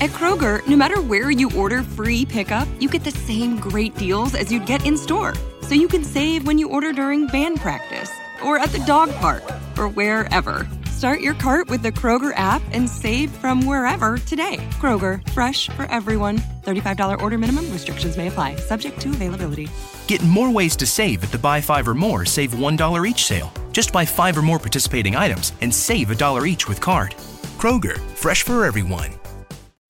[0.00, 4.36] At Kroger, no matter where you order free pickup, you get the same great deals
[4.36, 5.34] as you'd get in store.
[5.62, 8.08] So you can save when you order during band practice,
[8.44, 9.42] or at the dog park,
[9.76, 10.68] or wherever.
[10.92, 14.58] Start your cart with the Kroger app and save from wherever today.
[14.78, 16.38] Kroger, fresh for everyone.
[16.64, 19.68] $35 order minimum, restrictions may apply, subject to availability.
[20.06, 23.52] Get more ways to save at the Buy Five or More Save $1 each sale.
[23.72, 27.16] Just buy five or more participating items and save a dollar each with card.
[27.58, 29.17] Kroger, fresh for everyone.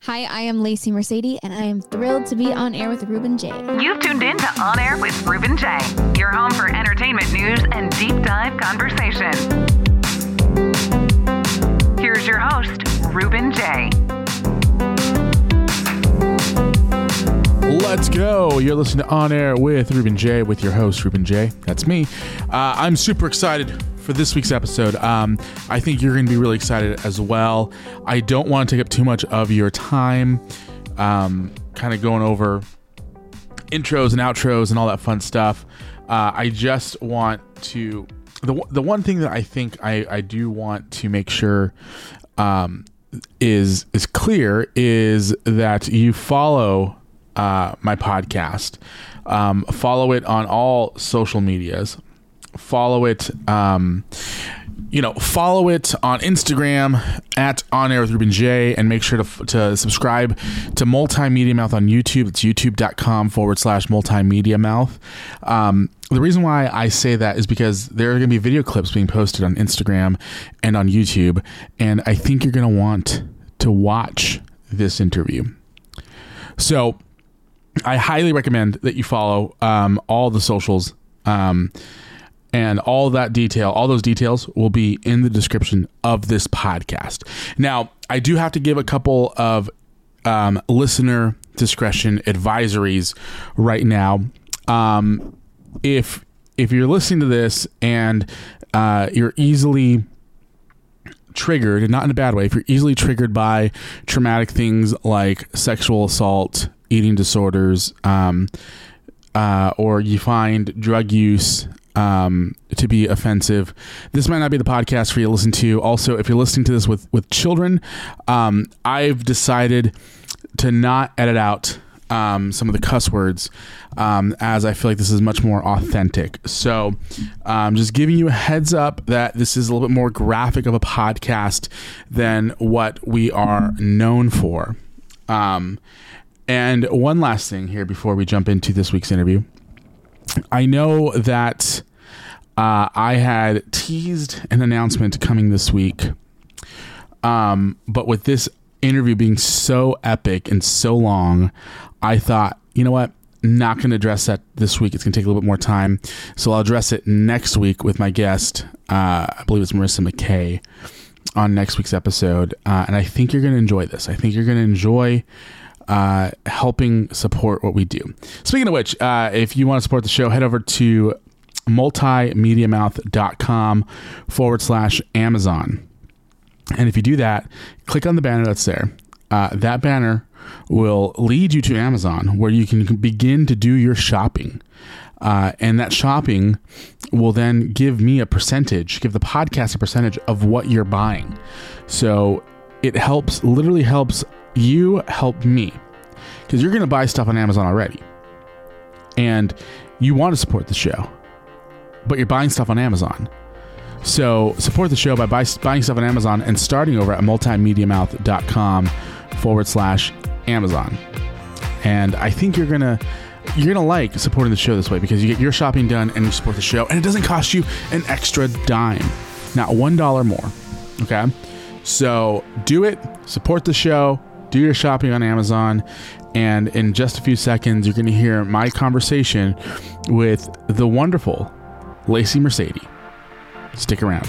[0.08, 3.36] Hi, I am Lacey Mercedes, and I am thrilled to be on air with Ruben
[3.36, 3.48] J.
[3.78, 5.78] You've tuned in to On Air with Ruben J,
[6.16, 9.30] your home for entertainment news and deep dive conversation.
[11.98, 13.90] Here's your host, Ruben J.
[17.82, 18.60] Let's go.
[18.60, 21.52] You're listening to On Air with Ruben J, with your host, Ruben J.
[21.66, 22.06] That's me.
[22.44, 24.94] Uh, I'm super excited for this week's episode.
[24.96, 27.70] Um, I think you're going to be really excited as well.
[28.06, 30.40] I don't want to take up too much of your time,
[30.96, 32.62] um, kind of going over
[33.70, 35.66] intros and outros and all that fun stuff.
[36.08, 38.06] Uh, I just want to.
[38.40, 41.74] The, the one thing that I think I, I do want to make sure
[42.38, 42.86] um,
[43.40, 46.96] is is clear is that you follow
[47.36, 48.78] uh, my podcast.
[49.26, 51.98] Um, follow it on all social medias.
[52.58, 54.04] Follow it, um,
[54.90, 59.22] you know, follow it on Instagram at On Air with Ruben J, and make sure
[59.22, 60.36] to, to subscribe
[60.76, 62.28] to Multimedia Mouth on YouTube.
[62.28, 64.98] It's youtube.com forward slash Multimedia Mouth.
[65.42, 68.62] Um, the reason why I say that is because there are going to be video
[68.62, 70.20] clips being posted on Instagram
[70.62, 71.44] and on YouTube,
[71.78, 73.22] and I think you're going to want
[73.60, 75.44] to watch this interview.
[76.56, 76.98] So,
[77.84, 80.94] I highly recommend that you follow um, all the socials.
[81.24, 81.72] Um,
[82.52, 87.26] and all that detail, all those details will be in the description of this podcast.
[87.58, 89.70] Now, I do have to give a couple of
[90.24, 93.16] um, listener discretion advisories
[93.56, 94.20] right now.
[94.66, 95.36] Um,
[95.82, 96.24] if
[96.56, 98.30] if you're listening to this and
[98.74, 100.04] uh, you're easily
[101.34, 103.70] triggered, and not in a bad way, if you're easily triggered by
[104.06, 108.48] traumatic things like sexual assault, eating disorders, um,
[109.34, 113.74] uh, or you find drug use um, to be offensive,
[114.12, 115.80] this might not be the podcast for you to listen to.
[115.82, 117.80] Also, if you're listening to this with with children,
[118.26, 119.94] um, I've decided
[120.58, 121.78] to not edit out
[122.10, 123.50] um, some of the cuss words
[123.96, 126.38] um, as I feel like this is much more authentic.
[126.46, 126.94] So,
[127.44, 130.66] um, just giving you a heads up that this is a little bit more graphic
[130.66, 131.68] of a podcast
[132.10, 134.76] than what we are known for.
[135.28, 135.78] Um,
[136.46, 139.42] and one last thing here before we jump into this week's interview.
[140.50, 141.82] I know that
[142.56, 146.10] uh, I had teased an announcement coming this week,
[147.22, 148.48] um, but with this
[148.82, 151.52] interview being so epic and so long,
[152.02, 153.12] I thought, you know what?
[153.42, 154.94] Not going to address that this week.
[154.94, 156.00] It's going to take a little bit more time.
[156.36, 158.66] So I'll address it next week with my guest.
[158.88, 160.60] Uh, I believe it's Marissa McKay
[161.36, 162.54] on next week's episode.
[162.66, 164.08] Uh, and I think you're going to enjoy this.
[164.08, 165.22] I think you're going to enjoy
[165.88, 168.14] uh, helping support what we do.
[168.44, 171.14] Speaking of which, uh, if you want to support the show, head over to
[171.66, 173.86] multimediamouth.com
[174.28, 175.88] forward slash Amazon.
[176.76, 177.50] And if you do that,
[177.86, 178.92] click on the banner that's there.
[179.30, 180.26] Uh, that banner
[180.68, 184.60] will lead you to Amazon where you can begin to do your shopping.
[185.20, 186.58] Uh, and that shopping
[187.12, 191.38] will then give me a percentage, give the podcast a percentage of what you're buying.
[191.86, 192.42] So
[192.82, 194.24] it helps, literally helps
[194.54, 195.72] you help me
[196.48, 198.02] because you're going to buy stuff on Amazon already.
[199.18, 199.52] And
[200.00, 201.10] you want to support the show,
[202.06, 203.28] but you're buying stuff on Amazon.
[204.02, 208.86] So support the show by buy, buying stuff on Amazon and starting over at multimediamouth.com
[209.40, 210.12] forward slash
[210.46, 210.96] Amazon.
[211.84, 212.98] And I think you're going to
[213.56, 216.24] you're gonna like supporting the show this way because you get your shopping done and
[216.24, 219.04] you support the show, and it doesn't cost you an extra dime,
[219.54, 220.52] not one dollar more.
[221.02, 221.24] Okay,
[221.82, 225.82] so do it, support the show, do your shopping on Amazon,
[226.38, 229.56] and in just a few seconds, you're gonna hear my conversation
[230.08, 231.52] with the wonderful
[232.06, 232.86] Lacey Mercedes.
[233.74, 234.28] Stick around.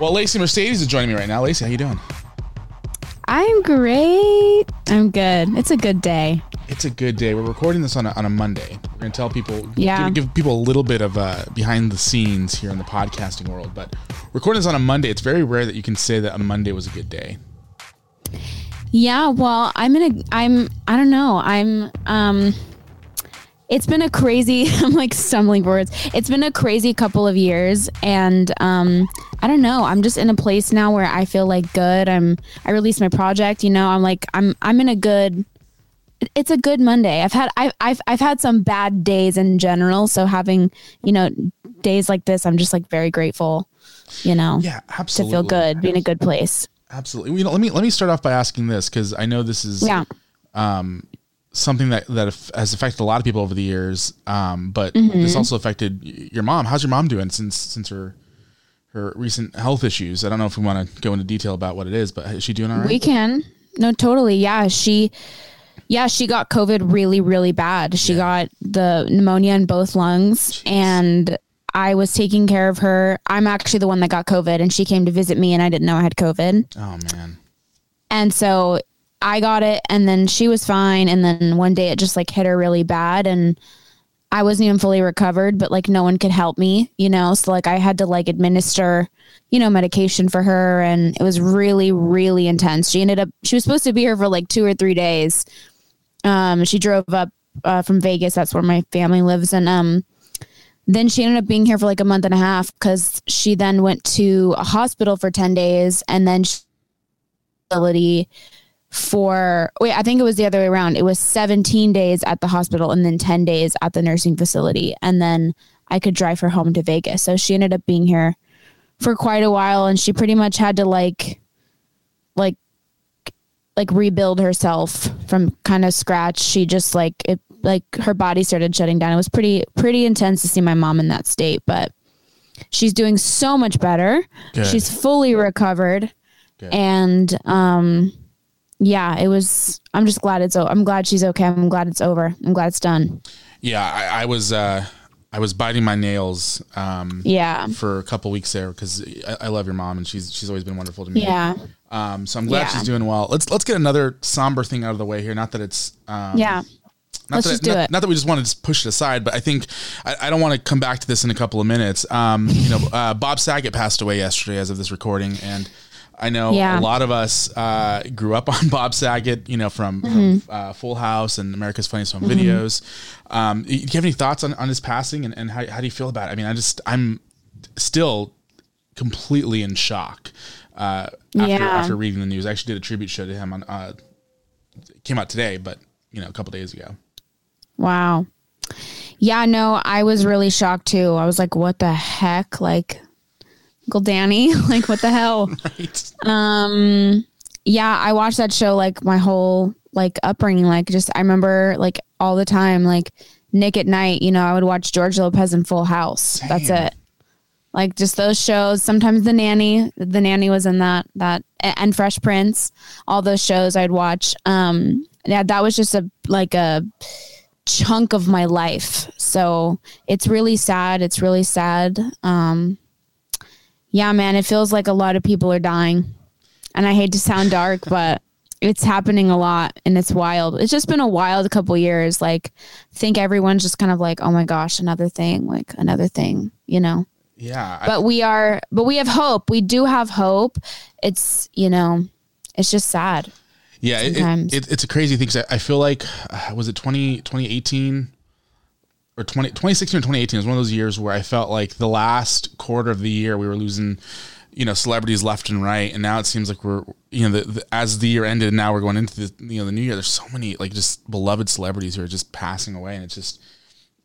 [0.00, 1.42] Well, Lacey Mercedes is joining me right now.
[1.42, 1.98] Lacey, how you doing?
[3.26, 4.64] I'm great.
[4.88, 5.56] I'm good.
[5.58, 6.42] It's a good day.
[6.68, 7.34] It's a good day.
[7.34, 8.78] We're recording this on a, on a Monday.
[8.92, 10.04] We're going to tell people, Yeah.
[10.10, 13.48] give, give people a little bit of uh, behind the scenes here in the podcasting
[13.48, 13.72] world.
[13.74, 13.96] But
[14.32, 16.70] recording this on a Monday, it's very rare that you can say that a Monday
[16.72, 17.38] was a good day.
[18.90, 21.40] Yeah, well, I'm in a I'm I don't know.
[21.44, 22.54] I'm um
[23.68, 25.90] it's been a crazy I'm like stumbling for words.
[26.14, 29.08] It's been a crazy couple of years and um
[29.40, 29.84] I don't know.
[29.84, 32.08] I'm just in a place now where I feel like good.
[32.08, 33.88] I'm I released my project, you know.
[33.88, 35.44] I'm like I'm I'm in a good
[36.34, 37.22] it's a good Monday.
[37.22, 40.70] I've had I've I've I've had some bad days in general, so having,
[41.04, 41.30] you know,
[41.82, 43.68] days like this, I'm just like very grateful,
[44.24, 44.58] you know.
[44.60, 46.66] Yeah, absolutely To feel good, be in a good place.
[46.90, 47.38] Absolutely.
[47.38, 49.64] You know, let me let me start off by asking this because I know this
[49.64, 50.04] is Yeah.
[50.54, 51.04] um,
[51.58, 54.14] something that that has affected a lot of people over the years.
[54.26, 55.12] Um, but Mhm.
[55.12, 56.00] this also affected
[56.32, 56.66] your mom.
[56.66, 58.14] How's your mom doing since since her
[58.92, 60.24] her recent health issues?
[60.24, 62.26] I don't know if we want to go into detail about what it is, but
[62.26, 62.88] is she doing all right?
[62.88, 63.44] We can.
[63.76, 64.36] No, totally.
[64.36, 64.68] Yeah.
[64.68, 65.12] She,
[65.88, 67.98] yeah, she got COVID really, really bad.
[67.98, 71.36] She got the pneumonia in both lungs and
[71.74, 73.18] I was taking care of her.
[73.26, 75.68] I'm actually the one that got COVID and she came to visit me and I
[75.68, 76.76] didn't know I had COVID.
[76.76, 77.38] Oh man.
[78.10, 78.80] And so
[79.20, 81.08] I got it and then she was fine.
[81.08, 83.58] And then one day it just like hit her really bad and
[84.30, 87.34] I wasn't even fully recovered, but like no one could help me, you know?
[87.34, 89.08] So like I had to like administer,
[89.50, 92.90] you know, medication for her and it was really, really intense.
[92.90, 95.46] She ended up, she was supposed to be here for like two or three days.
[96.24, 97.30] Um, she drove up
[97.64, 98.34] uh, from Vegas.
[98.34, 99.54] That's where my family lives.
[99.54, 100.04] And um,
[100.86, 103.54] then she ended up being here for like a month and a half because she
[103.54, 106.60] then went to a hospital for 10 days and then she
[108.90, 110.96] for wait i think it was the other way around.
[110.96, 114.94] It was 17 days at the hospital and then 10 days at the nursing facility.
[115.02, 115.54] And then
[115.88, 117.22] i could drive her home to vegas.
[117.22, 118.36] So she ended up being here
[118.98, 121.40] for quite a while and she pretty much had to like
[122.34, 122.56] like
[123.76, 126.40] like rebuild herself from kind of scratch.
[126.40, 129.12] She just like it like her body started shutting down.
[129.12, 131.92] It was pretty pretty intense to see my mom in that state but
[132.70, 134.24] she's doing so much better.
[134.54, 134.66] Good.
[134.66, 136.12] she's fully recovered.
[136.58, 136.74] Good.
[136.74, 138.12] and um
[138.80, 142.34] yeah it was i'm just glad it's I'm glad she's okay i'm glad it's over
[142.44, 143.20] i'm glad it's done
[143.60, 144.84] Yeah, I, I was uh,
[145.32, 146.62] I was biting my nails.
[146.76, 147.66] Um, Yeah.
[147.66, 150.64] For a couple weeks there because I, I love your mom and she's she's always
[150.64, 151.22] been wonderful to me.
[151.22, 151.54] Yeah.
[151.90, 152.68] Um, so I'm glad Yeah.
[152.68, 153.26] she's doing well.
[153.28, 155.34] Let's let's get another somber thing out of the way here.
[155.34, 156.62] Not that it's um, yeah
[157.28, 157.90] Not Let's that, just do not, it.
[157.90, 159.66] not that we just want to just push it aside, but I think
[160.04, 162.06] I, I don't want to come back to this in a couple of minutes.
[162.10, 165.68] Um, you know, uh, Bob Saget passed away yesterday as of this recording, and
[166.20, 166.78] I know Yeah.
[166.78, 169.48] a lot of us uh, grew up on Bob Saget.
[169.48, 170.42] You know, from, Mhm.
[170.42, 172.30] from uh, Full House and America's Funniest Home Mhm.
[172.40, 172.82] Videos.
[173.30, 175.86] Um, do you have any thoughts on, on his passing, and, and how, how do
[175.86, 176.32] you feel about it?
[176.32, 177.20] I mean, I just I'm
[177.76, 178.32] still
[178.96, 180.32] completely in shock
[180.76, 181.06] uh,
[181.36, 181.56] after Yeah.
[181.58, 182.46] after reading the news.
[182.46, 183.62] I actually did a tribute show to him on.
[183.64, 183.92] Uh,
[185.04, 185.78] came out today, but
[186.12, 186.96] you know, a couple days ago.
[187.76, 188.26] Wow.
[189.18, 191.14] Yeah, no, I was really shocked too.
[191.14, 192.60] I was like, what the heck?
[192.60, 193.00] Like,
[193.88, 194.54] Uncle Danny?
[194.68, 195.50] like, what the hell?
[196.26, 197.24] Um,
[197.64, 200.64] yeah, I watched that show like my whole like upbringing.
[200.64, 203.12] Like, just I remember like all the time, like
[203.52, 204.20] Nick at Nite.
[204.20, 206.40] You know, I would watch George Lopez in Full House.
[206.48, 206.94] That's it.
[207.72, 208.82] Like just those shows.
[208.82, 212.72] Sometimes the nanny, the nanny was in that that and Fresh Prince.
[213.06, 214.34] All those shows I'd watch.
[214.44, 216.84] Um, yeah, that was just a like a
[217.64, 219.08] chunk of my life.
[219.18, 219.78] So
[220.08, 221.00] it's really sad.
[221.00, 222.00] It's really sad.
[222.22, 222.76] Um,
[223.90, 226.14] yeah, man, it feels like a lot of people are dying.
[226.74, 228.22] And I hate to sound dark, but
[228.60, 230.60] it's happening a lot and it's wild.
[230.60, 232.20] It's just been a wild couple years.
[232.20, 232.52] Like,
[232.92, 236.50] I think everyone's just kind of like, oh my gosh, another thing, like another thing,
[236.66, 237.06] you know?
[237.36, 237.80] Yeah.
[237.86, 239.48] but we are, but we have hope.
[239.48, 240.58] We do have hope.
[241.02, 242.04] It's, you know,
[242.56, 243.32] it's just sad.
[243.80, 245.28] Yeah, it, it, it's a crazy thing.
[245.28, 248.08] 'cause I, I feel like, uh, was it 20, 2018
[249.18, 251.88] or 20, 2016 or 2018 was one of those years where I felt like the
[251.88, 253.98] last quarter of the year we were losing,
[254.54, 255.92] you know, celebrities left and right.
[255.92, 258.56] And now it seems like we're, you know, the, the, as the year ended and
[258.56, 261.10] now we're going into the, you know, the new year, there's so many like just
[261.10, 262.94] beloved celebrities who are just passing away.
[262.94, 263.42] And it's just,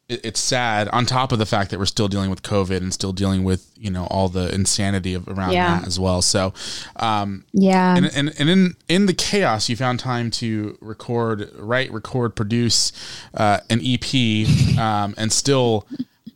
[0.10, 3.14] it's sad on top of the fact that we're still dealing with COVID and still
[3.14, 5.80] dealing with, you know, all the insanity of around Yeah.
[5.80, 6.22] that as well.
[6.22, 6.54] So,
[6.98, 7.96] um, Yeah.
[7.96, 12.92] and, and, and in, in the chaos, you found time to record, write, record, produce
[13.34, 15.88] uh, an EP, um, and still,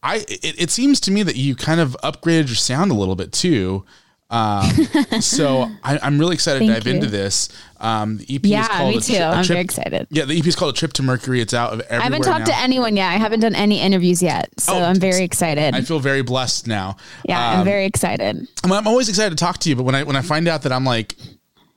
[0.02, 0.18] I.
[0.30, 3.32] It, it seems to me that you kind of upgraded your sound a little bit
[3.34, 3.84] too.
[4.30, 4.70] Um,
[5.22, 7.48] so I, I'm really excited to dive into this.
[7.80, 9.16] Um, the EP is Yeah, called me too.
[9.16, 10.08] Tri- I'm Trip- very excited.
[10.10, 11.40] Yeah, the EP is called A Trip to Mercury.
[11.40, 12.46] It's out of everywhere I haven't talked now.
[12.46, 13.08] to anyone yet.
[13.10, 14.50] I haven't done any interviews yet.
[14.60, 15.76] So Oh, I'm very excited.
[15.76, 16.98] I feel very blessed now.
[17.24, 18.48] yeah, I'm Um, very excited.
[18.64, 20.64] I'm, I'm always excited to talk to you, but when I when I find out
[20.64, 21.16] that I'm like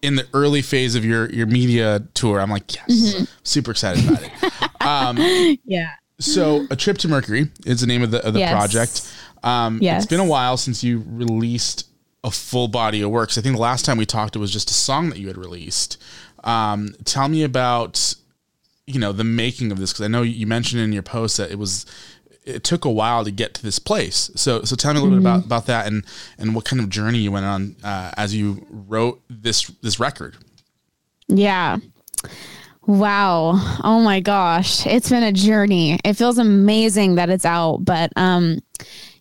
[0.02, 3.28] in the early phase of your your media tour, I'm like, yes, Mhm.
[3.44, 4.32] super excited about it.
[4.80, 5.90] um, Yeah.
[6.18, 8.50] so, a trip to Mercury is the name of the of the Yes.
[8.52, 9.12] project.
[9.44, 10.02] Um, Yes.
[10.02, 11.86] It's been a while since you released
[12.22, 13.28] a full body of work.
[13.30, 15.26] 'Cause I think the last time we talked, it was just a song that you
[15.28, 15.96] had released.
[16.44, 18.14] Um, tell me about
[18.86, 21.50] you know the making of this because I know you mentioned in your post that
[21.50, 21.86] it was
[22.44, 24.30] it took a while to get to this place.
[24.34, 26.04] So so tell me a little bit about about that and
[26.38, 30.36] and what kind of journey you went on uh, as you wrote this this record.
[31.28, 31.78] Yeah.
[32.86, 33.52] Wow.
[33.84, 34.86] Oh my gosh.
[34.86, 35.98] It's been a journey.
[36.04, 38.60] It feels amazing that it's out, but um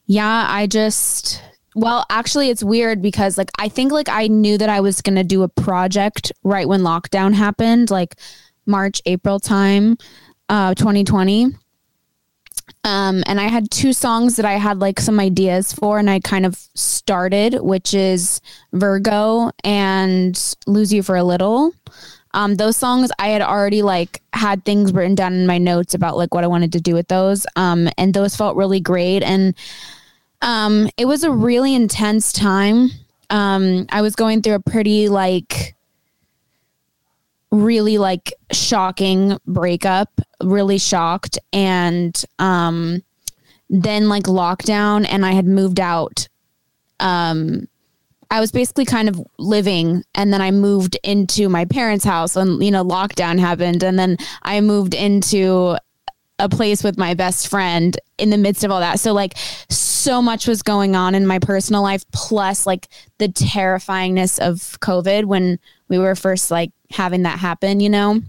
[0.06, 1.42] yeah, I just
[1.76, 5.24] well, actually it's weird because like I think like I knew that I was to
[5.24, 8.16] do a project right when lockdown happened, like
[8.66, 9.98] March, April time,
[10.50, 11.54] uh 2020.
[12.84, 16.20] Um, and I had two songs that I had like some ideas for, and I
[16.20, 18.42] kind of started, which is
[18.74, 21.74] Virgo and Lose You for a Little.
[22.34, 26.16] Um, those songs I had already like had things written down in my notes about
[26.16, 27.46] like what I wanted to do with those.
[27.56, 29.24] Um, and those felt really great.
[29.24, 29.56] And
[30.42, 32.90] um, it was a really intense time.
[33.30, 35.76] Um, I was going through a pretty like
[37.52, 41.40] really like shocking breakup, really shocked.
[41.52, 43.04] And um
[43.72, 46.28] then like lockdown and I had moved out.
[47.00, 47.68] Um
[48.32, 52.64] I was basically kind of living and then I moved into my parents' house and
[52.64, 55.78] you know lockdown happened and then I moved into
[56.40, 59.00] a place with my best friend in the midst of all that.
[59.00, 59.38] So like
[59.70, 65.26] so much was going on in my personal life plus like the terrifyingness of COVID
[65.26, 68.22] when we were first like having that happen, you know?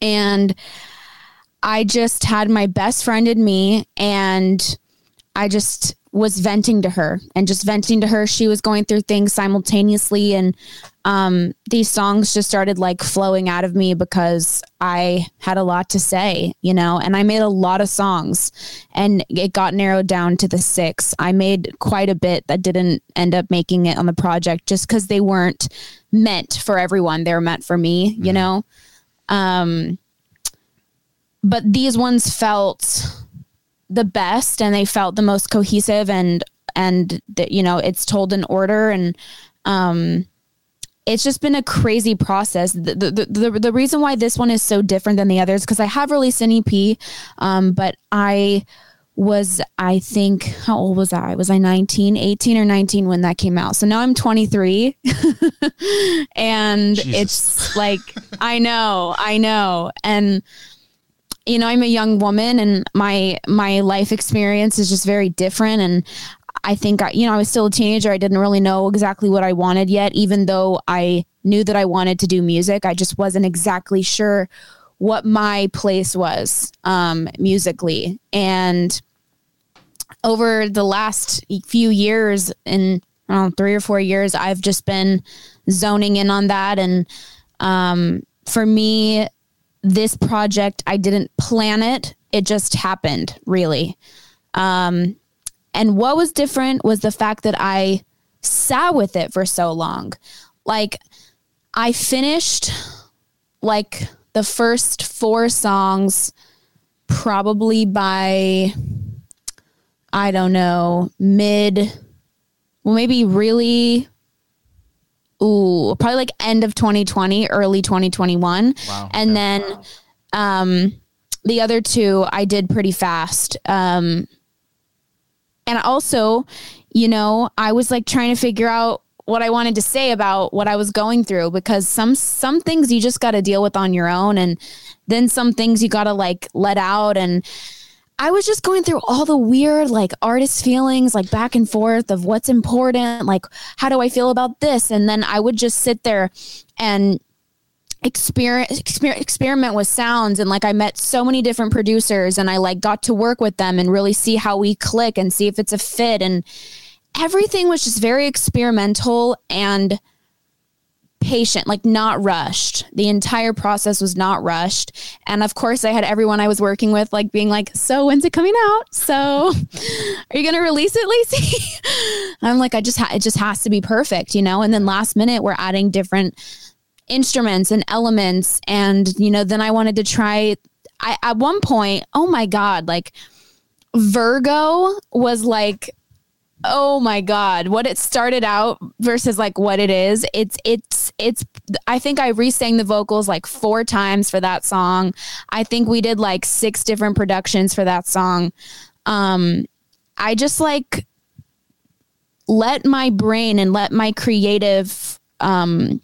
[0.00, 0.54] And
[1.62, 4.78] I just had my best friend in me and
[5.36, 8.26] I just was venting to her and just venting to her.
[8.26, 10.56] She was going through things simultaneously and
[11.04, 15.88] um these songs just started like flowing out of me because I had a lot
[15.90, 18.52] to say, you know, and I made a lot of songs
[18.92, 21.14] and it got narrowed down to the 6.
[21.18, 24.88] I made quite a bit that didn't end up making it on the project just
[24.88, 25.68] cuz they weren't
[26.12, 27.24] meant for everyone.
[27.24, 28.64] They were meant for me, you know.
[29.28, 29.98] Um
[31.42, 33.16] but these ones felt
[33.90, 36.44] the best and they felt the most cohesive and
[36.74, 39.16] and that you know it's told in order and
[39.64, 40.26] um
[41.06, 42.72] it's just been a crazy process.
[42.72, 45.80] The the, the, the, reason why this one is so different than the others because
[45.80, 46.98] i have released an ep
[47.38, 48.64] um but i
[49.14, 51.34] was i think how old was i?
[51.34, 53.76] Was i 19 18 or 19 when that came out?
[53.76, 54.96] So now i'm 23
[56.36, 58.00] and it's like
[58.40, 59.90] i know i know.
[60.04, 60.42] And
[61.46, 65.82] you know i'm a young woman and my my life experience is just very different.
[65.82, 66.06] And
[66.64, 68.10] i think I, you know i was still a teenager.
[68.10, 71.84] I didn't really know exactly what i wanted yet even though i knew that i
[71.84, 72.84] wanted to do music.
[72.84, 74.48] I just wasn't exactly sure
[74.98, 78.20] what my place was um, musically.
[78.32, 79.00] And
[80.22, 85.22] over the last few years in know, three or four years i've just been
[85.70, 86.78] zoning in on that.
[86.78, 87.06] And
[87.60, 89.26] um, for me
[89.82, 92.14] this project i didn't plan it.
[92.30, 93.96] It just happened really.
[94.54, 95.16] Um
[95.74, 98.02] and what was different was the fact that i
[98.40, 100.12] sat with it for so long
[100.64, 100.98] like
[101.74, 102.70] i finished
[103.60, 106.32] like the first four songs
[107.06, 108.72] probably by
[110.12, 111.92] i don't know mid
[112.82, 114.08] well, maybe really,
[115.42, 118.74] ooh, probably like end of 2020, early 2021.
[118.88, 119.08] Wow.
[119.12, 119.62] And then
[120.32, 121.00] um,
[121.44, 123.56] the other two I did pretty fast.
[123.66, 124.26] Um,
[125.66, 126.46] and also,
[126.92, 130.52] you know, I was like trying to figure out what I wanted to say about
[130.52, 133.76] what I was going through because some some things you just got to deal with
[133.76, 134.58] on your own and
[135.06, 137.16] then some things you got to like let out.
[137.16, 137.44] And
[138.18, 142.10] I was just going through all the weird like artist feelings like back and forth
[142.10, 144.90] of what's important like how do I feel about this?
[144.90, 146.30] And then I would just sit there
[146.78, 147.20] and
[148.04, 152.56] experiment exper- experiment with sounds and like I met so many different producers and I
[152.56, 155.58] like got to work with them and really see how we click and see if
[155.58, 156.44] it's a fit and
[157.18, 160.00] everything was just very experimental and
[161.22, 162.84] patient, like not rushed.
[162.92, 164.92] The entire process was not rushed.
[165.26, 168.24] And of course, I had everyone I was working with like being like, So when's
[168.24, 168.92] it coming out?
[168.92, 169.14] So
[170.30, 171.80] are you going to release it, Lacey?
[172.42, 174.62] I'm like, I just, ha- it just has to be perfect, you know?
[174.62, 176.36] And then last minute, we're adding different
[177.12, 178.60] instruments and elements.
[178.66, 180.56] And, you know, then I wanted to try,
[180.98, 183.12] I, at one point, oh my God, like
[183.94, 185.90] Virgo was like,
[186.64, 191.44] oh my god what it started out versus like what it is it's it's it's
[191.88, 195.12] i think i re-sang the vocals like four times for that song
[195.48, 198.52] i think we did like six different productions for that song
[199.06, 199.64] um
[200.18, 201.04] i just like
[202.46, 206.00] let my brain and let my creative um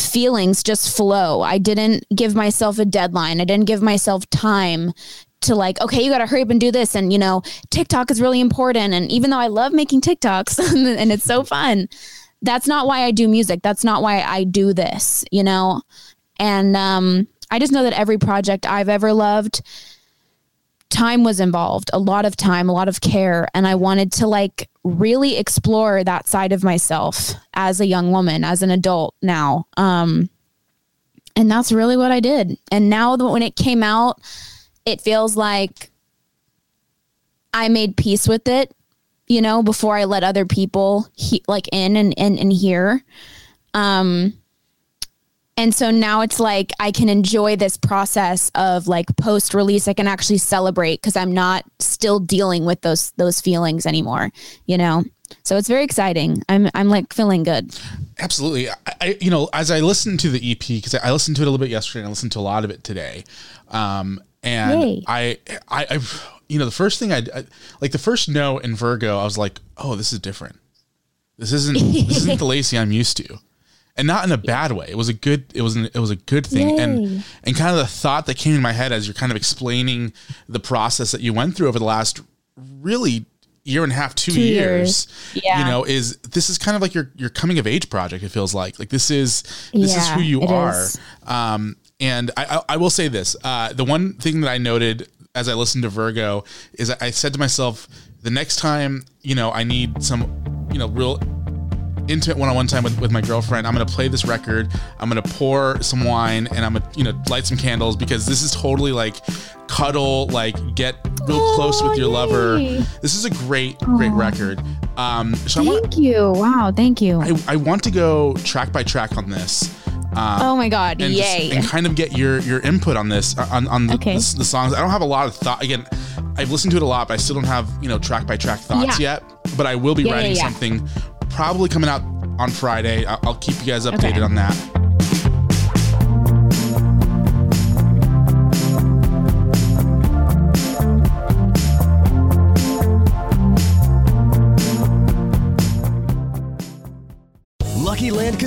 [0.00, 4.92] feelings just flow i didn't give myself a deadline i didn't give myself time
[5.40, 6.94] to like, okay, you got to hurry up and do this.
[6.94, 8.94] And, you know, TikTok is really important.
[8.94, 10.58] And even though I love making TikToks
[10.98, 11.88] and it's so fun,
[12.42, 13.60] that's not why I do music.
[13.62, 15.82] That's not why I do this, you know?
[16.38, 19.62] And um, I just know that every project I've ever loved,
[20.90, 23.48] time was involved, a lot of time, a lot of care.
[23.54, 28.44] And I wanted to like really explore that side of myself as a young woman,
[28.44, 29.66] as an adult now.
[29.76, 30.30] Um,
[31.36, 32.58] and that's really what I did.
[32.72, 34.20] And now that when it came out,
[34.84, 35.90] it feels like
[37.52, 38.74] I made peace with it,
[39.26, 43.04] you know, before I let other people he, like in and, and, and hear.
[43.74, 44.34] Um,
[45.58, 49.88] and so now it's like I can enjoy this process of like post release.
[49.88, 54.30] I can actually celebrate because I'm not still dealing with those those feelings anymore,
[54.66, 55.04] you know.
[55.42, 56.42] So it's very exciting.
[56.48, 57.76] I'm I'm like feeling good.
[58.20, 58.70] Absolutely.
[58.70, 61.48] I, I you know as I listened to the EP because I listened to it
[61.48, 63.24] a little bit yesterday and I listened to a lot of it today.
[63.68, 65.04] Um, and Yay.
[65.08, 65.98] I, I, I,
[66.48, 67.44] you know, the first thing I, I
[67.80, 70.56] like the first note in Virgo, I was like, oh, this is different.
[71.36, 73.38] This isn't this isn't the Lacey I'm used to,
[73.98, 74.86] and not in a bad way.
[74.88, 76.82] It was a good it was an, it was a good thing, Yay.
[76.82, 79.36] and and kind of the thought that came in my head as you're kind of
[79.36, 80.12] explaining
[80.48, 82.20] the process that you went through over the last
[82.56, 83.26] really
[83.64, 85.44] year and a half, two, Two years, years.
[85.44, 85.58] Yeah.
[85.58, 88.24] you know, is this is kind of like your your coming of age project.
[88.24, 90.86] It feels like like this is this is who you are.
[91.26, 95.08] Um, and I, I, I will say this: uh, the one thing that I noted
[95.34, 97.86] as I listened to Virgo is I said to myself,
[98.22, 101.18] the next time you know I need some, you know, real
[102.08, 104.68] intimate one-on-one time with, with my girlfriend i'm gonna play this record
[104.98, 108.42] i'm gonna pour some wine and i'm gonna you know light some candles because this
[108.42, 109.16] is totally like
[109.66, 112.58] cuddle like get real close with your lover
[113.02, 114.60] this is a great great record
[114.96, 116.32] um so Thank you.
[116.34, 116.72] Wow.
[116.74, 117.20] Thank you.
[117.20, 119.72] I, I want to go track by track on this
[120.16, 121.00] um, oh my God.
[121.02, 121.50] and, just- Yay.
[121.56, 124.14] and kind of get your your input on this uh, on on the, Okay.
[124.16, 124.72] the, the songs.
[124.74, 125.62] I don't have a lot of thought.
[125.62, 125.86] Again,
[126.36, 128.36] I've listened to it a lot, but I still don't have you know track by
[128.36, 129.20] track thoughts Yeah.
[129.20, 129.22] yet.
[129.56, 130.42] But I will be yeah, writing yeah.
[130.42, 130.88] something
[131.30, 132.02] probably coming out
[132.38, 133.04] on Friday.
[133.04, 134.20] I'll, I'll keep you guys updated Okay.
[134.20, 134.77] on that.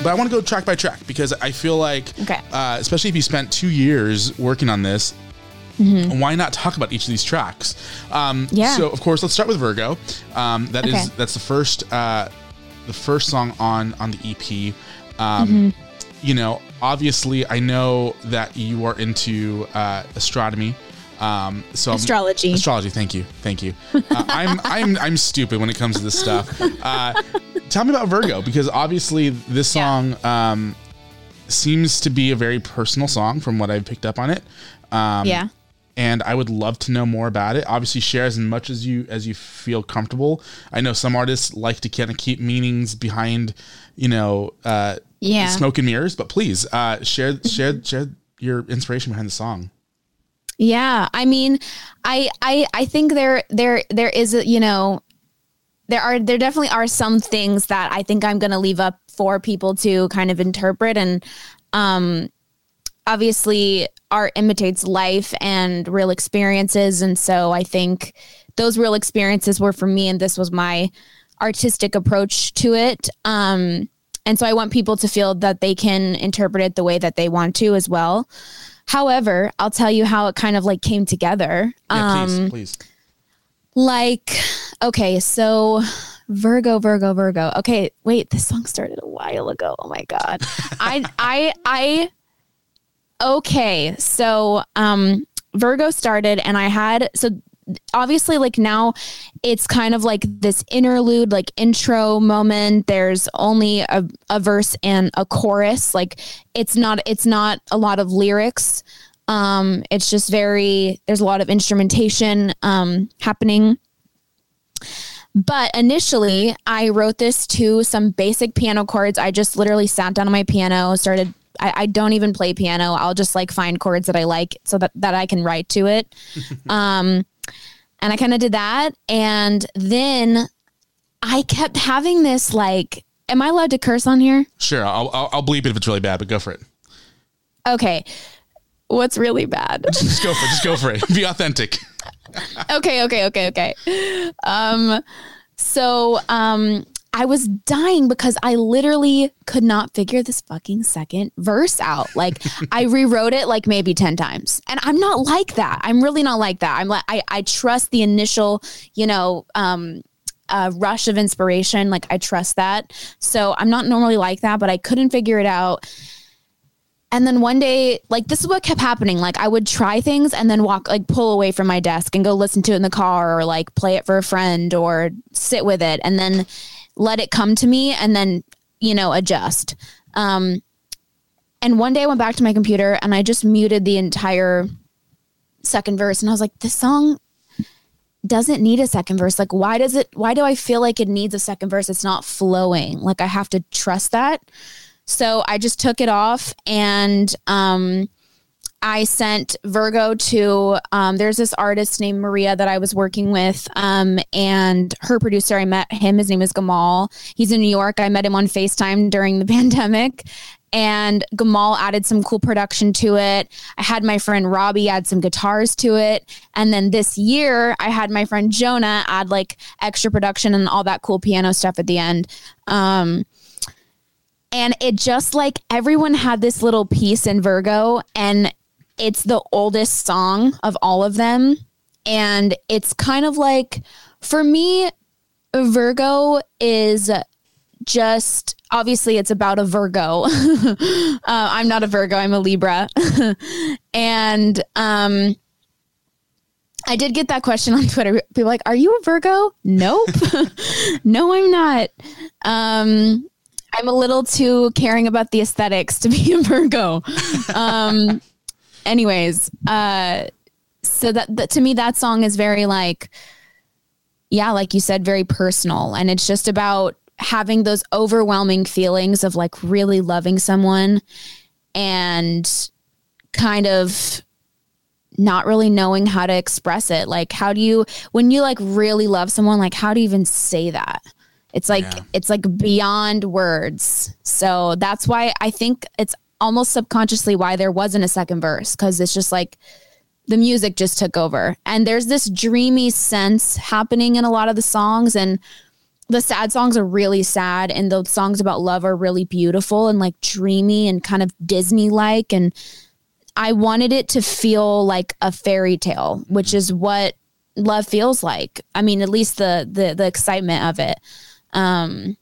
[0.00, 2.38] But I want to go track by track because I feel like, Okay.
[2.52, 5.12] uh, especially if you spent two years working on this,
[5.80, 6.18] Mhm.
[6.20, 7.74] why not talk about each of these tracks?
[8.12, 8.76] Um, Yeah.
[8.76, 9.98] So of course, let's start with Virgo.
[10.36, 11.04] Um, that is Okay.
[11.16, 12.28] that's the first uh,
[12.86, 14.72] the first song on on the EP.
[15.18, 15.74] Um, Mhm.
[16.22, 20.74] You know, obviously, I know that you are into uh, astronomy.
[21.20, 22.52] Um, so I'm- Astrology.
[22.52, 22.90] astrology.
[22.90, 23.74] Thank you, thank you.
[23.94, 26.60] Uh, I'm I'm I'm stupid when it comes to this stuff.
[26.82, 27.14] Uh,
[27.70, 30.74] tell me about Virgo because obviously this song um,
[31.48, 34.42] seems to be a very personal song from what I've picked up on it.
[34.92, 35.48] Um, Yeah.
[35.96, 37.64] And I would love to know more about it.
[37.66, 40.40] Obviously, share as much as you as you feel comfortable.
[40.72, 43.52] I know some artists like to kind of keep meanings behind,
[43.96, 45.48] you know, uh, Yeah.
[45.48, 46.14] smoke and mirrors.
[46.14, 49.70] But please uh, share share share your inspiration behind the song.
[50.58, 51.58] Yeah, I mean,
[52.04, 55.02] I I I think there there there is a, you know
[55.88, 58.98] there are there definitely are some things that I think I'm going to leave up
[59.08, 61.24] for people to kind of interpret and
[61.72, 62.30] um
[63.06, 68.14] obviously art imitates life and real experiences and so I think
[68.56, 70.90] those real experiences were for me and this was my
[71.40, 73.88] artistic approach to it um
[74.26, 77.16] and so I want people to feel that they can interpret it the way that
[77.16, 78.28] they want to as well.
[78.88, 81.72] However, I'll tell you how it kind of like came together.
[81.90, 82.78] Yeah, please, Um, please.
[83.74, 84.38] like,
[84.82, 85.82] okay, so
[86.28, 87.52] Virgo, Virgo, Virgo.
[87.56, 89.74] Okay, wait, this song started a while ago.
[89.78, 90.42] Oh my god.
[90.80, 92.10] I I I
[93.22, 97.30] okay, so um Virgo started and I had so
[97.92, 98.94] obviously like now
[99.42, 105.10] it's kind of like this interlude like intro moment there's only a, a verse and
[105.14, 106.20] a chorus like
[106.54, 108.82] it's not it's not a lot of lyrics
[109.28, 113.76] um it's just very there's a lot of instrumentation um happening
[115.34, 119.18] but initially, I wrote this to some basic piano chords.
[119.18, 121.32] I just literally sat down on my piano, started.
[121.60, 122.94] I, I don't even play piano.
[122.94, 125.86] I'll just like find chords that I like so that, that I can write to
[125.86, 126.12] it.
[126.68, 127.24] um,
[128.00, 128.94] and I kind of did that.
[129.08, 130.48] And then
[131.22, 134.46] I kept having this like, am I allowed to curse on here?
[134.58, 136.60] Sure, I'll, I'll I'll bleep it if it's really bad, but go for it.
[137.66, 138.04] Okay.
[138.88, 139.84] What's really bad?
[139.92, 140.48] Just go for it.
[140.48, 141.06] Just go for it.
[141.14, 141.76] Be authentic.
[142.70, 144.32] okay, okay, okay, okay.
[144.44, 145.02] Um,
[145.56, 146.86] so um,
[147.18, 152.14] I was dying because I literally could not figure this fucking second verse out.
[152.14, 152.40] Like
[152.72, 154.62] I rewrote it like maybe 10 times.
[154.68, 155.80] And I'm not like that.
[155.82, 156.78] I'm really not like that.
[156.78, 158.62] I'm like I, I trust the initial,
[158.94, 160.02] you know, um
[160.48, 161.90] uh, rush of inspiration.
[161.90, 162.92] Like I trust that.
[163.18, 165.86] So I'm not normally like that, but I couldn't figure it out.
[167.10, 169.18] And then one day, like this is what kept happening.
[169.18, 172.24] Like I would try things and then walk, like pull away from my desk and
[172.24, 175.10] go listen to it in the car or like play it for a friend or
[175.32, 176.46] sit with it and then
[176.98, 178.44] let it come to me and then,
[178.80, 179.74] you know, adjust.
[180.14, 180.60] Um,
[181.62, 184.66] and one day I went back to my computer and I just muted the entire
[185.62, 187.18] second verse and I was like, this song
[188.26, 189.38] doesn't need a second verse.
[189.38, 191.88] Like, why does it, why do I feel like it needs a second verse?
[191.88, 192.98] It's not flowing.
[192.98, 194.40] Like, I have to trust that.
[195.06, 198.08] So I just took it off and um,
[198.80, 203.66] I sent Virgo to, um, there's this artist named Maria that I was working with.
[203.74, 206.18] Um, and her producer, I met him.
[206.18, 207.12] His name is Gamal.
[207.34, 207.98] He's in New York.
[207.98, 210.24] I met him on FaceTime during the pandemic.
[210.72, 213.50] And Gamal added some cool production to it.
[213.78, 216.28] I had my friend Robbie add some guitars to it.
[216.54, 220.84] And then this year, I had my friend Jonah add like extra production and all
[220.84, 222.28] that cool piano stuff at the end.
[222.66, 223.24] Um,
[224.52, 228.52] and it just like everyone had this little piece in Virgo, and
[228.98, 231.56] it's the oldest song of all of them.
[232.06, 233.82] And it's kind of like,
[234.20, 234.90] for me,
[235.54, 237.10] Virgo is
[237.84, 240.24] just obviously it's about a Virgo.
[240.26, 242.88] uh, I'm not a Virgo, I'm a Libra.
[243.94, 245.36] and um,
[246.86, 248.20] I did get that question on Twitter.
[248.34, 249.52] People like, Are you a Virgo?
[249.64, 250.08] Nope.
[251.04, 251.90] no, I'm not.
[252.44, 253.28] Um,
[253.74, 257.02] I'm a little too caring about the aesthetics to be a Virgo.
[257.54, 258.20] Um,
[258.88, 260.26] anyways, uh,
[260.82, 263.10] so that, that to me, that song is very like,
[264.30, 265.94] yeah, like you said, very personal.
[265.94, 271.00] And it's just about having those overwhelming feelings of like really loving someone
[271.74, 272.70] and
[273.32, 274.22] kind of
[275.16, 277.08] not really knowing how to express it.
[277.08, 280.24] Like, how do you, when you like really love someone, like, how do you even
[280.24, 281.02] say that?
[281.52, 282.02] It's like, Yeah.
[282.12, 284.14] it's like beyond words.
[284.22, 289.00] So that's why I think it's almost subconsciously why there wasn't a second verse because
[289.00, 289.58] it's just like,
[290.28, 291.56] the music just took over.
[291.66, 295.16] And there's this dreamy sense happening in a lot of the songs.
[295.16, 295.38] And
[296.10, 297.70] the sad songs are really sad.
[297.70, 301.88] And the songs about love are really beautiful and like dreamy and kind of Disney
[301.88, 302.32] like.
[302.32, 302.54] And
[303.36, 307.14] I wanted it to feel like a fairy tale, which is what
[307.56, 308.60] love feels like.
[308.74, 310.98] I mean, at least the the the excitement of it.
[311.54, 312.18] Um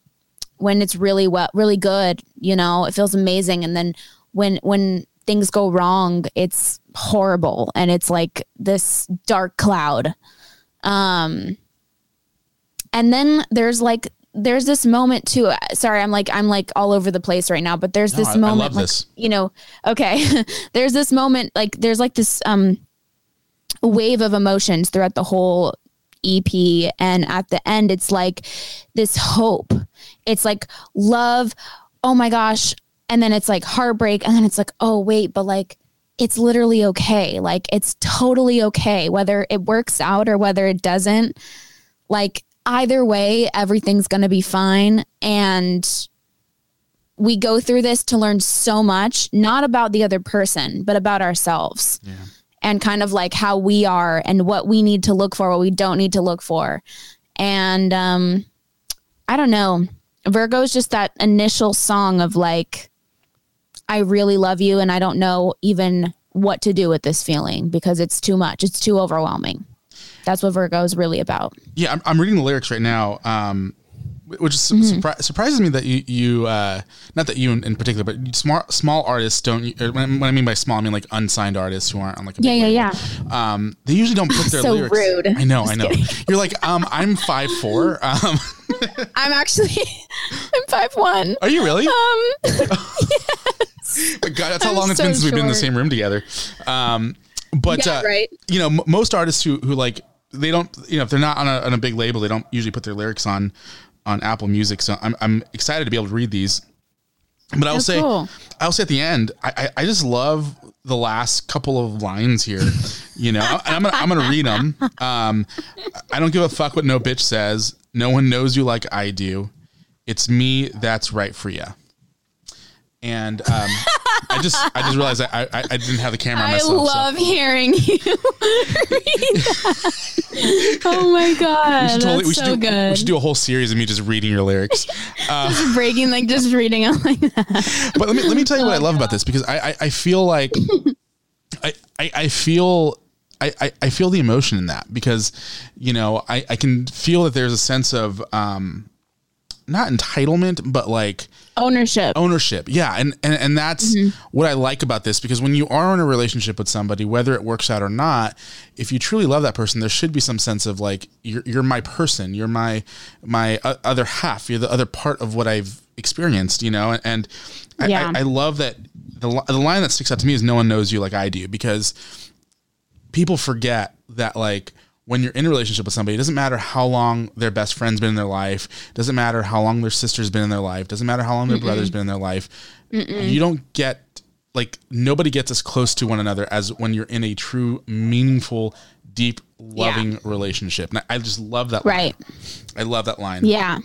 [0.59, 3.65] when it's really well really good, you know, it feels amazing.
[3.65, 3.95] And then
[4.33, 10.15] when when things go wrong, it's horrible and it's like this dark cloud.
[10.83, 11.57] Um
[12.93, 15.51] and then there's like there's this moment too.
[15.75, 18.29] Sorry, I'm like I'm like all over the place right now, but there's No, this
[18.29, 19.07] I- I moment love like this.
[19.17, 19.53] you know,
[19.87, 20.25] okay.
[20.73, 22.79] there's this moment like there's like this um
[23.83, 25.75] wave of emotions throughout the whole
[26.25, 28.47] EP and at the end it's like
[28.95, 29.73] this hope.
[30.27, 31.55] It's like love,
[32.03, 32.75] oh my gosh,
[33.09, 35.79] and then it's like heartbreak and then it's like oh wait, but like
[36.19, 37.41] it's literally okay.
[37.41, 41.39] Like it's totally okay whether it works out or whether it doesn't.
[42.09, 46.09] Like either way everything's going to be fine and
[47.17, 51.23] we go through this to learn so much, not about the other person, but about
[51.23, 52.01] ourselves
[52.63, 55.61] and kind of like how we are and what we need to look for, what
[55.61, 56.83] we don't need to look for.
[57.37, 58.45] And um,
[59.29, 59.87] I don't know.
[60.27, 62.91] Virgo is just that initial song of like,
[63.89, 67.69] I really love you and I don't know even what to do with this feeling
[67.69, 68.65] because it's too much.
[68.65, 69.65] It's too overwhelming.
[70.25, 71.55] That's what Virgo is really about.
[71.75, 73.75] Yeah, I'm, I'm reading the lyrics right now, um,
[74.27, 74.99] which is Mm-hmm.
[75.01, 76.81] surpri- surprises me that you, you uh,
[77.15, 79.81] not that you in, in particular, but small small artists don't.
[79.81, 82.27] or When, when I mean by small, I mean like unsigned artists who aren't on
[82.27, 82.99] like a Yeah, yeah, label.
[83.31, 83.53] yeah.
[83.55, 84.97] Um, they usually don't put their So lyrics.
[84.97, 85.27] rude.
[85.29, 85.89] I know, I know.
[85.89, 86.05] kidding.
[86.29, 87.99] You're like, um, I'm five four.
[88.05, 88.39] Um,
[89.15, 89.71] I'm actually
[90.55, 91.37] I'm five one.
[91.43, 91.87] are you really?
[91.87, 92.79] Um,
[94.23, 95.89] My God, that's how I'm long it's been since we've been in the same room
[95.89, 96.25] together.
[96.67, 97.15] Um,
[97.53, 98.29] but Yeah, uh, right.
[98.49, 100.01] you know, m- most artists who who like
[100.33, 102.45] they don't, you know, if they're not on a, on a big label, they don't
[102.51, 103.53] usually put their lyrics on
[104.07, 104.81] on Apple Music.
[104.81, 106.63] So I'm I'm excited to be able to read these.
[107.51, 108.29] But I'll say, cool.
[108.61, 112.45] I'll say at the end, I, I I just love the last couple of lines
[112.45, 112.63] here.
[113.17, 114.77] You know, I'm gonna I'm gonna read them.
[114.99, 115.47] Um,
[116.13, 117.75] I don't give a fuck what no bitch says.
[117.95, 119.51] No one knows you like I do.
[120.07, 121.65] It's me that's right for you.
[123.03, 123.71] And um,
[124.39, 126.71] I just I just realized I, I I didn't have the camera on I myself.
[126.79, 127.99] so- love hearing you
[128.91, 130.81] read that.
[130.85, 132.91] Oh my god, we should totally that's we should so do good.
[132.91, 134.87] we should do a whole series of me just reading your lyrics.
[135.29, 137.91] Uh, just breaking, like just reading it like that.
[137.99, 139.59] but let me let me tell you what Oh I love about this because I
[139.71, 140.53] I, I feel like
[141.65, 143.01] I, I I feel
[143.41, 145.33] I, I I feel the emotion in that because
[145.77, 148.89] you know I I can feel that there's a sense of um
[149.67, 151.27] not entitlement but like
[151.59, 152.13] Ownership.
[152.17, 154.11] ownership yeah and and, and that's Mm-hmm.
[154.31, 157.33] what i like about this because when you are in a relationship with somebody whether
[157.35, 158.37] it works out or not
[158.77, 161.63] if you truly love that person there should be some sense of like you're, you're
[161.63, 162.83] my person you're my
[163.25, 167.01] my uh, other half you're the other part of what i've experienced you know and,
[167.05, 167.29] and
[167.79, 168.13] I, Yeah.
[168.15, 170.69] I, I love that the, the line that sticks out to me is no one
[170.69, 171.95] knows you like i do because
[173.13, 174.73] people forget that like
[175.07, 178.01] when you're in a relationship with somebody, it doesn't matter how long their best friend's
[178.01, 181.07] been in their life, doesn't matter how long their sister's been in their life, doesn't
[181.07, 182.49] matter how long their brother's been in their life.
[182.91, 184.23] You don't get
[184.55, 188.75] like nobody gets as close to one another as when you're in a true, meaningful,
[189.13, 190.91] deep, loving relationship.
[190.91, 191.97] And I just love that line.
[191.97, 192.15] Right.
[192.77, 193.45] I love that line.
[193.45, 193.79] Yeah.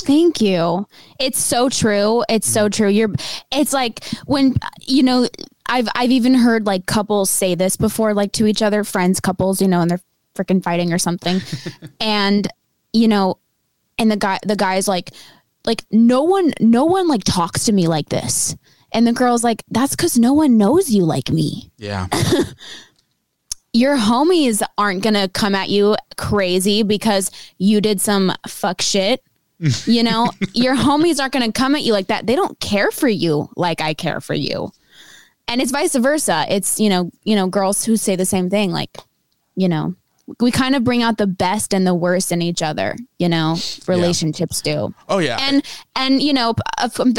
[0.00, 0.86] Thank you.
[1.18, 2.24] It's so true.
[2.28, 2.70] It's so mm-hmm.
[2.70, 2.88] true.
[2.88, 3.14] You're
[3.52, 5.28] it's like when you know
[5.66, 9.62] I've I've even heard like couples say this before like to each other, friends, couples,
[9.62, 10.00] you know, and they're
[10.34, 11.40] freaking fighting or something.
[12.00, 12.46] and
[12.92, 13.38] you know,
[13.98, 15.10] and the guy the guy's like
[15.64, 18.56] like no one no one like talks to me like this.
[18.92, 22.08] And the girl's like that's cuz no one knows you like me Yeah.
[23.72, 29.22] your homies aren't gonna come at you crazy because you did some fuck shit.
[29.84, 32.26] You know, your homies aren't gonna come at you like that.
[32.26, 34.72] They don't care for you like I care for you.
[35.46, 36.46] And it's vice versa.
[36.48, 38.96] It's, you know, you know, girls who say the same thing, like,
[39.56, 39.96] you know,
[40.38, 43.56] we kind of bring out the best and the worst in each other, you know,
[43.86, 44.94] relationships do.
[45.08, 45.38] Oh yeah.
[45.40, 45.64] And
[45.96, 46.54] and you know,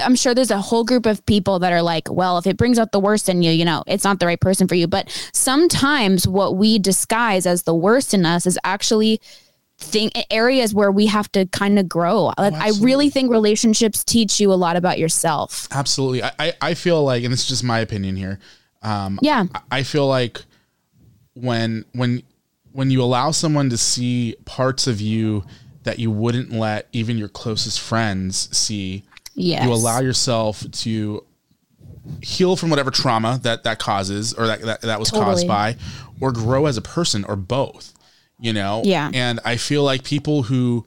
[0.03, 2.79] I'm sure there's a whole group of people that are like, well, if it brings
[2.79, 4.87] out the worst in you, you know, it's not the right person for you.
[4.87, 9.19] But sometimes what we disguise as the worst in us is actually
[9.77, 12.31] thing areas where we have to kind of grow.
[12.37, 15.67] Like I really think relationships teach you a lot about yourself.
[15.71, 16.23] Absolutely.
[16.23, 18.39] I, I, I feel like, and this is just my opinion here.
[18.83, 19.45] Um, Yeah.
[19.53, 20.43] I, I feel like
[21.33, 22.23] when when
[22.73, 25.43] when you allow someone to see parts of you
[25.83, 29.03] that you wouldn't let even your closest friends see,
[29.33, 29.63] Yes.
[29.65, 31.25] you allow yourself to
[32.21, 35.77] heal from whatever trauma that that causes or that that, that was caused by,
[36.19, 37.93] or grow as a person, or both.
[38.39, 38.81] You know.
[38.83, 39.09] Yeah.
[39.13, 40.85] And I feel like people who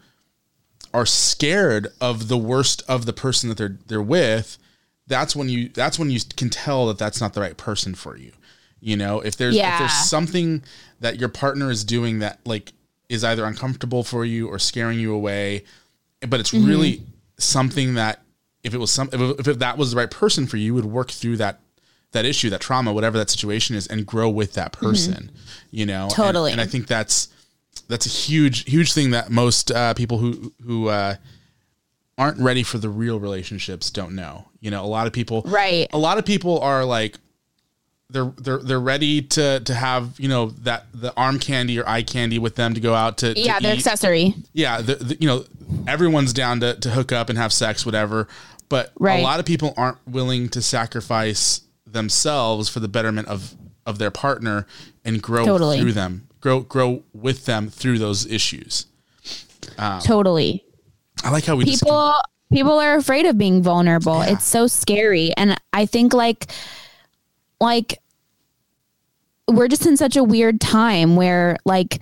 [0.92, 4.58] are scared of the worst of the person that they're they're with
[5.06, 8.16] that's when you that's when you can tell that that's not the right person for
[8.16, 8.32] you
[8.84, 10.62] you know if there's if there's something
[11.00, 12.72] that your partner is doing that like
[13.08, 15.64] is either uncomfortable for you or scaring you away
[16.28, 16.66] but it's Mhm.
[16.66, 17.02] really
[17.38, 18.22] something that
[18.62, 20.84] if it was some if, if that was the right person for you, you would
[20.84, 21.60] work through that
[22.12, 25.30] that issue that trauma whatever that situation is and grow with that person
[25.70, 26.22] you know And- Mm-hmm.
[26.22, 26.52] Totally.
[26.52, 27.28] and, i think that's
[27.88, 31.16] that's a huge huge thing that most uh, people who who uh,
[32.16, 34.46] aren't ready for the real relationships don't know.
[34.60, 35.88] You know, a lot of people Right.
[35.92, 37.18] A lot of people are like
[38.10, 42.02] they're they're they're ready to to have, you know, that the arm candy or eye
[42.02, 43.66] candy with them to go out to, to yeah, eat.
[43.66, 44.34] accessory.
[44.52, 45.44] Yeah, the, the, you know,
[45.86, 48.28] everyone's down to to hook up and have sex whatever,
[48.68, 49.20] but Right.
[49.20, 53.54] a lot of people aren't willing to sacrifice themselves for the betterment of
[53.86, 54.66] of their partner
[55.04, 55.80] and grow Totally.
[55.80, 56.28] through them.
[56.40, 58.86] Grow grow with them through those issues.
[59.78, 60.64] Um, Totally.
[61.22, 62.14] I like how we just people
[62.52, 64.20] people are afraid of being vulnerable.
[64.20, 65.32] It's so scary.
[65.36, 66.50] And I think like
[67.60, 67.98] like
[69.48, 72.00] we're just in such a weird time where like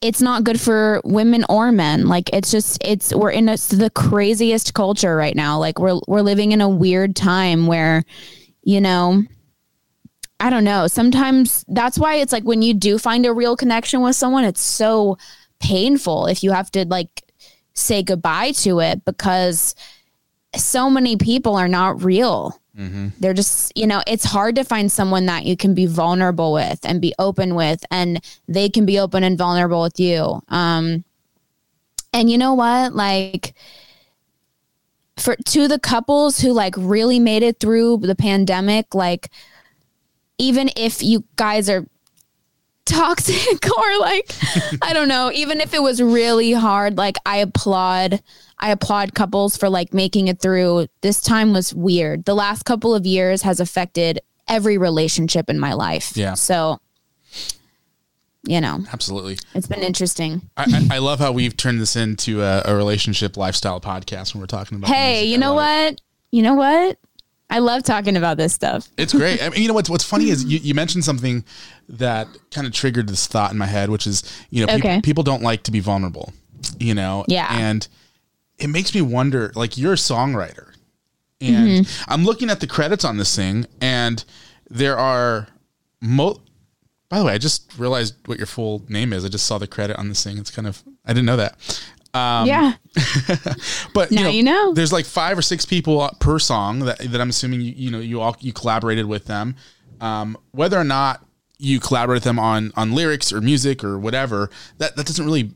[0.00, 2.08] it's not good for women or men.
[2.08, 5.58] Like it's just it's we're in a, the craziest culture right now.
[5.58, 8.04] Like we're we're living in a weird time where
[8.62, 9.22] you know
[10.40, 10.88] I don't know.
[10.88, 14.60] Sometimes that's why it's like when you do find a real connection with someone, it's
[14.60, 15.16] so
[15.60, 17.22] painful if you have to like
[17.74, 19.76] say goodbye to it because
[20.56, 22.58] so many people are not real.
[23.20, 26.80] They're just, you know, it's hard to find someone that you can be vulnerable with
[26.84, 30.42] and be open with, and they can be open and vulnerable with you.
[30.48, 31.04] Um,
[32.14, 32.94] and you know what?
[32.94, 33.54] Like,
[35.18, 39.28] for to the couples who like really made it through the pandemic, like,
[40.38, 41.86] even if you guys are
[42.84, 44.34] toxic or like
[44.82, 48.22] I don't know, even if it was really hard, like I applaud
[48.58, 50.86] I applaud couples for like making it through.
[51.00, 52.24] This time was weird.
[52.24, 56.16] The last couple of years has affected every relationship in my life.
[56.16, 56.34] Yeah.
[56.34, 56.80] So
[58.44, 59.38] you know, absolutely.
[59.54, 60.50] it's been interesting.
[60.56, 64.40] I, I, I love how we've turned this into a, a relationship lifestyle podcast when
[64.40, 64.90] we're talking about.
[64.90, 65.28] Hey, music.
[65.30, 65.90] you know love it.
[65.92, 66.00] what?
[66.32, 66.98] You know what?
[67.52, 68.88] I love talking about this stuff.
[68.96, 69.42] It's great.
[69.42, 71.44] I mean, you know what's what's funny is you, you mentioned something
[71.88, 75.00] that kind of triggered this thought in my head, which is you know Okay.
[75.02, 76.32] people don't like to be vulnerable,
[76.78, 77.24] you know.
[77.28, 77.46] Yeah.
[77.50, 77.86] And
[78.58, 79.52] it makes me wonder.
[79.54, 80.72] Like you're a songwriter,
[81.40, 82.10] and Mm-hmm.
[82.12, 84.24] I'm looking at the credits on this thing, and
[84.70, 85.48] there are
[86.00, 86.40] mo.
[87.08, 89.22] By the way, I just realized what your full name is.
[89.22, 90.38] I just saw the credit on this thing.
[90.38, 91.58] It's kind of I didn't know that.
[92.14, 92.74] Um, yeah.
[93.94, 94.74] but Now you know.
[94.74, 98.00] there's like five or six people per song that, that I'm assuming you, you know
[98.00, 99.56] you all you collaborated with them.
[100.00, 101.24] Um, whether or not
[101.58, 105.52] you collaborate with them on on lyrics or music or whatever, that that doesn't really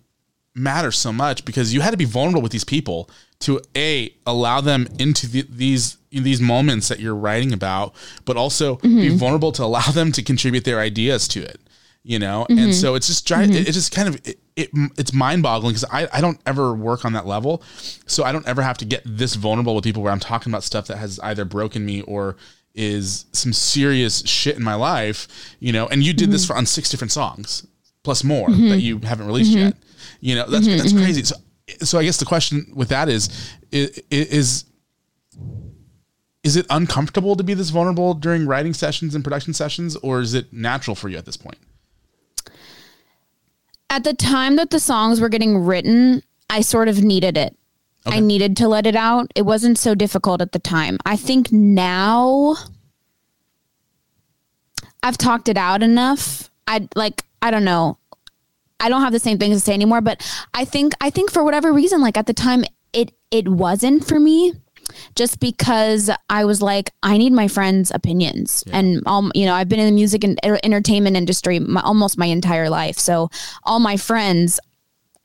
[0.55, 4.63] matter so much because you had to be vulnerable with these people to a allow
[4.63, 9.17] them into the, these these moments that you're writing about, but also be Mhm.
[9.19, 11.61] vulnerable to allow them to contribute their ideas to it.
[12.09, 12.63] You know, Mhm.
[12.63, 13.51] and so it's just Mhm.
[13.53, 16.73] it, it's just kind of it, it it's mind boggling because I, I don't ever
[16.73, 17.65] work on that level,
[18.07, 20.63] so I don't ever have to get this vulnerable with people where I'm talking about
[20.63, 22.37] stuff that has either broken me or
[22.77, 25.27] is some serious shit in my life,
[25.59, 25.89] you know.
[25.89, 26.47] And you did this Mhm.
[26.49, 27.67] for on six different songs
[28.05, 28.69] plus more Mhm.
[28.69, 29.57] that you haven't released Mhm.
[29.57, 29.77] yet.
[30.21, 31.25] You know, that's Mhm, that's crazy.
[31.25, 31.35] So,
[31.83, 33.29] so I guess the question with that is,
[33.73, 34.65] is
[36.45, 40.33] is it uncomfortable to be this vulnerable during writing sessions and production sessions, or is
[40.35, 41.59] it natural for you at this point?
[43.89, 47.57] At the time that the songs were getting written, I sort of needed it.
[48.09, 49.33] I needed to let it out.
[49.35, 50.99] It wasn't so difficult at the time.
[51.05, 52.55] I think now
[55.03, 56.51] I've talked it out enough.
[56.69, 57.99] I like I don't know.
[58.79, 60.21] I don't have the same things to say anymore, but
[60.55, 64.21] I think I think for whatever reason like at the time it it wasn't for
[64.21, 64.55] me.
[65.15, 68.65] Just because I was like, I need my friends' opinions.
[68.73, 72.19] And, um, you know, I've been in the music and er- entertainment industry my, almost
[72.19, 72.99] my entire life.
[72.99, 73.31] So
[73.65, 74.61] all my friends,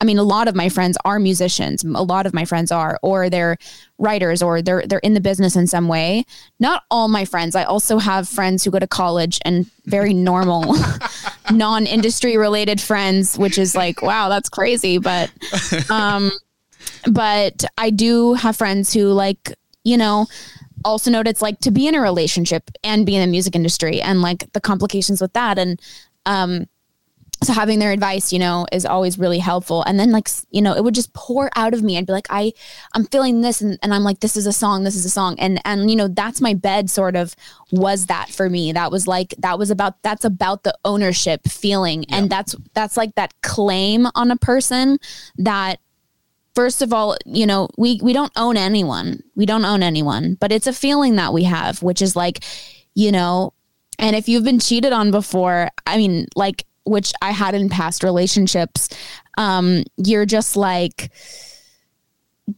[0.02, 1.84] I mean, a lot of my friends are musicians.
[1.84, 3.56] A lot of my friends are, or they're
[3.98, 6.24] writers, or they're they're in the business in some way.
[6.58, 7.54] Not all my friends.
[7.54, 10.74] I also have friends who go to college and very normal,
[11.52, 14.98] non-industry related friends, which is like, wow, that's crazy.
[14.98, 15.30] But,
[15.88, 16.32] um,
[17.10, 20.26] but I do have friends who like, you know,
[20.84, 23.54] also know what it's like to be in a relationship and be in the music
[23.54, 25.58] industry and like the complications with that.
[25.58, 25.80] And,
[26.26, 26.66] um,
[27.42, 29.82] so having their advice, you know, is always really helpful.
[29.82, 31.98] And then like, you know, it would just pour out of me.
[31.98, 32.52] I'd be like, I,
[32.94, 33.60] I'm feeling this.
[33.60, 35.34] And, and I'm like, this is a song, this is a song.
[35.40, 37.34] And, and, you know, that's my bed sort of
[37.72, 38.70] was that for me.
[38.70, 42.04] That was like, that was about, that's about the ownership feeling.
[42.10, 44.98] And that's, that's like that claim on a person
[45.36, 45.80] that
[46.54, 49.22] first of all, you know, we we don't own anyone.
[49.34, 52.44] We don't own anyone, but it's a feeling that we have, which is like,
[52.94, 53.52] you know,
[53.98, 58.02] and if you've been cheated on before, I mean, like which I had in past
[58.02, 58.88] relationships,
[59.38, 61.10] um, you're just like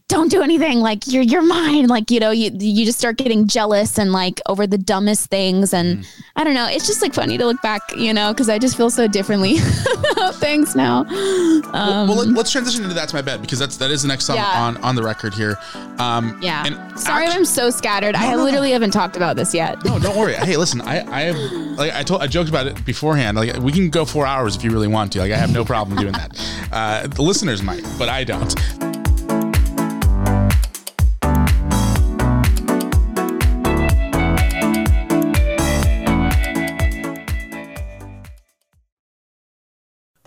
[0.07, 3.47] don't do anything like you're you're mine like you know you you just start getting
[3.47, 7.37] jealous and like over the dumbest things and I don't know it's just like funny
[7.37, 9.57] to look back you know because I just feel so differently
[10.11, 11.01] about things now
[11.73, 14.25] um, well, let, us transition into that's my bed because that's that is the next
[14.25, 14.63] song Yeah.
[14.63, 15.57] on on the record here.
[15.97, 16.65] Um, Yeah.
[16.65, 18.15] and Sorry, I'm so scattered.
[18.15, 18.43] I no, no.
[18.43, 19.83] literally haven't talked about this yet.
[19.83, 20.33] No, don't worry.
[20.33, 21.37] Hey, listen, I, I have
[21.77, 23.35] like I told I joked about it beforehand.
[23.37, 25.19] Like we can go four hours if you really want to.
[25.19, 26.31] Like I have no problem doing that.
[26.71, 28.53] Uh, the listeners might, but I don't.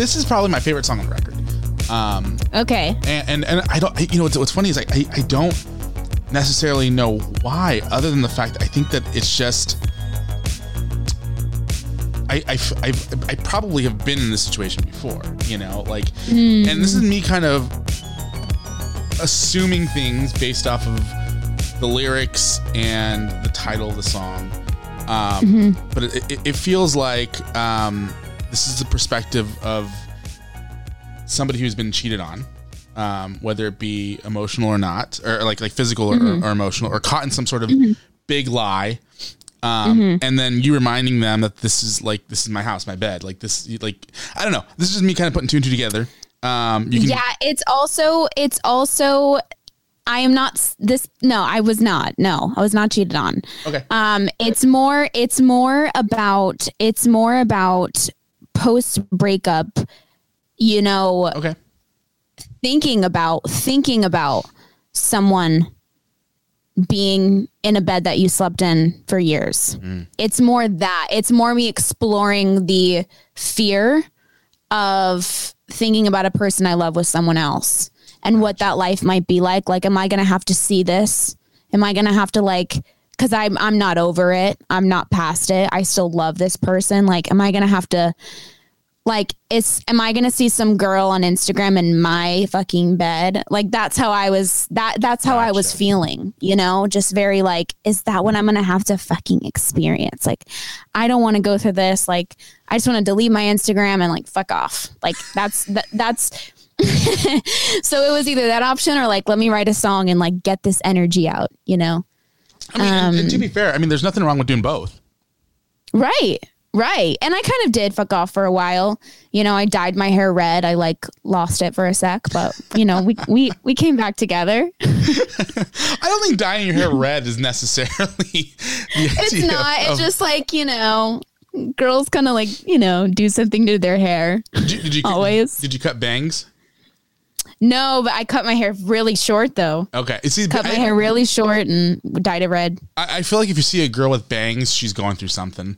[0.00, 1.90] This is probably my favorite song on the record.
[1.90, 2.96] Um, Okay.
[3.06, 3.94] and, and and I don't.
[4.12, 5.54] You know what's, what's funny is like I, I don't
[6.32, 9.76] necessarily know why, other than the fact that I think that it's just.
[12.30, 16.80] I, I, I've- I probably have been in this situation before, you know, like, and
[16.80, 17.68] this is me kind of
[19.20, 24.50] assuming things based off of the lyrics and the title of the song.
[25.08, 28.08] Um, But it, it, it feels like um,
[28.50, 29.90] this is the perspective of
[31.26, 32.44] somebody who's been cheated on,
[32.96, 37.00] um, whether it be emotional or not, or like like physical or, or emotional, or
[37.00, 37.70] caught in some sort of
[38.26, 38.98] big lie.
[39.62, 42.96] Um, and then you reminding them that this is like this is my house, my
[42.96, 44.64] bed, like this, like I don't know.
[44.78, 46.08] This is just me kind of putting two and two together.
[46.42, 49.38] Um, you can, yeah, it's also it's also
[50.06, 52.14] I am not this no, I was not.
[52.18, 53.42] No, I was not cheated on.
[53.66, 53.84] Okay.
[53.90, 58.08] Um it's more it's more about it's more about
[58.60, 59.66] post breakup,
[60.58, 61.54] you know, Okay.
[62.62, 64.44] thinking about thinking about
[64.92, 65.66] someone
[66.88, 69.76] being in a bed that you slept in for years.
[69.82, 70.06] Mm.
[70.18, 71.08] It's more that.
[71.10, 73.04] It's more me exploring the
[73.34, 74.04] fear
[74.70, 77.90] of thinking about a person I love with someone else
[78.22, 79.68] and what that life might be like.
[79.68, 81.36] Like, am I going to have to see this?
[81.72, 82.74] Am I going to have to like,
[83.20, 84.58] cause I'm, I'm not over it.
[84.70, 85.68] I'm not past it.
[85.72, 87.04] I still love this person.
[87.04, 88.14] Like, am I going to have to
[89.06, 93.42] like is am i gonna see some girl on instagram in my fucking bed?
[93.48, 96.86] Like that's how i was that that's how i was feeling you know?
[96.86, 100.26] Just very like is that what i'm gonna have to fucking experience?
[100.26, 100.44] Like
[100.94, 102.08] i don't want to go through this.
[102.08, 102.36] Like
[102.68, 104.88] i just want to delete my instagram and like fuck off.
[105.02, 106.52] Like that's that, that's
[107.82, 110.42] so it was either that option or like let me write a song and like
[110.42, 112.04] get this energy out you know
[112.74, 114.62] I mean, and- and to Um, be fair, I mean, there's nothing wrong with doing
[114.62, 115.00] both.
[115.92, 116.38] Right.
[116.72, 117.16] Right.
[117.20, 119.00] And I kind of did fuck off for a while.
[119.32, 120.64] You know, I dyed my hair red.
[120.64, 124.14] I like lost it for a sec, but you know, we we we came back
[124.14, 124.70] together.
[124.80, 127.90] I don't think dyeing your hair red is necessarily.
[128.06, 128.54] the
[128.94, 129.76] It's not.
[129.80, 131.20] It's just like, you know,
[131.76, 134.40] girls kind of like, you know, do something to their hair.
[134.52, 135.56] Did you, did you Always.
[135.58, 136.46] Did you cut bangs?
[137.60, 139.86] No, but I cut my hair really short though.
[139.92, 140.18] Okay.
[140.24, 142.78] See, Cut my I, hair really short and dyed it red.
[142.96, 145.76] I I feel like if you see a girl with bangs, she's going through something.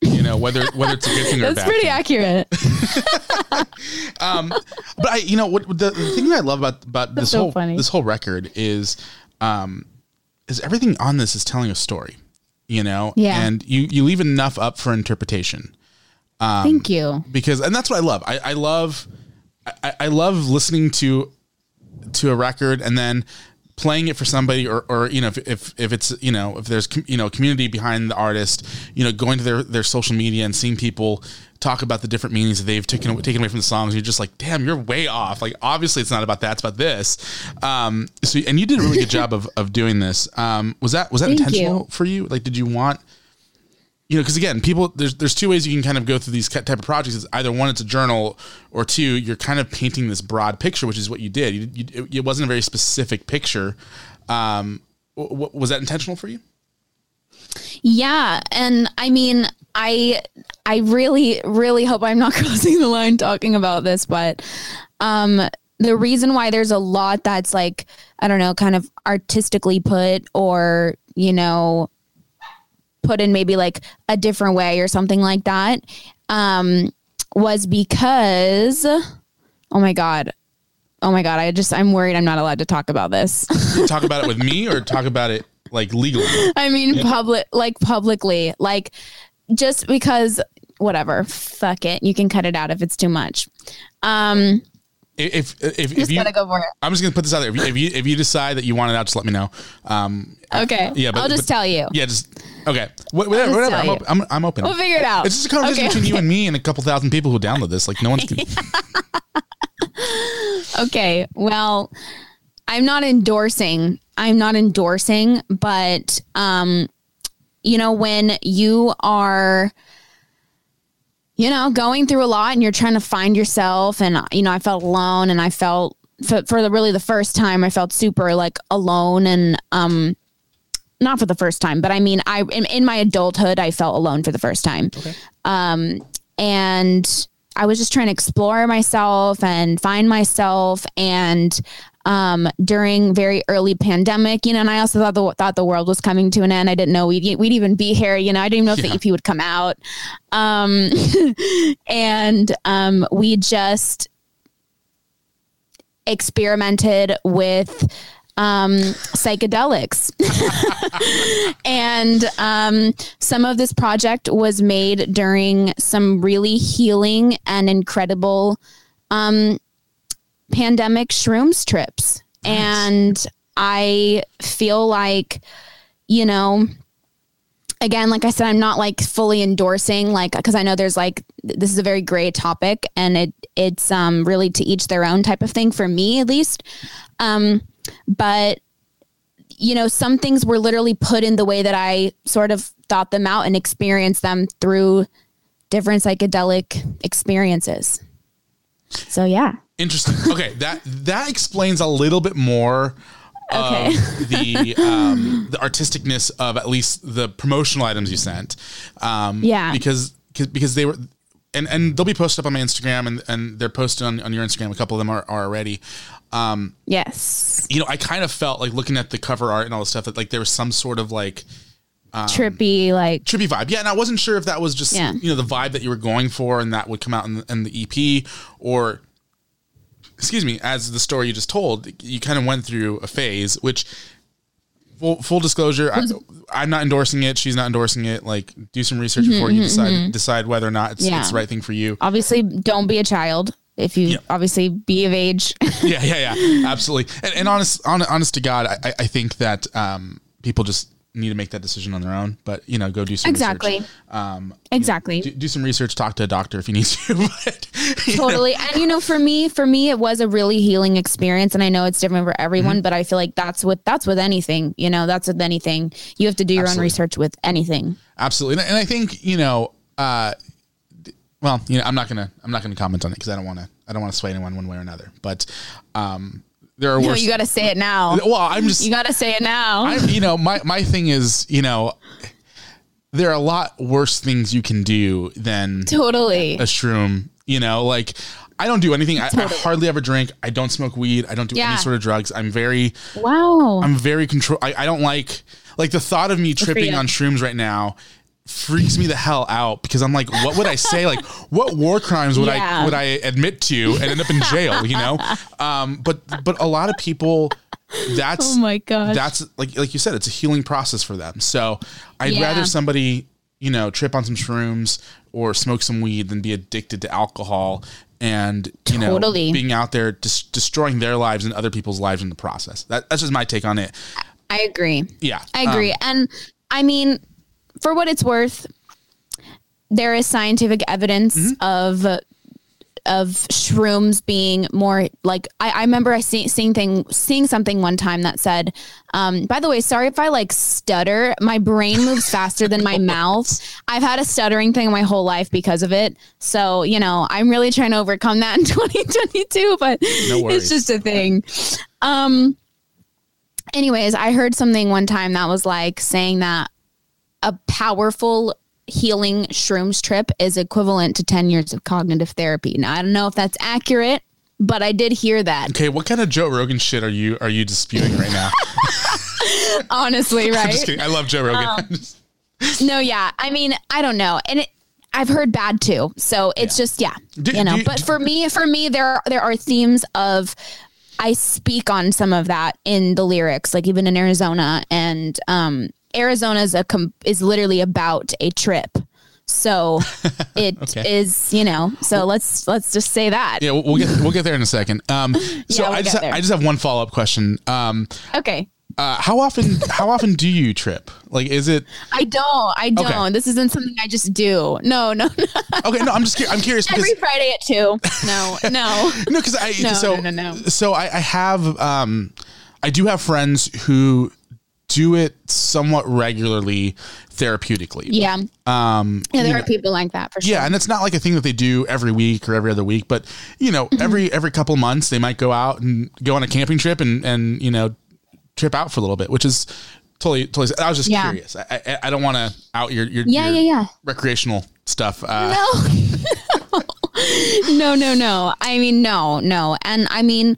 [0.00, 1.90] You know, whether whether it's a good thing or That's pretty thing.
[1.90, 2.48] accurate.
[4.20, 4.48] Um,
[4.96, 7.38] but I, you know, what the, the thing that I love about about this so
[7.42, 7.76] whole funny.
[7.76, 8.96] this whole record is,
[9.40, 9.84] um,
[10.48, 12.16] is everything on this is telling a story.
[12.66, 13.40] You know, Yeah.
[13.46, 15.74] and you you leave enough up for interpretation.
[16.40, 17.24] Um, Thank you.
[17.30, 18.22] because and that's what I love.
[18.26, 19.06] I, I love
[19.82, 21.32] I, I love listening to
[22.14, 23.24] to a record and then
[23.76, 26.66] playing it for somebody or, or you know if, if if it's you know if
[26.66, 30.44] there's you know community behind the artist you know going to their their social media
[30.44, 31.22] and seeing people
[31.60, 34.20] talk about the different meanings that they've taken taken away from the songs you're just
[34.20, 35.40] like damn you're way off.
[35.42, 37.16] Like obviously it's not about that it's about this.
[37.62, 40.28] Um so and you did a really good job of of doing this.
[40.36, 41.86] Um was that was that Thank intentional you.
[41.90, 42.26] for you?
[42.26, 43.00] Like did you want
[44.08, 46.32] you know, because again, people there's there's two ways you can kind of go through
[46.32, 47.26] these type of projects.
[47.32, 48.38] Either one, it's a journal,
[48.70, 51.54] or two, you're kind of painting this broad picture, which is what you did.
[51.54, 53.76] You, you, it wasn't a very specific picture.
[54.28, 54.80] Um,
[55.14, 56.40] w- w- was that intentional for you?
[57.82, 60.22] Yeah, and I mean, I
[60.64, 64.42] I really really hope I'm not crossing the line talking about this, but
[65.00, 65.40] um
[65.80, 67.84] the reason why there's a lot that's like
[68.18, 71.90] I don't know, kind of artistically put or, you know,
[73.08, 75.80] put in maybe like a different way or something like that
[76.28, 76.92] um
[77.34, 80.32] was because oh my god.
[81.00, 83.46] Oh my god, I just I'm worried I'm not allowed to talk about this.
[83.86, 86.26] talk about it with me, or talk about it like legally.
[86.56, 88.90] I mean, public, like publicly, like
[89.54, 90.40] just because,
[90.78, 92.02] whatever, fuck it.
[92.02, 93.48] You can cut it out if it's too much.
[94.02, 94.62] Um,
[95.18, 96.64] If if if, if just you, gotta go for it.
[96.80, 97.50] I'm just gonna put this out there.
[97.50, 99.32] If you if you, if you decide that you want it out, just let me
[99.32, 99.50] know.
[99.84, 100.92] Um, Okay.
[100.94, 101.88] yeah, but I'll just but- tell you.
[101.92, 102.88] Yeah, just okay.
[103.10, 103.76] Wh- Whatever, whatever.
[103.76, 103.92] I'm, you.
[103.92, 104.64] op- I'm I'm open.
[104.64, 105.26] We'll figure it out.
[105.26, 107.38] It's just a conversation Okay, between you and me and a couple thousand people who
[107.40, 107.88] download this.
[107.88, 108.44] Like no one's gonna.
[110.78, 111.26] Okay.
[111.34, 111.90] Well,
[112.68, 113.98] I'm not endorsing.
[114.16, 116.88] I'm not endorsing, but um,
[117.62, 119.72] you know, when you are
[121.38, 124.52] you know, going through a lot and you're trying to find yourself and you know,
[124.52, 127.92] I felt alone and I felt for, for the really the first time I felt
[127.92, 130.16] super like alone and um
[131.00, 133.94] not for the first time, but I mean, I in, in my adulthood, I felt
[133.94, 134.90] alone for the first time.
[135.44, 136.04] Um,
[136.38, 140.84] and I was just trying to explore myself and find myself.
[140.96, 141.58] And
[142.04, 145.88] um, during very early pandemic, you know, and I also thought the thought the world
[145.88, 146.70] was coming to an end.
[146.70, 148.16] I didn't know we'd we'd even be here.
[148.16, 149.76] You know, I didn't even know if the EP would come out.
[150.32, 150.90] Um,
[151.86, 154.08] and um, we just
[156.06, 157.92] experimented with
[158.38, 158.76] um,
[159.14, 160.12] psychedelics.
[161.64, 168.58] and um, some of this project was made during some really healing and incredible
[169.10, 169.58] um,
[170.52, 172.22] pandemic shrooms trips.
[172.44, 173.26] And
[173.56, 175.40] I feel like,
[176.06, 176.66] you know,
[177.80, 181.24] again, like I said, I'm not like fully endorsing, like, because I know there's like
[181.42, 185.22] this is a very gray topic, and it it's um really to each their own
[185.22, 186.62] type of thing for me at least.
[187.18, 187.62] Um,
[188.06, 188.60] but
[189.50, 193.10] you know, some things were literally put in the way that I sort of thought
[193.10, 195.06] them out and experienced them through
[195.68, 198.00] different psychedelic experiences.
[198.90, 199.56] So yeah.
[199.78, 200.14] Interesting.
[200.32, 202.94] Okay, that that explains a little bit more
[203.52, 203.86] Okay.
[203.96, 208.56] of the um, the artisticness of at least the promotional items you sent.
[209.00, 209.72] Um, Yeah.
[209.72, 210.96] because cause, because they were.
[211.54, 214.34] And, and they'll be posted up on my Instagram and, and they're posted on, on
[214.34, 214.70] your Instagram.
[214.70, 215.80] A couple of them are, are already.
[216.30, 217.66] Um, Yes.
[217.70, 219.86] you know, I kind of felt like looking at the cover art and all the
[219.86, 221.44] stuff that like there was some sort of like
[222.12, 223.70] um, Trippy, like trippy vibe.
[223.70, 225.12] Yeah, and I wasn't sure if that was just Yeah.
[225.12, 227.42] you know the vibe that you were going for, and that would come out in,
[227.48, 228.24] in the EP,
[228.58, 229.00] or
[230.18, 233.54] excuse me, as the story you just told, you kind of went through a phase,
[233.62, 233.84] which
[234.98, 236.02] full full disclosure, I,
[236.52, 237.38] I'm not endorsing it.
[237.38, 238.24] She's not endorsing it.
[238.24, 240.12] Like, do some research Mhm, before you mhm, decide mhm.
[240.12, 241.20] decide whether or not it's, Yeah.
[241.20, 241.96] it's the right thing for you.
[242.00, 243.54] Obviously, don't be a child.
[243.76, 245.54] If you obviously be of age.
[245.84, 247.14] yeah, yeah, yeah, absolutely.
[247.22, 250.88] And, and honest, hon, honest to God, I, I- I think that um, people just
[251.20, 252.38] need to make that decision on their own.
[252.44, 253.72] But you know, go do some Exactly.
[253.80, 253.90] research.
[254.10, 255.20] Um, exactly.
[255.20, 255.94] do, do some research.
[255.94, 257.14] Talk to a doctor if you need to.
[257.44, 257.68] but,
[258.06, 258.28] you know.
[258.28, 261.62] totally and you know for me for me it was a really healing experience and
[261.62, 262.82] i know it's different for everyone Mm-hmm.
[262.82, 266.26] but i feel like that's what that's with anything you know that's with anything you
[266.26, 266.80] have to do your Absolutely.
[266.80, 269.72] own research with anything Absolutely, and I think you know.
[269.96, 270.32] Uh,
[271.40, 273.44] well, you know, I'm not gonna I'm not gonna comment on it because I don't
[273.44, 275.12] want to I don't want to sway anyone one way or another.
[275.22, 275.46] But
[275.94, 276.42] um,
[276.78, 277.22] there are no worse.
[277.22, 280.20] you gotta say it now Well, I'm just you gotta say it now I, you
[280.20, 281.94] know, my my thing is, you know,
[283.12, 286.54] there are a lot worse things you can do than Totally.
[286.54, 287.28] a shroom.
[287.46, 288.12] You know, like
[288.58, 289.18] I don't do anything.
[289.20, 290.32] I, I hardly ever drink.
[290.42, 291.24] I don't smoke weed.
[291.28, 291.68] I don't do Yeah.
[291.70, 292.30] any sort of drugs.
[292.34, 294.58] I'm very, wow I'm very control.
[294.60, 295.42] I, I don't like
[295.78, 297.96] like the thought of me tripping on shrooms right now
[298.48, 301.06] freaks me the hell out because I'm like, what would I say?
[301.06, 304.84] Like, what war crimes would I would I admit to and end up in jail?
[304.86, 305.18] You know,
[305.58, 307.50] um, but but a lot of people,
[308.16, 311.40] that's Oh my god, that's like like you said, it's a healing process for them.
[311.40, 311.78] So
[312.20, 312.42] I'd Yeah.
[312.42, 313.26] rather somebody
[313.60, 315.00] you know trip on some shrooms
[315.32, 317.82] or smoke some weed than be addicted to alcohol
[318.20, 319.52] and you know Totally.
[319.52, 322.84] being out there dis- destroying their lives and other people's lives in the process.
[322.84, 323.92] That, that's just my take on it.
[324.50, 325.92] i agree Yeah, I agree.
[325.92, 326.28] Um, and
[326.70, 327.18] I mean,
[327.80, 328.66] for what it's worth,
[329.90, 331.62] there is scientific evidence Mm-hmm.
[331.62, 332.20] of
[333.06, 337.96] of shrooms being more like I, I remember I see, seeing thing seeing something one
[337.96, 338.74] time that said,
[339.14, 341.34] um, by the way, sorry if I like stutter.
[341.40, 343.48] My brain moves faster than my mouth.
[343.86, 346.18] I've had a stuttering thing my whole life because of it.
[346.38, 350.90] So, you know, I'm really trying to overcome that in 2022, but No it's just
[350.90, 351.44] a thing.
[352.02, 352.58] Um
[353.72, 356.70] anyways, I heard something one time that was like saying that
[357.42, 358.54] a powerful
[358.86, 362.74] healing shrooms trip is equivalent to 10 years of cognitive therapy.
[362.78, 364.22] Now, I don't know if that's accurate,
[364.58, 365.70] but I did hear that.
[365.70, 368.50] Okay, what kind of Joe Rogan shit are you are you disputing right now?
[369.90, 370.70] Honestly, I'm right?
[370.70, 371.00] just kidding.
[371.00, 371.68] I love Joe Rogan.
[371.68, 372.00] Um,
[372.86, 373.30] no, yeah.
[373.38, 374.40] I mean, I don't know.
[374.48, 374.68] And it
[375.12, 376.12] I've heard bad too.
[376.16, 377.76] So it's just yeah, Do- you know.
[377.76, 380.54] do but for me, for me there are, there are themes of
[381.18, 385.90] I speak on some of that in the lyrics, like even in Arizona and um
[386.16, 388.98] Arizona is a com- is literally about a trip.
[389.46, 390.00] So
[390.56, 391.58] it is, Okay.
[391.58, 391.92] you know.
[392.02, 393.60] So let's let's just say that.
[393.62, 395.00] yeah, we'll, get we'll get there in a second.
[395.10, 395.34] Um,
[395.68, 396.32] so Yeah, we'll I just there.
[396.34, 397.58] I just have one follow up question.
[397.66, 398.68] Um, Okay.
[398.98, 401.10] uh, how often how often do you trip?
[401.30, 402.74] Like, is it I don't.
[402.76, 403.06] I don't.
[403.06, 403.30] Okay.
[403.32, 404.78] This isn't something I just do.
[404.82, 405.44] No, no, no.
[405.86, 406.04] okay?
[406.04, 407.98] No, I'm just cu- I'm curious because Every Friday at two.
[408.26, 409.12] No, no.
[409.30, 410.54] no, because I No, so no, no, no.
[410.66, 412.34] so I, I have um
[412.82, 414.30] I do have friends who
[414.88, 416.96] do it somewhat regularly
[417.30, 418.08] therapeutically.
[418.10, 418.38] Yeah.
[418.66, 420.50] Um, Yeah, there know- are people like that for sure.
[420.50, 422.84] Yeah, and it's not like a thing that they do every week or every other
[422.84, 423.24] week, but
[423.58, 424.02] you know, Mm-hmm.
[424.02, 427.24] every every couple months they might go out and go on a camping trip and
[427.24, 427.94] and you know
[428.56, 429.66] trip out for a little bit, which is
[430.18, 430.74] totally totally.
[430.82, 431.22] I was just Yeah.
[431.30, 431.54] curious.
[431.54, 433.86] I I, I don't want to out your your, Yeah, your yeah, yeah.
[434.04, 435.22] recreational stuff.
[435.22, 436.82] Uh, No.
[437.76, 438.54] no, no, no.
[438.60, 439.76] I mean, no, no.
[439.82, 440.56] And I mean,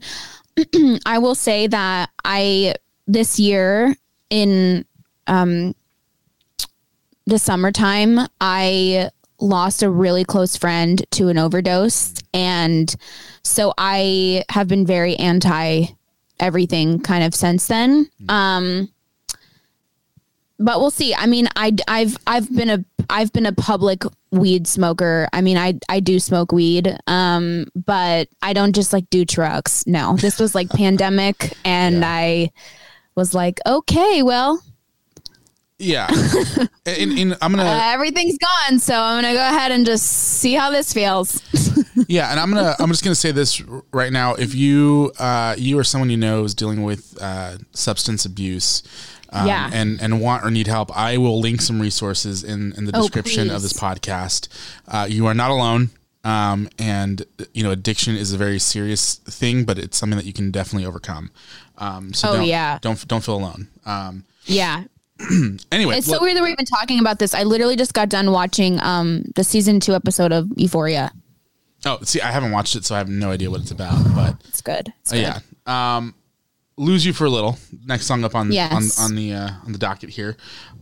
[1.05, 2.75] I will say that I
[3.07, 3.95] this year
[4.31, 4.85] in
[5.27, 5.75] um
[7.27, 12.95] the summertime, I lost a really close friend to an overdose and
[13.43, 15.85] so I have been very anti
[16.39, 18.09] everything kind of since then.
[18.27, 18.89] Um
[20.61, 21.13] but we'll see.
[21.13, 25.27] I mean, I I've I've been a I've been a public weed smoker.
[25.33, 29.85] I mean, I I do smoke weed, um, but I don't just like do trucks.
[29.87, 32.51] No, this was like pandemic, and I
[33.21, 34.61] was like, okay, well,
[35.77, 36.07] yeah,
[36.85, 40.53] and, and I'm gonna uh, everything's gone, so I'm gonna go ahead and just see
[40.53, 41.41] how this feels.
[42.07, 43.61] yeah, and I'm gonna I'm just gonna say this
[43.91, 44.35] right now.
[44.35, 48.83] If you uh, you or someone you know is dealing with uh, substance abuse.
[49.33, 49.69] Um, Yeah.
[49.71, 53.01] and and want or need help, I will link some resources in in the Oh,
[53.01, 54.49] description of this podcast.
[54.89, 55.89] Uh, you are not alone,
[56.25, 60.33] um, and you know addiction is a very serious thing, but it's something that you
[60.33, 61.31] can definitely overcome.
[61.81, 62.77] Um, so Oh, don't, yeah.
[62.81, 63.67] don't don't feel alone.
[63.85, 64.83] Um, yeah,
[65.71, 67.33] anyway, it's so weird that we're even talking about this.
[67.33, 71.11] I literally just got done watching um the season two episode of Euphoria.
[71.85, 74.35] oh, see, I haven't watched it, so I have no idea what it's about, but
[74.47, 74.93] It's good.
[75.01, 75.39] It's Uh, yeah.
[75.97, 76.13] Um,
[76.77, 77.57] lose you for a little.
[77.85, 78.99] Next song up on Yes.
[78.99, 80.35] on, on the uh, on the docket here.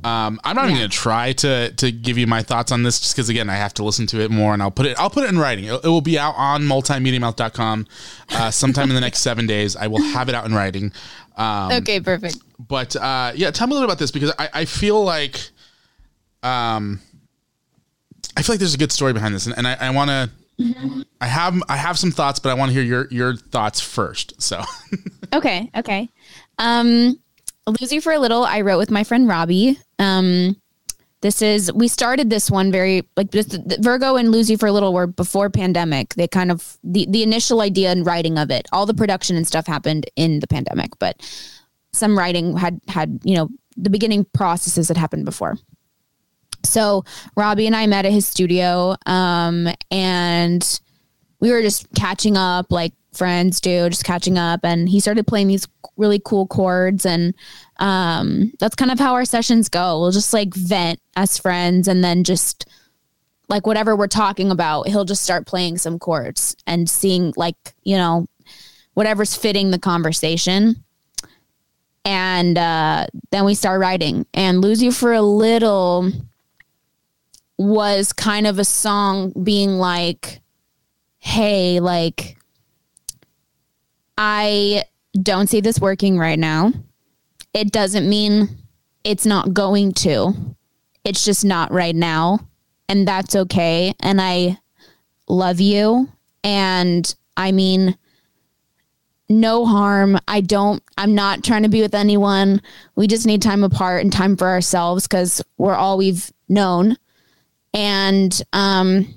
[0.03, 2.99] Um, I'm not even going to try to to give you my thoughts on this,
[2.99, 5.09] just because again I have to listen to it more, and I'll put it I'll
[5.09, 5.65] put it in writing.
[5.65, 7.87] It, it will be out on multimediamouth.com
[8.29, 9.75] uh, sometime in the next seven days.
[9.75, 10.91] I will have it out in writing.
[11.35, 12.37] Um, okay, perfect.
[12.59, 15.39] but uh, yeah, tell me a little about this because I, I feel like,
[16.43, 16.99] um,
[18.37, 20.29] I feel like there's a good story behind this, and, and I, I want to.
[21.21, 24.41] I have I have some thoughts, but I want to hear your your thoughts first.
[24.41, 24.61] So,
[25.33, 26.09] Okay, okay.
[26.57, 27.19] Um,
[27.67, 29.77] Lose You for a Little, I wrote with my friend Robbie.
[29.99, 30.59] Um,
[31.21, 34.71] this is we started this one very like the Virgo and Lose You for a
[34.71, 36.15] Little were before pandemic.
[36.15, 39.45] They kind of the the initial idea and writing of it, all the production and
[39.45, 41.17] stuff happened in the pandemic, but
[41.91, 45.57] some writing had had you know the beginning processes that happened before.
[46.63, 47.03] So
[47.35, 50.79] Robbie and I met at his studio, um, and
[51.39, 54.61] we were just catching up like friends do, just catching up.
[54.63, 57.33] And he started playing these really cool chords, and
[57.77, 59.99] um, that's kind of how our sessions go.
[59.99, 62.67] We'll just like vent as friends, and then just
[63.47, 67.97] like whatever we're talking about, he'll just start playing some chords and seeing like you
[67.97, 68.27] know
[68.93, 70.83] whatever's fitting the conversation
[72.05, 76.11] and uh, then we start writing and lose you for a little
[77.59, 80.39] was kind of a song being like
[81.17, 82.37] hey like
[84.17, 84.81] i
[85.21, 86.71] don't see this working right now
[87.53, 88.47] it doesn't mean
[89.03, 90.33] it's not going to
[91.03, 92.39] it's just not right now
[92.87, 94.57] and that's okay and i
[95.27, 96.07] love you
[96.45, 97.93] and i mean
[99.31, 100.17] no harm.
[100.27, 102.63] I don't, I'm not trying to be with anyone.
[102.95, 106.97] We just need time apart and time for ourselves because we're all we've known.
[107.73, 109.13] And, um,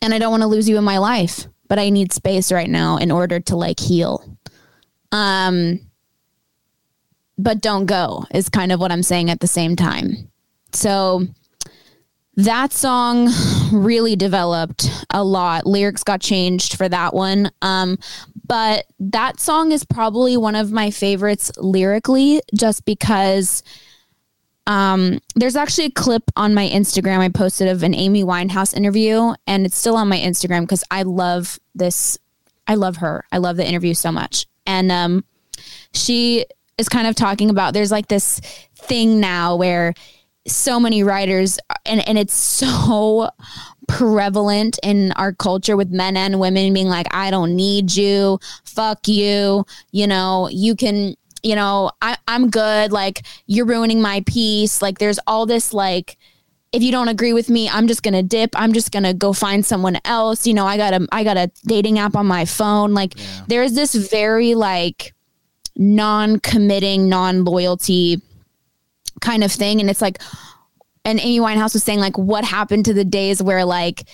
[0.00, 2.68] and I don't want to lose you in my life, but I need space right
[2.68, 4.36] now in order to like heal.
[5.12, 5.80] Um,
[7.38, 10.30] but don't go is kind of what I'm saying at the same time.
[10.72, 11.26] So
[12.36, 13.28] that song
[13.72, 15.66] really developed a lot.
[15.66, 17.50] Lyrics got changed for that one.
[17.62, 17.98] Um,
[18.46, 23.62] but that song is probably one of my favorites lyrically, just because
[24.66, 29.34] um, there's actually a clip on my Instagram I posted of an Amy Winehouse interview,
[29.46, 32.18] and it's still on my Instagram because I love this.
[32.66, 33.24] I love her.
[33.30, 34.46] I love the interview so much.
[34.66, 35.24] And um,
[35.92, 36.46] she
[36.78, 38.40] is kind of talking about there's like this
[38.74, 39.94] thing now where
[40.46, 43.30] so many writers and and it's so
[43.88, 49.08] prevalent in our culture with men and women being like I don't need you fuck
[49.08, 52.92] you you know you can you know I I'm good.
[52.92, 54.82] Like you're ruining my peace.
[54.82, 56.16] Like there's all this like
[56.72, 58.50] if you don't agree with me I'm just going to dip.
[58.54, 60.46] I'm just going to go find someone else.
[60.46, 62.94] You know I got a I got a dating app on my phone.
[62.94, 63.14] Like
[63.46, 65.12] there's this very like
[65.76, 68.22] non-committing non-loyalty
[69.20, 69.80] kind of thing.
[69.80, 70.20] And it's like,
[71.04, 74.04] and Amy Winehouse was saying, like, what happened to the days where, like,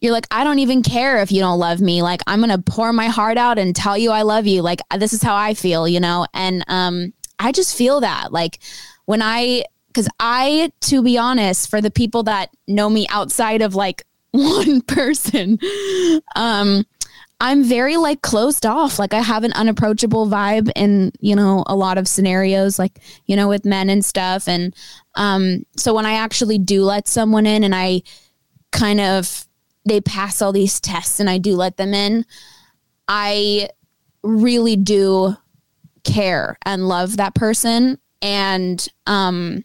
[0.00, 2.02] you're like, I don't even care if you don't love me.
[2.02, 4.62] Like, I'm going to pour my heart out and tell you I love you.
[4.62, 6.26] Like, this is how I feel, you know?
[6.34, 8.32] And um, I just feel that.
[8.32, 8.58] Like,
[9.06, 13.74] when I, because I, to be honest, for the people that know me outside of
[13.74, 15.58] like one person,
[16.34, 16.84] um,
[17.40, 18.98] I'm very like closed off.
[18.98, 23.36] Like I have an unapproachable vibe in, you know, a lot of scenarios, like, you
[23.36, 24.48] know, with men and stuff.
[24.48, 24.74] And
[25.14, 28.02] um, so when I actually do let someone in and I
[28.72, 29.45] kind of
[29.86, 32.24] they pass all these tests and I do let them in,
[33.08, 33.70] I
[34.22, 35.34] really do
[36.04, 37.98] care and love that person.
[38.22, 39.64] And um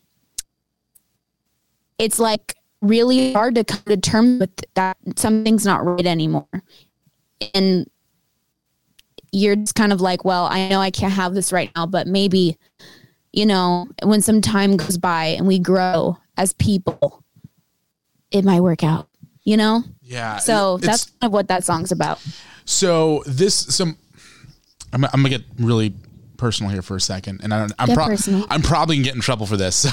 [1.97, 6.47] it's like really hard to come to terms with that something's not right anymore
[7.53, 7.87] and
[9.31, 12.07] you're just kind of like, well, I know I can't have this right now, but
[12.07, 12.57] maybe,
[13.31, 17.23] you know, when some time goes by and we grow as people,
[18.31, 19.07] it might work out,
[19.43, 19.83] you know?
[20.01, 20.37] Yeah.
[20.37, 22.23] So that's kind of what that song's about.
[22.65, 23.97] So this some
[24.93, 25.93] I'm, I'm gonna get really
[26.37, 29.15] personal here for a second, and I don't, I'm Get pro- I'm probably gonna get
[29.15, 29.77] in trouble for this.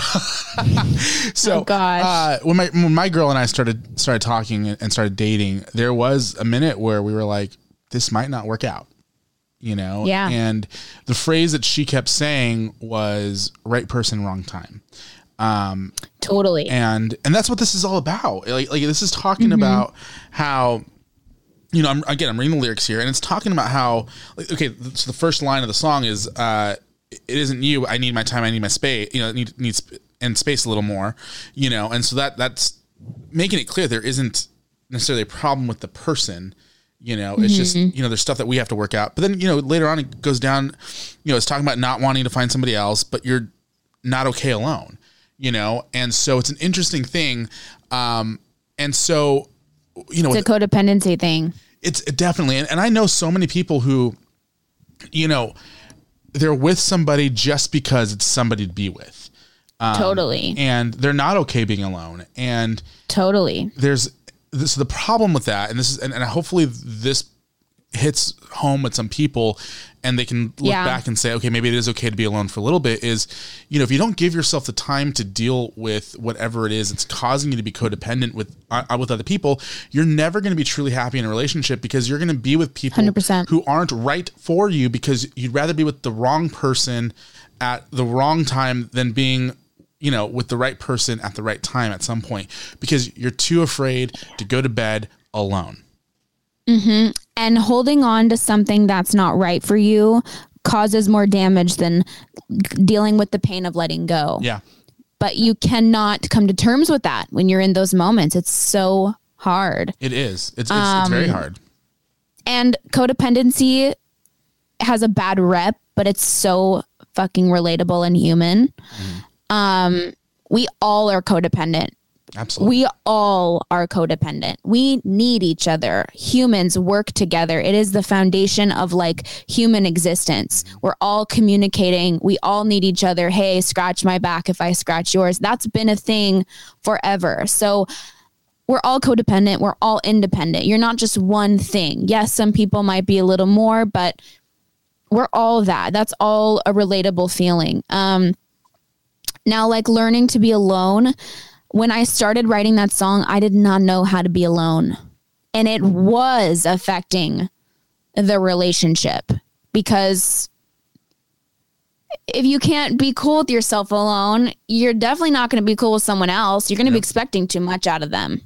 [1.35, 2.03] so Oh, gosh.
[2.05, 5.95] Uh, when my when my girl and I started started talking and started dating, there
[5.95, 7.51] was a minute where we were like,
[7.91, 8.87] this might not work out.
[9.61, 10.29] You know, Yeah.
[10.29, 10.67] And
[11.07, 14.83] the phrase that she kept saying was "right person, wrong time."
[15.39, 16.69] Um, totally.
[16.69, 18.47] And and that's what this is all about.
[18.49, 19.53] Like like this is talking Mm-hmm.
[19.61, 19.95] about
[20.31, 20.83] how
[21.73, 24.51] you know, I'm again, I'm reading the lyrics here, and it's talking about how, like,
[24.51, 26.77] okay, so the first line of the song is, uh,
[27.11, 27.87] "It isn't you.
[27.87, 28.43] I need my time.
[28.43, 29.11] I need my space.
[29.13, 29.83] You know, need needs
[30.23, 31.15] and space a little more.
[31.55, 32.79] You know, and so that that's
[33.31, 34.49] making it clear there isn't
[34.89, 36.55] necessarily a problem with the person.
[37.01, 37.95] You know, it's just Mhm.
[37.95, 39.15] you know there's stuff that we have to work out.
[39.15, 40.75] But then you know later on it goes down.
[41.23, 43.49] You know, it's talking about not wanting to find somebody else, but you're
[44.03, 44.98] not okay alone.
[45.39, 47.49] You know, and so it's an interesting thing.
[47.91, 48.41] Um,
[48.77, 49.49] and so
[50.11, 51.53] you know, It's a codependency thing.
[51.83, 54.15] it's definitely and, and i know so many people who
[55.13, 55.55] you know
[56.33, 59.29] they're with somebody just because it's somebody to be with
[59.81, 60.55] Um, Totally.
[60.57, 63.71] and they're not okay being alone and Totally.
[63.77, 64.11] there's
[64.53, 67.25] this the problem with that and this is and, and hopefully this
[67.95, 69.59] hits home with some people
[70.05, 70.85] and they can look Yeah.
[70.85, 73.03] back and say okay maybe it is okay to be alone for a little bit
[73.03, 73.27] is
[73.71, 76.91] you know if you don't give yourself the time to deal with whatever it is
[76.91, 79.61] it's causing you to be codependent with uh, with other people
[79.91, 82.57] you're never going to be truly happy in a relationship because you're going to be
[82.57, 83.49] with people 100%.
[83.49, 87.13] who aren't right for you because you'd rather be with the wrong person
[87.61, 89.57] at the wrong time than being
[89.99, 92.49] you know with the right person at the right time at some point
[92.81, 95.83] because you're too afraid to go to bed alone
[96.69, 100.23] hmm And holding on to something that's not right for you
[100.65, 102.05] causes more damage than
[102.85, 104.39] dealing with the pain of letting go.
[104.43, 104.61] yeah
[105.19, 108.37] But you cannot come to terms with that when you're in those moments.
[108.37, 109.95] It's so hard.
[110.01, 111.59] it is it's, it's, it's very Um, hard
[112.47, 113.95] And codependency
[114.81, 116.83] has a bad rep, but it's so
[117.15, 118.73] fucking relatable and human.
[119.51, 120.13] Um,
[120.51, 121.89] we all are codependent.
[122.37, 122.79] Absolutely.
[122.79, 124.57] We all are codependent.
[124.65, 126.07] We need each other.
[126.13, 127.61] Humans work together.
[127.61, 130.65] It is the foundation of like human existence.
[130.83, 132.19] We're all communicating.
[132.23, 133.31] We all need each other.
[133.31, 135.39] Hey, scratch my back if I scratch yours.
[135.39, 136.45] That's been a thing
[136.83, 137.47] forever.
[137.47, 137.87] So
[138.67, 139.61] we're all codependent.
[139.61, 140.67] We're all independent.
[140.67, 142.07] You're not just one thing.
[142.07, 144.21] Yes, some people might be a little more, but
[145.11, 145.95] we're all that.
[145.95, 147.83] That's all a relatable feeling.
[147.89, 148.35] Um,
[149.47, 151.15] now, like learning to be alone,
[151.71, 154.97] when I started writing that song, I did not know how to be alone.
[155.55, 157.49] And it was affecting
[158.15, 159.33] the relationship
[159.73, 160.49] because
[162.27, 165.93] if you can't be cool with yourself alone, you're definitely not going to be cool
[165.93, 166.71] with someone else.
[166.71, 168.43] You're going to be expecting too much out of them.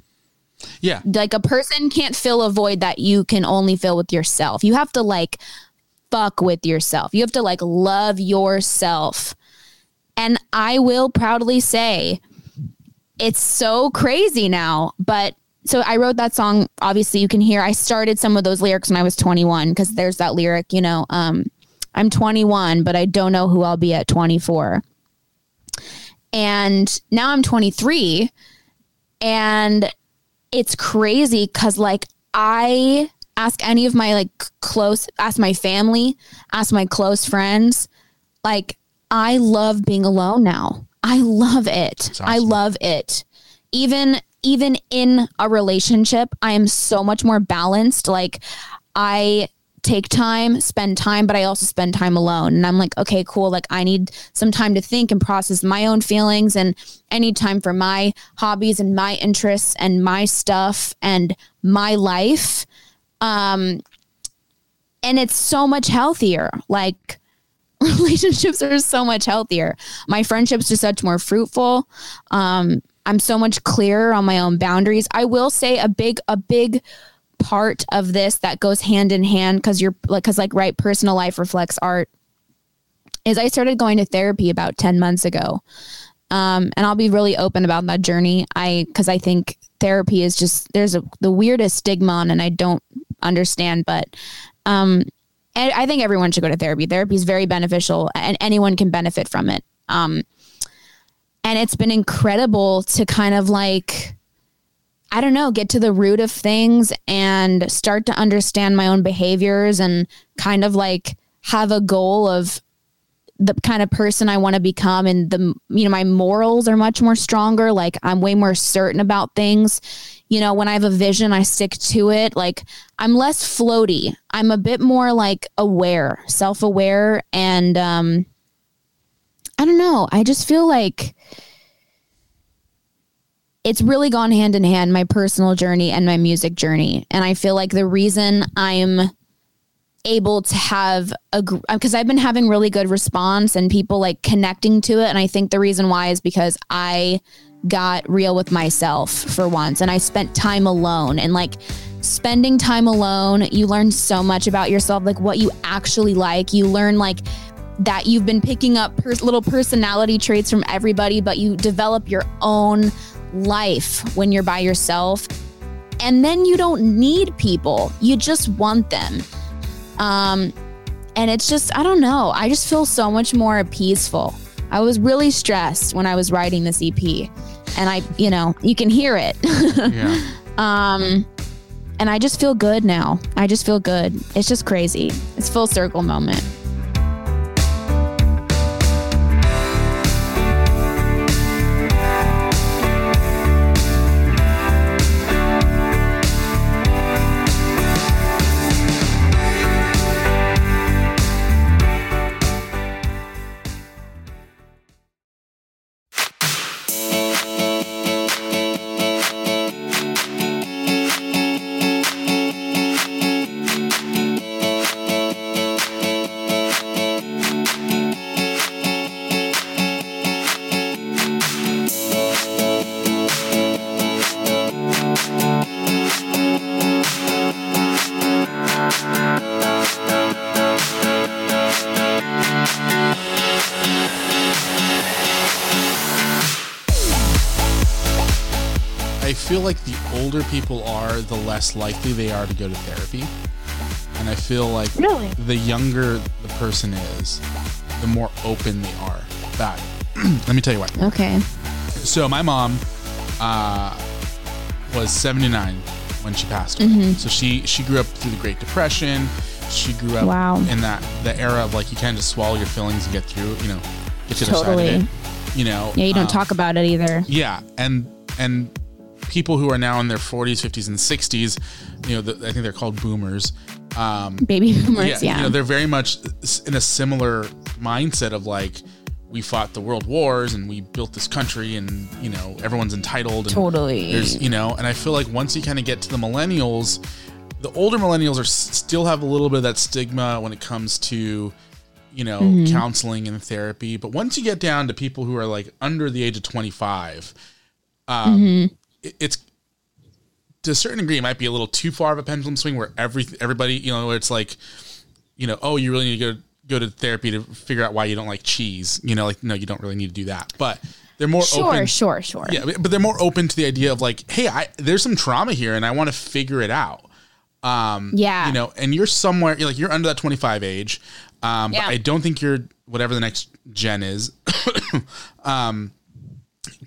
[0.81, 4.63] yeah Like a person can't fill a void that you can only fill with yourself.
[4.63, 5.37] You have to like
[6.11, 7.13] fuck with yourself.
[7.13, 9.35] You have to like love yourself.
[10.15, 12.21] And I will proudly say
[13.19, 15.35] it's so crazy now, but
[15.65, 16.67] so I wrote that song.
[16.81, 19.93] Obviously, you can hear I started some of those lyrics when I was 21 because
[19.93, 21.45] there's that lyric, you know, um,
[21.95, 24.83] I'm 21, but I don't know who I'll be at 24.
[26.33, 28.29] And now I'm 23
[29.21, 29.93] and
[30.51, 36.17] it's crazy because like I ask any of my like close, ask my family,
[36.51, 37.87] ask my close friends,
[38.43, 38.77] like
[39.11, 40.87] I love being alone now.
[41.03, 42.19] I love it.
[42.21, 43.23] I love it.
[43.71, 48.07] Even even in a relationship, I am so much more balanced.
[48.07, 48.43] Like
[48.95, 49.49] I
[49.83, 52.55] take time, spend time, but I also spend time alone.
[52.55, 53.51] And I'm like, okay, cool.
[53.51, 56.75] Like I need some time to think and process my own feelings and
[57.11, 62.65] I need time for my hobbies and my interests and my stuff and my life.
[63.19, 63.81] Um
[65.03, 66.49] and it's so much healthier.
[66.69, 67.19] Like
[67.97, 69.75] relationships are so much healthier.
[70.07, 71.87] My friendships are such more fruitful.
[72.31, 75.07] Um, I'm so much clearer on my own boundaries.
[75.11, 76.81] I will say a big, a big
[77.39, 81.15] part of this that goes hand in hand because you're like, because like, right, personal
[81.15, 82.09] life reflects art.
[83.25, 85.61] Is I started going to therapy about 10 months ago.
[86.31, 88.45] Um, and I'll be really open about that journey.
[88.55, 92.49] I, cause I think therapy is just, there's a, the weirdest stigma on, and I
[92.49, 92.81] don't
[93.21, 94.15] understand, but,
[94.65, 95.03] um,
[95.55, 96.85] I think everyone should go to therapy.
[96.85, 99.63] Therapy is very beneficial and anyone can benefit from it.
[99.87, 100.23] Um,
[101.43, 104.15] and it's been incredible to kind of like,
[105.11, 109.03] I don't know, get to the root of things and start to understand my own
[109.03, 112.61] behaviors and kind of like have a goal of
[113.39, 116.77] the kind of person I want to become and the you know my morals are
[116.77, 119.81] much more stronger like I'm way more certain about things
[120.33, 122.35] you know when I have a vision I stick to it.
[122.35, 122.63] Like
[122.97, 124.15] I'm less floaty.
[124.31, 127.21] I'm a bit more like aware self-aware.
[127.31, 128.25] And um
[129.59, 130.07] I don't know.
[130.11, 131.15] I just feel like
[133.63, 137.05] it's really gone hand in hand my personal journey and my music journey.
[137.11, 139.11] And I feel like the reason I'm
[140.05, 144.81] able to have a because I've been having really good response and people like connecting
[144.81, 145.05] to it.
[145.05, 147.21] And I think the reason why is because I
[147.67, 151.53] got real with myself for once and I spent time alone and like
[152.01, 156.67] spending time alone you learn so much about yourself like what you actually like you
[156.67, 157.19] learn like
[157.79, 162.23] that you've been picking up per- little personality traits from everybody but you develop your
[162.41, 162.91] own
[163.33, 165.27] life when you're by yourself
[166.03, 167.91] and then you don't need people.
[168.01, 169.21] You just want them.
[169.99, 170.53] Um,
[171.15, 172.31] and it's just, I don't know.
[172.35, 174.35] I just feel so much more peaceful.
[174.73, 177.29] I was really stressed when I was writing this EP,
[177.77, 179.37] and I, you know, you can hear it.
[179.43, 180.19] Yeah.
[180.57, 181.27] um,
[181.99, 183.19] and I just feel good now.
[183.37, 184.15] I just feel good.
[184.35, 185.11] It's just crazy.
[185.37, 186.43] It's full circle moment.
[240.53, 243.23] People are, the less likely they are to go to therapy.
[244.19, 245.27] And I feel like Really?
[245.47, 247.41] the younger the person is,
[248.01, 249.19] the more open they are
[249.55, 249.85] about it.
[250.47, 250.89] Let me tell you why.
[251.01, 251.39] Okay.
[251.89, 252.77] So my mom
[253.41, 253.97] uh,
[254.93, 255.73] was 79
[256.21, 256.89] when she passed away.
[256.89, 257.15] Mhm.
[257.15, 259.27] So she she grew up through the Great Depression.
[259.71, 260.57] She grew up Wow.
[260.69, 263.23] in that the era of like you kind of just swallow your feelings and get
[263.25, 263.79] through, you know,
[264.27, 264.87] get to the Totally.
[264.87, 265.57] side of it.
[265.57, 265.91] You know.
[265.95, 267.23] Yeah, you don't um, talk about it either.
[267.27, 268.05] yeah, and
[268.39, 268.69] and
[269.33, 272.61] people who are now in their 40s, 50s, and 60s, you know, the, I think
[272.63, 273.51] they're called boomers.
[273.97, 275.37] Um, Baby boomers, yeah.
[275.37, 276.17] You know, they're very much
[276.67, 277.45] in a similar
[277.81, 278.75] mindset of like,
[279.29, 281.89] we fought the world wars and we built this country, and
[282.21, 283.47] you know, everyone's entitled.
[283.47, 284.11] And Totally.
[284.11, 287.03] There's, you know, and I feel like once you kind of get to the millennials,
[287.61, 290.99] the older millennials are still have a little bit of that stigma when it comes
[290.99, 291.51] to
[292.15, 292.69] you know Mhm.
[292.71, 296.21] counseling and therapy but once you get down to people who are like under the
[296.21, 297.33] age of 25
[298.07, 298.71] um Mhm.
[299.03, 299.37] It- it's
[300.63, 302.75] to a certain degree it might be a little too far of a pendulum swing
[302.77, 304.55] where every everybody you know where it's like
[305.35, 308.05] you know oh you really need to go go to therapy to figure out why
[308.05, 310.53] you don't like cheese you know like no you don't really need to do that
[310.57, 310.79] but
[311.17, 312.47] they're more Sure, open sure, sure.
[312.49, 315.51] yeah but they're more open to the idea of like hey i there's some trauma
[315.53, 317.03] here and i want to figure it out
[317.63, 318.47] um Yeah.
[318.47, 321.01] you know and you're somewhere you're like you're under that 25 age
[321.43, 321.87] um Yeah.
[321.87, 324.31] but i don't think you're whatever the next gen is
[325.43, 325.91] um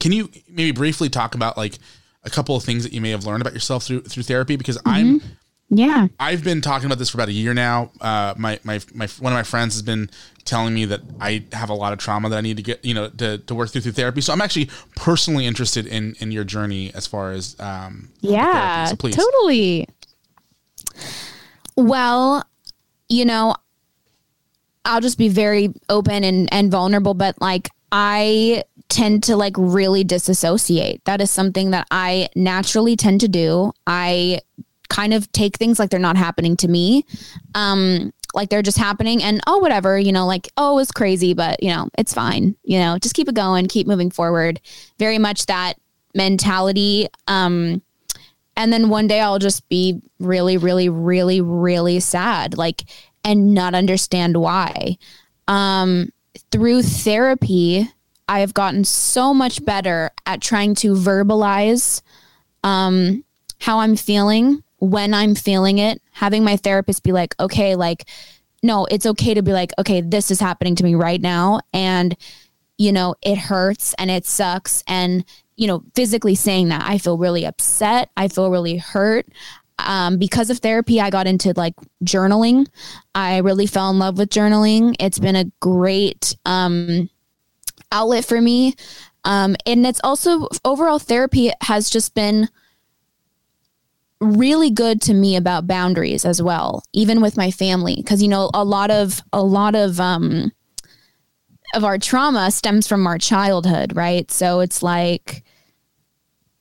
[0.01, 1.79] can you maybe briefly talk about like
[2.27, 4.79] a couple of things that you may have learned about yourself through through therapy because
[4.85, 5.23] i'm
[5.69, 6.07] Yeah.
[6.21, 7.91] I've been talking about this for about a year now.
[8.01, 10.09] Uh, my, my, my, one of my friends has been
[10.45, 12.95] telling me that I have a lot of trauma that I need to get, you
[12.95, 14.21] know, to, to work through through therapy.
[14.21, 18.85] So I'm actually personally interested in, in your journey as far as, um, Yeah.
[18.85, 19.89] So totally.
[21.75, 22.45] Well,
[23.09, 23.57] you know,
[24.85, 30.05] I'll just be very open and, and vulnerable, but like I tend to like really
[30.05, 31.05] disassociate.
[31.05, 33.73] That is something that I naturally tend to do.
[33.87, 34.41] I
[34.89, 37.05] kind of take things like they're not happening to me.
[37.55, 41.63] Um, like they're just happening and oh whatever, you know, like, oh it's crazy, but
[41.63, 42.55] you know, it's fine.
[42.63, 44.61] You know, just keep it going, keep moving forward.
[44.99, 45.75] Very much that
[46.15, 47.09] mentality.
[47.27, 47.83] Um,
[48.57, 52.85] and then one day I'll just be really, really, really, really sad, like,
[53.25, 54.97] and not understand why.
[55.49, 56.11] Um,
[56.51, 57.89] through therapy,
[58.29, 62.03] I have gotten so much better at trying to verbalize
[62.65, 63.25] um,
[63.61, 66.03] how I'm feeling when I'm feeling it.
[66.13, 68.09] Having my therapist be like, okay, like,
[68.63, 71.61] no, it's okay to be like, okay, this is happening to me right now.
[71.73, 72.17] And,
[72.79, 74.83] you know, it hurts and it sucks.
[74.89, 75.25] And,
[75.57, 78.11] you know, physically saying that, I feel really upset.
[78.17, 79.27] I feel really hurt.
[79.79, 82.67] Um, because of therapy, I got into like journaling.
[83.15, 84.97] I really fell in love with journaling.
[84.99, 87.11] It's been a great um,
[87.93, 88.75] outlet for me.
[89.25, 92.49] Um, and it's also overall therapy has just been
[94.21, 98.03] really good to me about boundaries as well, even with my family.
[98.03, 100.53] Cause you know, a lot of, a lot of, um,
[101.75, 104.31] of our trauma stems from our childhood, right?
[104.31, 105.43] So it's like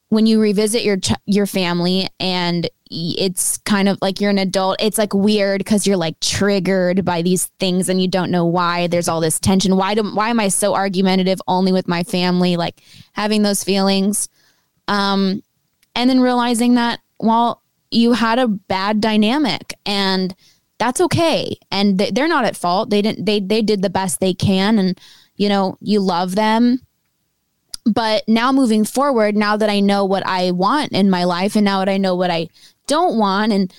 [0.10, 4.78] when you revisit your ch- your family and it's kind of like you're an adult,
[4.80, 8.88] it's like weird because you're like triggered by these things and you don't know why.
[8.88, 9.76] There's all this tension.
[9.76, 12.58] Why do why am I so argumentative only with my family?
[12.58, 12.82] Like
[13.14, 14.30] having those feelings,
[14.88, 15.42] um,
[15.96, 20.36] and then realizing that well, you had a bad dynamic and
[20.78, 24.20] that's okay and th- they're not at fault they didn't they they did the best
[24.20, 25.00] they can and
[25.38, 26.82] you know you love them
[27.86, 31.66] But now moving forward, now that I know what I want in my life and
[31.66, 32.50] now that I know what I
[32.88, 33.74] don't want and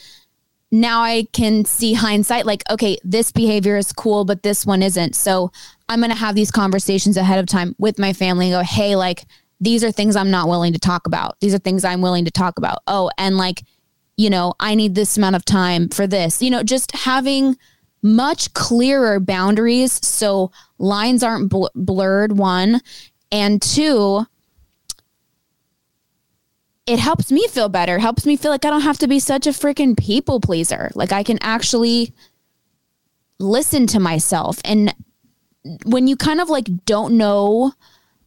[0.70, 5.14] now I can see hindsight like, okay, this behavior is cool, but this one isn't.
[5.14, 5.50] So
[5.88, 8.96] I'm going to have these conversations ahead of time with my family and go, hey,
[8.96, 9.24] like,
[9.60, 11.40] these are things I'm not willing to talk about.
[11.40, 12.82] These are things I'm willing to talk about.
[12.86, 13.62] Oh, and like,
[14.16, 16.42] you know, I need this amount of time for this.
[16.42, 17.56] You know, just having
[18.02, 22.80] much clearer boundaries so lines aren't bl- blurred, one.
[23.30, 24.26] And two,
[26.86, 29.46] it helps me feel better, helps me feel like I don't have to be such
[29.46, 30.90] a freaking people pleaser.
[30.94, 32.12] Like I can actually
[33.38, 34.58] listen to myself.
[34.64, 34.94] And
[35.84, 37.72] when you kind of like don't know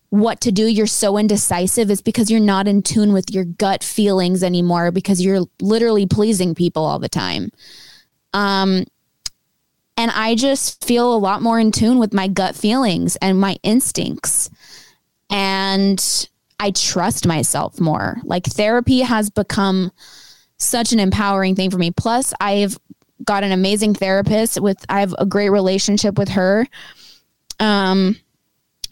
[0.10, 3.84] what to do, you're so indecisive, it's because you're not in tune with your gut
[3.84, 7.52] feelings anymore because you're literally pleasing people all the time.
[8.34, 8.86] Um,
[9.96, 13.58] and I just feel a lot more in tune with my gut feelings and my
[13.64, 14.50] instincts.
[15.30, 16.28] And
[16.60, 18.18] I trust myself more.
[18.24, 19.92] Like therapy has become
[20.58, 21.92] such an empowering thing for me.
[21.92, 22.78] Plus, I've
[23.24, 26.68] got an amazing therapist with I have a great relationship with her.
[27.60, 28.18] Um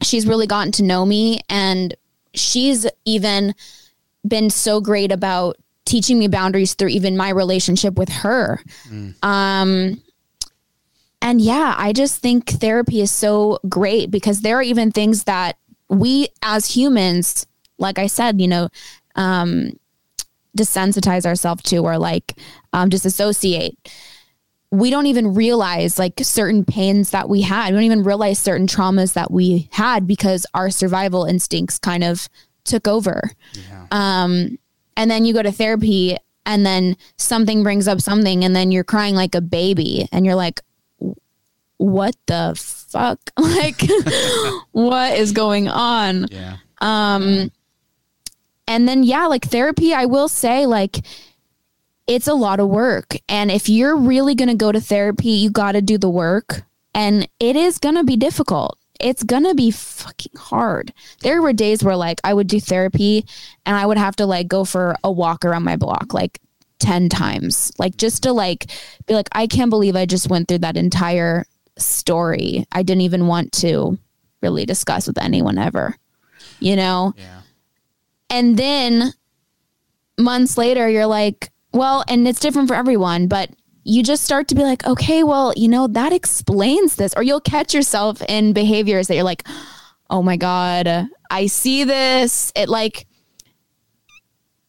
[0.01, 1.95] she's really gotten to know me and
[2.33, 3.55] she's even
[4.27, 8.59] been so great about teaching me boundaries through even my relationship with her.
[8.89, 9.23] Mm.
[9.23, 10.01] Um
[11.21, 15.57] and yeah, I just think therapy is so great because there are even things that
[15.89, 17.45] we as humans
[17.77, 18.69] like I said, you know,
[19.15, 19.73] um,
[20.57, 22.33] desensitize ourselves to or like
[22.73, 23.75] um, disassociate.
[24.71, 27.67] We don't even realize like certain pains that we had.
[27.67, 32.27] We don't even realize certain traumas that we had because our survival instincts kind of
[32.65, 33.31] took over.
[33.53, 33.87] Yeah.
[33.91, 34.57] Um,
[34.97, 38.83] and then you go to therapy and then something brings up something and then you're
[38.83, 40.59] crying like a baby and you're like,
[41.77, 42.55] what the
[42.97, 43.19] fuck?
[43.37, 43.81] like,
[44.71, 46.27] what is going on?
[46.31, 46.57] Yeah.
[46.79, 47.51] Um,
[48.67, 50.97] and then, yeah, like therapy, I will say, like,
[52.07, 53.15] it's a lot of work.
[53.27, 56.63] And if you're really going to go to therapy, you got to do the work.
[56.93, 58.77] And it is going to be difficult.
[58.99, 60.91] It's going to be fucking hard.
[61.21, 63.25] There were days where, like, I would do therapy
[63.65, 66.39] and I would have to, like, go for a walk around my block, like,
[66.79, 68.71] 10 times, like, just to, like,
[69.05, 71.45] be like, I can't believe I just went through that entire
[71.77, 72.65] story.
[72.71, 73.97] I didn't even want to
[74.41, 75.95] really discuss with anyone ever,
[76.59, 77.13] you know?
[77.17, 77.41] Yeah.
[78.29, 79.13] And then
[80.17, 83.49] months later, you're like, well, and it's different for everyone, but
[83.83, 87.13] you just start to be like, okay, well, you know, that explains this.
[87.15, 89.47] Or you'll catch yourself in behaviors that you're like,
[90.09, 92.51] oh my God, I see this.
[92.55, 93.07] It like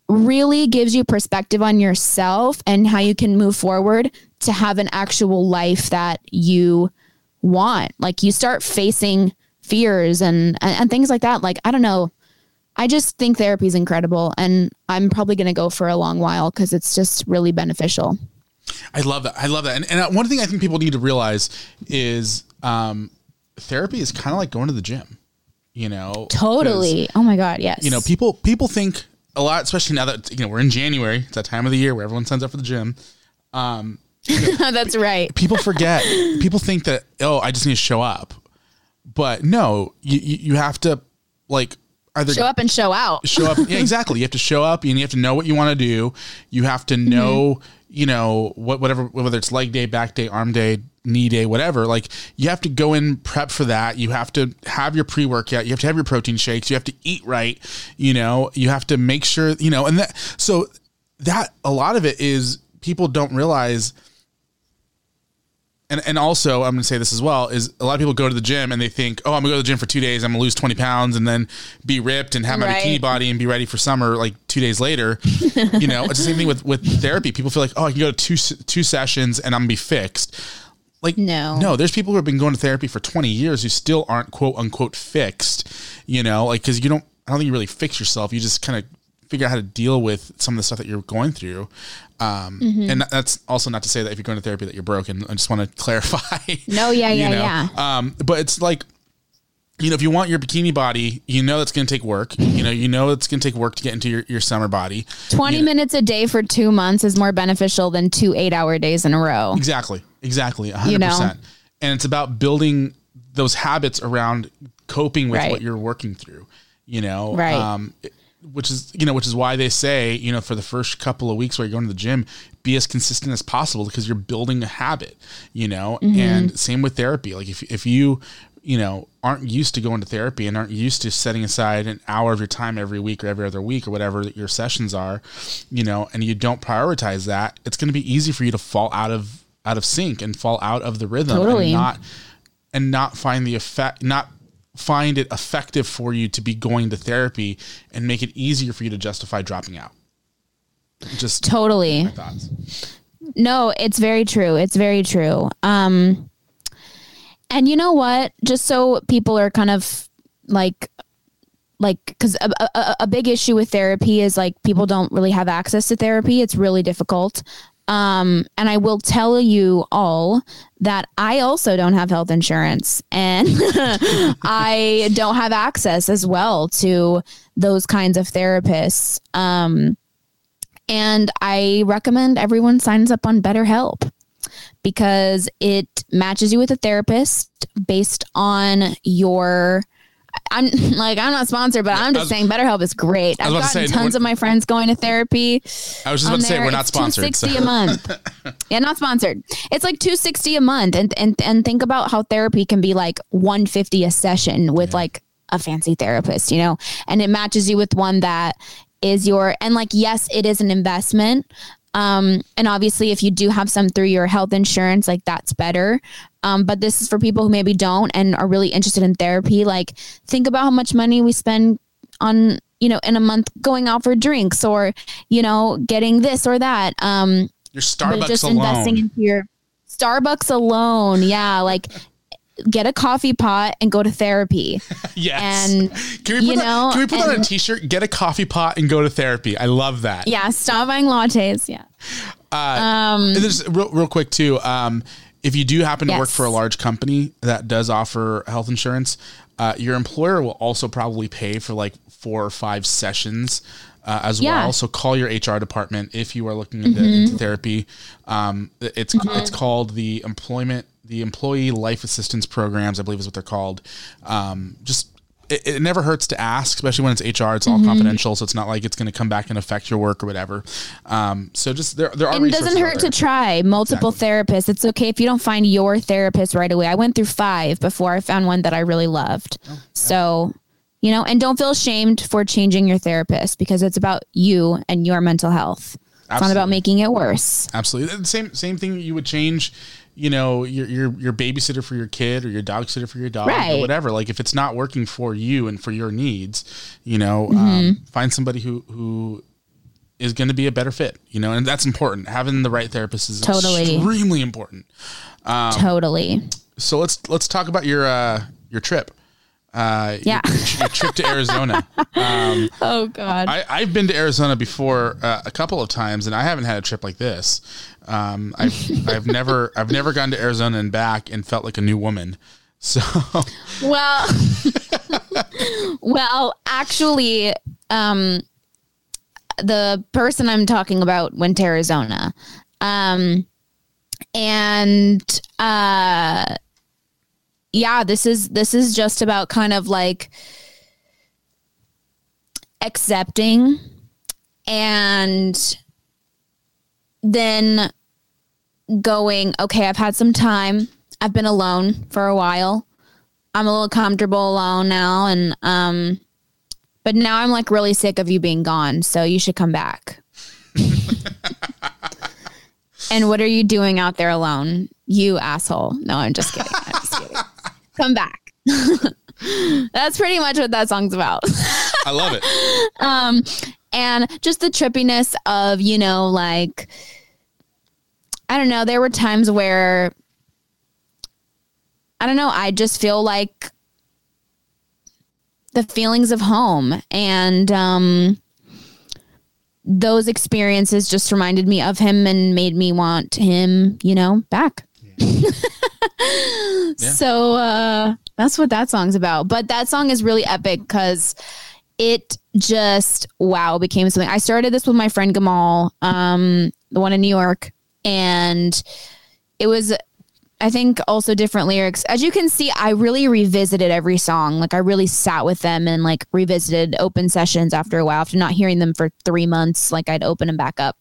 [0.09, 4.11] really gives you perspective on yourself and how you can move forward
[4.41, 6.91] to have an actual life that you
[7.43, 7.93] want.
[7.99, 11.43] Like you start facing fears and, and, and things like that.
[11.43, 12.11] Like, I don't know
[12.79, 16.21] I just think therapy is incredible, and I'm probably going to go for a long
[16.21, 18.17] while because it's just really beneficial.
[18.95, 19.35] I love that.
[19.37, 19.75] I love that.
[19.75, 21.51] And, and uh, one thing I think people need to realize
[21.89, 23.11] is um,
[23.57, 25.19] therapy is kind of like going to the gym.
[25.75, 27.09] You know, totally.
[27.15, 27.85] Oh my god, yes.
[27.85, 29.05] You know, people people think
[29.37, 31.19] a lot, especially now that you know we're in January.
[31.19, 32.97] It's that time of the year where everyone signs up for the gym.
[33.53, 35.35] Um, you know, That's right.
[35.35, 36.03] People forget.
[36.41, 38.35] people think that oh, I just need to show up,
[39.05, 41.01] but no, you you, you have to
[41.49, 41.77] like
[42.17, 43.27] either show up and show out.
[43.27, 43.59] Show up.
[43.69, 44.21] Yeah, exactly.
[44.21, 46.13] You have to show up and you have to know what you want to do.
[46.51, 47.11] You have to mm-hmm.
[47.11, 47.63] know, mm-hmm.
[47.89, 51.87] you know, what whatever whether it's leg day, back day, arm day, knee day, whatever.
[51.87, 53.99] Like you have to go in prep for that.
[53.99, 55.67] You have to have your pre workout.
[55.67, 56.71] You have to have your protein shakes.
[56.71, 57.59] You have to eat right.
[57.97, 60.67] You know, you have to make sure, you know, and that so
[61.21, 63.93] that a lot of it is people don't realize
[65.91, 68.15] and and also I'm going to say this as well is a lot of people
[68.15, 69.79] go to the gym and they think, oh, I'm going to go to the gym
[69.79, 71.49] for two days, I'm going to lose 20 pounds and then
[71.87, 72.83] be ripped and have my right.
[72.83, 75.19] bikini body and be ready for summer like two days later.
[75.25, 77.33] you know, it's the same thing with with therapy.
[77.33, 79.77] People feel like, oh, I can go to two two sessions and I'm gonna be
[79.77, 80.39] fixed.
[81.01, 81.77] Like no, no.
[81.77, 84.57] There's people who have been going to therapy for 20 years who still aren't quote
[84.57, 85.73] unquote fixed.
[86.07, 87.05] You know, like because you don't.
[87.27, 88.33] I don't think you really fix yourself.
[88.33, 88.98] You just kind of
[89.29, 91.69] figure out how to deal with some of the stuff that you're going through.
[92.21, 92.91] Um, mm-hmm.
[92.91, 95.25] And that's also not to say that if you're going to therapy that you're broken.
[95.29, 96.39] I just want to clarify.
[96.67, 97.37] No, yeah, yeah, know?
[97.37, 97.69] yeah.
[97.77, 98.85] Um, but it's like,
[99.81, 102.37] you know, if you want your bikini body, you know that's going to take work.
[102.37, 104.67] You know, you know it's going to take work to get into your, your summer
[104.67, 105.07] body.
[105.31, 105.65] 20 you know.
[105.65, 109.15] minutes a day for two months is more beneficial than two eight hour days in
[109.15, 109.55] a row.
[109.57, 110.03] Exactly.
[110.23, 110.73] Exactly.
[110.73, 110.91] 100%.
[110.91, 111.33] You know?
[111.81, 112.95] And it's about building
[113.35, 114.51] those habits around
[114.89, 115.51] coping with right.
[115.53, 116.49] what you're working through,
[116.87, 117.37] you know?
[117.37, 117.55] Right.
[117.55, 117.95] Um,
[118.53, 121.31] which is you know which is why they say you know for the first couple
[121.31, 122.25] of weeks where you're going to the gym
[122.63, 125.17] be as consistent as possible because you're building a habit
[125.53, 126.19] you know mm-hmm.
[126.19, 128.21] and same with therapy like if, if you
[128.69, 132.01] you know, aren't used to going to therapy and aren't used to setting aside an
[132.07, 135.23] hour of your time every week or every other week or whatever your sessions are,
[135.71, 138.59] you know, and you don't prioritize that, it's going to be easy for you to
[138.59, 141.65] fall out of out of sync and fall out of the rhythm Totally.
[141.65, 141.99] and not
[142.75, 144.29] and not find the effect not
[144.79, 147.59] find it effective for you to be going to therapy
[147.93, 149.93] and make it easier for you to justify dropping out.
[151.17, 152.09] Just Totally.
[153.35, 154.57] No, it's very true.
[154.57, 155.51] It's very true.
[155.63, 156.31] Um,
[157.51, 158.33] and you know what?
[158.45, 160.09] Just so people are kind of
[160.47, 160.91] like,
[161.79, 165.49] like, because a, a, a big issue with therapy is like people don't really have
[165.49, 166.41] access to therapy.
[166.41, 167.43] It's really difficult.
[167.89, 170.43] Um, and I will tell you all
[170.81, 173.49] that I also don't have health insurance and
[174.43, 177.23] I don't have access as well to
[177.57, 179.21] those kinds of therapists.
[179.33, 179.97] Um,
[180.87, 184.11] and I recommend everyone signs up on BetterHelp
[184.83, 189.83] because it matches you with a therapist based on your.
[190.51, 190.67] I'm
[190.97, 193.41] like I'm not sponsored, but I'm just was- saying BetterHelp is great.
[193.41, 195.63] I I've gotten say, tons of my friends going to therapy.
[196.05, 197.35] I was just about to say we're not It's sponsored.
[197.37, 198.65] so- 260 a month.
[198.71, 199.43] yeah, not sponsored.
[199.71, 203.19] It's like 260 a month and and and think about how therapy can be like
[203.31, 206.77] 150 a session with like a fancy therapist, you know.
[207.07, 208.57] And it matches you with one that
[209.01, 211.47] is your and like yes, it is an investment.
[211.95, 216.01] Um and obviously if you do have some through your health insurance, like that's better.
[216.43, 219.65] Um but this is for people who maybe don't and are really interested in therapy,
[219.65, 219.93] like
[220.27, 221.79] think about how much money we spend
[222.21, 224.93] on you know in a month going out for drinks or
[225.29, 228.57] you know getting this or that um Your Starbucks just alone.
[228.57, 229.47] investing into your
[229.89, 231.87] starbucks alone yeah like
[232.71, 234.81] get a coffee pot and go to therapy
[235.15, 235.71] Yes.
[235.71, 235.91] and
[236.25, 237.89] Can we put, you that, know can we put that on a and- t-shirt?
[237.89, 239.57] Get a coffee pot and go to therapy.
[239.57, 240.27] I love that.
[240.27, 241.85] yeah stop buying lattes yeah
[242.53, 244.59] um And real, real quick too.
[244.61, 245.03] Um,
[245.43, 249.17] if you do happen to work for a large company that does offer health insurance,
[249.59, 253.63] uh, your employer will also probably pay for like four or five sessions
[254.05, 254.65] uh, as Yeah.
[254.65, 254.73] well.
[254.73, 257.23] So call your HR department if you are looking into, Mhm.
[257.25, 257.87] into therapy.
[258.27, 259.37] Um, it's Mhm.
[259.41, 263.01] it's called the employment the employee life assistance programs.
[263.01, 263.83] I believe is what they're called.
[264.25, 265.09] Um, just
[265.49, 267.55] it, it never hurts to ask, especially when it's HR.
[267.55, 267.87] It's all Mhm.
[267.87, 270.27] confidential, so it's not like it's going to come back and affect your work or
[270.27, 270.63] whatever.
[271.07, 272.35] Um, so just there, there are.
[272.35, 274.69] and it doesn't hurt to try multiple therapists.
[274.69, 276.87] It's okay if you don't find your therapist right away.
[276.87, 279.57] I went through five before I found one that I really loved.
[279.71, 280.53] Oh, So,
[281.01, 285.07] you know, and don't feel ashamed for changing your therapist because it's about you and
[285.07, 285.97] your mental health.
[286.31, 287.69] It's not about making it worse.
[287.73, 288.15] Absolutely.
[288.19, 289.73] The Same same thing you would change,
[290.19, 293.31] you know, your your your babysitter for your kid or your dog sitter for your
[293.31, 294.11] dog or whatever.
[294.11, 296.65] Like if it's not working for you and for your needs,
[297.05, 297.57] you know, Mhm.
[297.57, 299.45] um, find somebody who who
[300.19, 302.29] is going to be a better fit, you know, and that's important.
[302.29, 303.95] Having the right therapist is Totally.
[303.97, 304.87] extremely important.
[305.47, 306.49] Um, Totally.
[306.77, 309.13] So let's let's talk about your uh your trip.
[309.75, 310.41] Uh, Yeah.
[310.79, 311.87] your, trip to Arizona.
[312.15, 313.49] Um, Oh God.
[313.49, 316.79] I, I've been to Arizona before uh, a couple of times, and I haven't had
[316.79, 317.61] a trip like this.
[318.07, 318.75] Um, I've
[319.09, 322.37] I've never I've never gone to Arizona and back and felt like a new woman.
[322.81, 323.01] So
[323.83, 324.29] Well,
[326.01, 327.53] well, actually,
[327.91, 328.41] um,
[329.59, 332.33] the person I'm talking about went to Arizona,
[332.81, 333.45] um,
[334.33, 336.55] and uh,
[337.73, 340.31] yeah, this is this is just about kind of like
[342.81, 343.79] accepting
[344.67, 345.77] and
[347.25, 347.91] then
[349.03, 350.89] going okay i've had some time.
[351.21, 352.87] I've been alone for a while.
[353.55, 356.21] I'm a little comfortable alone now and um
[357.03, 360.21] but now i'm like really sick of you being gone so you should come back
[363.11, 364.89] and what are you doing out there alone?
[365.07, 365.95] You asshole.
[366.01, 366.73] No i'm just kidding.
[366.75, 367.37] I'm just kidding.
[367.97, 368.53] Come back.
[369.93, 371.43] That's pretty much what that song's about.
[372.05, 372.45] I love it.
[373.01, 373.43] um
[373.93, 376.89] and just the trippiness of you know like
[378.49, 380.13] i don't know there were times where
[382.21, 383.71] i don't know i just feel like
[385.73, 388.41] the feelings of home and um
[389.91, 394.85] those experiences just reminded me of him and made me want him you know back.
[396.99, 399.49] So uh that's what that song's about.
[399.49, 401.35] But that song is really epic because
[401.99, 404.29] it just wow became something.
[404.31, 407.73] I started this with my friend Gamal, um, the one in New York,
[408.05, 408.81] and
[409.59, 409.93] it was
[410.61, 412.05] I think also different lyrics.
[412.05, 414.59] As you can see, I really revisited every song.
[414.59, 418.37] Like I really sat with them and like revisited open sessions after a while after
[418.37, 419.93] not hearing them for three months.
[419.93, 420.97] Like I'd open them back up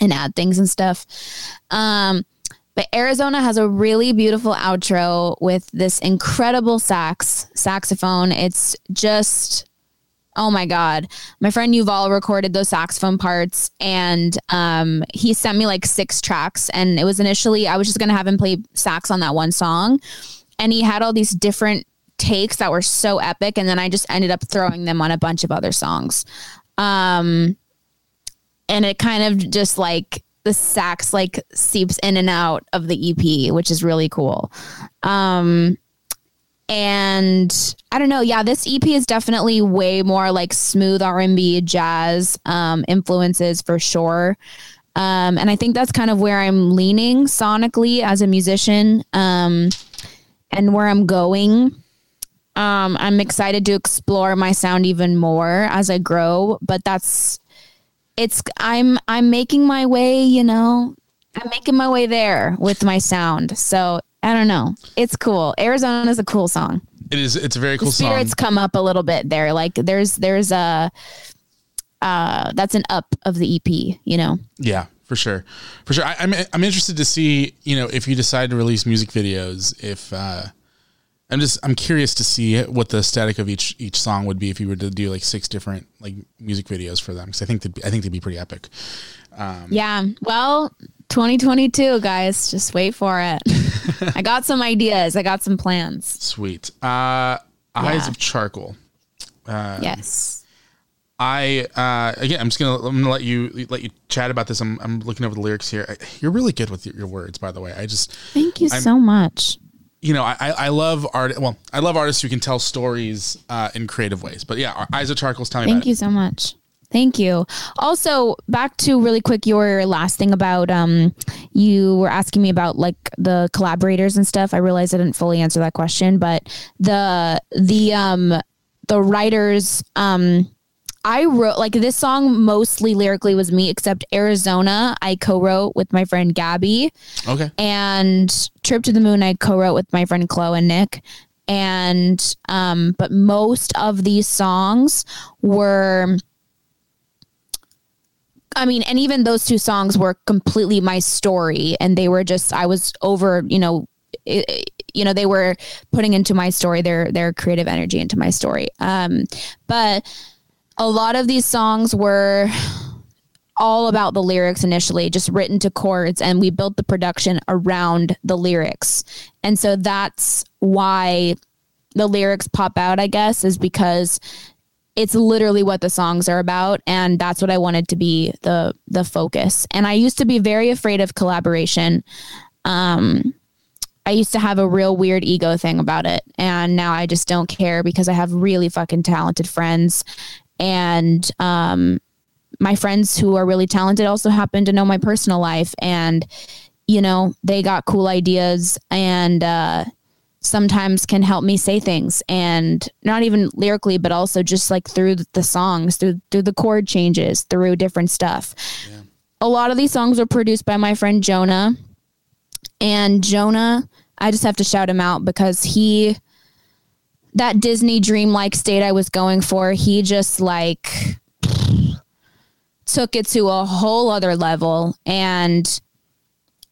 [0.00, 1.06] and add things and stuff.
[1.70, 2.24] Um,
[2.74, 8.30] But Arizona has a really beautiful outro with this incredible sax saxophone.
[8.30, 9.67] It's just
[10.38, 11.08] oh my god.
[11.40, 16.70] My friend Yuval recorded those saxophone parts and um he sent me like six tracks
[16.70, 19.34] and it was initially I was just going to have him play sax on that
[19.34, 20.00] one song
[20.58, 21.86] and he had all these different
[22.16, 25.18] takes that were so epic and then I just ended up throwing them on a
[25.18, 26.24] bunch of other songs.
[26.78, 27.56] Um
[28.68, 33.10] and it kind of just like the sax like seeps in and out of the
[33.10, 34.50] EP, which is really cool.
[35.02, 35.76] Um,
[36.68, 42.38] and I don't know, yeah, this EP is definitely way more like smooth R&B, jazz
[42.44, 44.36] um, influences for sure.
[44.94, 49.70] Um, and I think that's kind of where I'm leaning sonically as a musician um,
[50.50, 51.74] and where I'm going.
[52.56, 57.38] Um, I'm excited to explore my sound even more as I grow, but that's
[58.16, 60.96] it's I'm I'm making my way, you know.
[61.36, 63.56] I'm making my way there with my sound.
[63.56, 64.74] So I don't know.
[64.96, 65.54] It's cool.
[65.58, 66.80] Arizona is a cool song.
[67.10, 67.36] It is.
[67.36, 68.36] It's a very cool the spirits song.
[68.36, 69.52] come up a little bit there.
[69.52, 70.90] Like there's there's a
[72.02, 73.98] uh that's an up of the EP.
[74.04, 74.38] You know.
[74.58, 75.44] Yeah, for sure,
[75.84, 76.04] for sure.
[76.04, 79.82] I, I'm I'm interested to see you know if you decide to release music videos.
[79.82, 80.42] If uh,
[81.30, 84.50] I'm just I'm curious to see what the static of each each song would be
[84.50, 87.46] if you were to do like six different like music videos for them because I
[87.46, 88.68] think they'd be, I think they'd be pretty epic.
[89.36, 90.04] Um, Yeah.
[90.22, 90.72] Well,
[91.08, 93.42] 2022, guys, just wait for it.
[94.16, 95.16] I got some ideas.
[95.16, 96.06] I got some plans.
[96.06, 96.70] Sweet.
[96.82, 97.38] Uh,
[97.74, 98.08] Eyes Yeah.
[98.08, 98.76] of Charcoal.
[99.46, 100.44] Uh, Yes.
[101.20, 104.60] I uh, again, I'm just gonna I'm gonna let you let you chat about this.
[104.60, 105.84] I'm I'm looking over the lyrics here.
[105.88, 107.72] I, you're really good with your, your words, by the way.
[107.72, 109.58] I just Thank you I'm- so much.
[110.00, 111.36] you know, I, I I love art.
[111.36, 114.44] Well, I love artists who can tell stories uh, in creative ways.
[114.44, 115.48] But yeah, Eyes of Charcoals.
[115.50, 116.54] Tell me Thank about you so much.
[116.90, 117.44] Thank you.
[117.78, 121.14] Also, back to really quick your last thing about um
[121.52, 124.54] you were asking me about like the collaborators and stuff.
[124.54, 126.48] I realized I didn't fully answer that question, but
[126.80, 128.40] the the um
[128.88, 130.50] the writers um
[131.04, 136.04] I wrote like this song mostly lyrically was me except Arizona I co-wrote with my
[136.04, 136.92] friend Gabby.
[137.26, 137.50] Okay.
[137.58, 141.02] and Trip to the Moon I co-wrote with my friend Chloe and Nick.
[141.46, 145.06] And um, but most of these songs
[145.40, 146.18] were
[148.56, 152.52] I mean, and even those two songs were completely my story and they were just
[152.52, 153.86] I was over, you know,
[154.24, 155.54] it, you know, they were
[155.92, 158.68] putting into my story their their creative energy into my story.
[158.80, 159.24] Um,
[159.66, 160.06] but
[160.78, 162.48] a lot of these songs were
[163.58, 168.16] all about the lyrics initially, just written to chords, and we built the production around
[168.22, 169.04] the lyrics.
[169.42, 171.34] And so that's why
[171.94, 174.20] the lyrics pop out, I guess, is because
[174.98, 178.74] it's literally what the songs are about and that's what I wanted to be the
[178.88, 179.64] the focus.
[179.70, 182.02] And I used to be very afraid of collaboration.
[182.64, 183.32] Um
[184.04, 187.28] I used to have a real weird ego thing about it and now I just
[187.28, 190.02] don't care because I have really fucking talented friends
[190.58, 192.00] and um
[192.58, 196.26] my friends who are really talented also happen to know my personal life and
[196.88, 199.84] you know they got cool ideas and uh
[200.40, 205.16] sometimes can help me say things and not even lyrically but also just like through
[205.32, 208.54] the songs through through the chord changes through different stuff.
[209.40, 211.74] A lot of these songs were produced by my friend jonah.
[212.80, 213.88] And jonah
[214.18, 216.16] i just have to shout him out because he
[217.34, 221.18] that disney dreamlike state i was going for he just like
[222.88, 224.96] took it to a whole other level.
[225.06, 225.80] And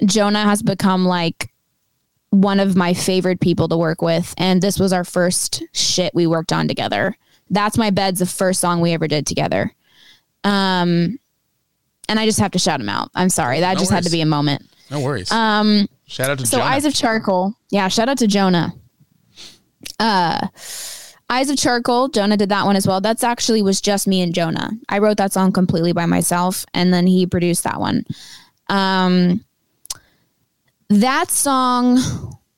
[0.05, 1.51] jonah has become like
[2.31, 6.27] one of my favorite people to work with and this was our first shit we
[6.27, 7.17] worked on together.
[7.51, 9.73] That's my bed's the first song we ever did together.
[10.45, 11.19] Um
[12.09, 13.11] and i just have to shout him out.
[13.15, 13.61] I'm sorry.
[13.61, 14.63] That No just had to be a moment.
[14.91, 15.31] No worries.
[15.33, 16.71] um Shout out to so Jonah.
[16.71, 17.55] eyes of charcoal.
[17.71, 18.75] Yeah shout out to jonah.
[19.99, 20.49] Uh
[21.31, 23.01] eyes of charcoal jonah did that one as well.
[23.01, 24.71] That's actually was just me and jonah.
[24.89, 28.05] I wrote that song completely by myself and then he produced that one.
[28.69, 29.45] Um
[30.89, 31.99] that song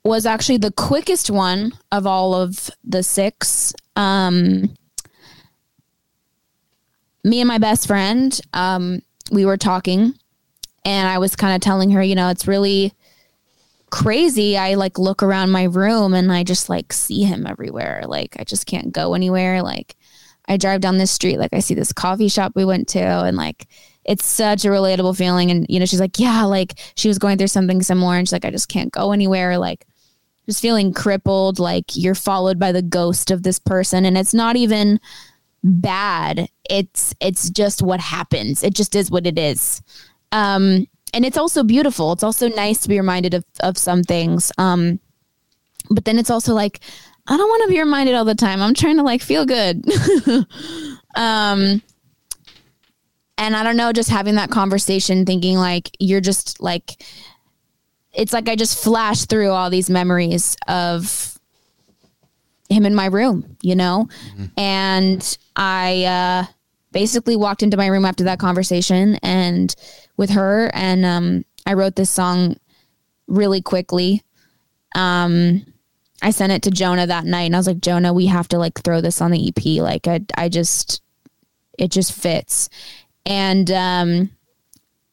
[0.04, 3.74] was actually the quickest one of all of the six.
[3.96, 4.74] Um
[7.24, 9.02] me and my best friend um
[9.32, 10.14] we were talking
[10.84, 12.92] and i was kind of telling her you know it's really
[13.90, 14.56] crazy.
[14.56, 18.02] I like look around my room and i just like see him everywhere.
[18.06, 19.62] Like i just can't go anywhere.
[19.62, 19.96] Like
[20.46, 23.36] i drive down this street like i see this coffee shop we went to and
[23.36, 23.66] like
[24.08, 27.38] it's such a relatable feeling and you know she's like yeah like she was going
[27.38, 29.86] through something similar and she's like i just can't go anywhere like
[30.46, 34.56] just feeling crippled like you're followed by the ghost of this person and it's not
[34.56, 34.98] even
[35.62, 39.82] bad it's it's just what happens it just is what it is
[40.32, 42.12] um and it's also beautiful.
[42.12, 44.52] It's also nice to be reminded of of some things.
[44.58, 45.00] Um,
[45.90, 46.80] but then it's also like
[47.26, 48.62] I don't want to be reminded all the time.
[48.62, 49.84] I'm trying to like feel good.
[51.16, 51.82] um,
[53.38, 57.02] and I don't know, just having that conversation, thinking like you're just like,
[58.12, 61.38] it's like I just flashed through all these memories of
[62.68, 64.08] him in my room, you know?
[64.56, 66.52] And I uh,
[66.92, 69.74] basically walked into my room after that conversation and
[70.16, 72.56] with her, and um, I wrote this song
[73.28, 74.22] really quickly.
[74.94, 75.64] Um,
[76.22, 78.58] I sent it to Jonah that night and I was like, Jonah, we have to
[78.58, 79.80] like throw this on the EP.
[79.82, 81.00] Like I I just
[81.78, 82.68] it just fits.
[83.28, 84.30] And um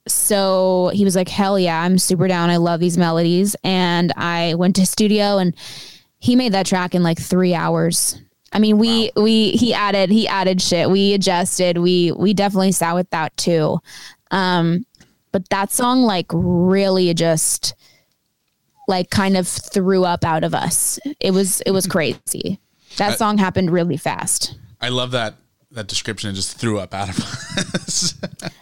[0.08, 2.50] so he was like, Hell yeah, I'm super down.
[2.50, 3.56] I love these melodies.
[3.64, 5.54] And I went to studio and
[6.20, 8.20] he made that track in like three hours.
[8.54, 10.90] I mean, we we he added he added shit.
[10.90, 11.78] We adjusted.
[11.78, 13.80] We we definitely sat with that too.
[14.32, 14.86] Um,
[15.32, 17.76] but that song like really just
[18.88, 21.00] like kind of threw up out of us.
[21.20, 22.60] It was it was crazy.
[22.98, 24.58] That I- song happened really fast.
[24.80, 25.36] I love that
[25.76, 26.30] that description.
[26.30, 27.20] It just threw up out of
[27.76, 28.14] us.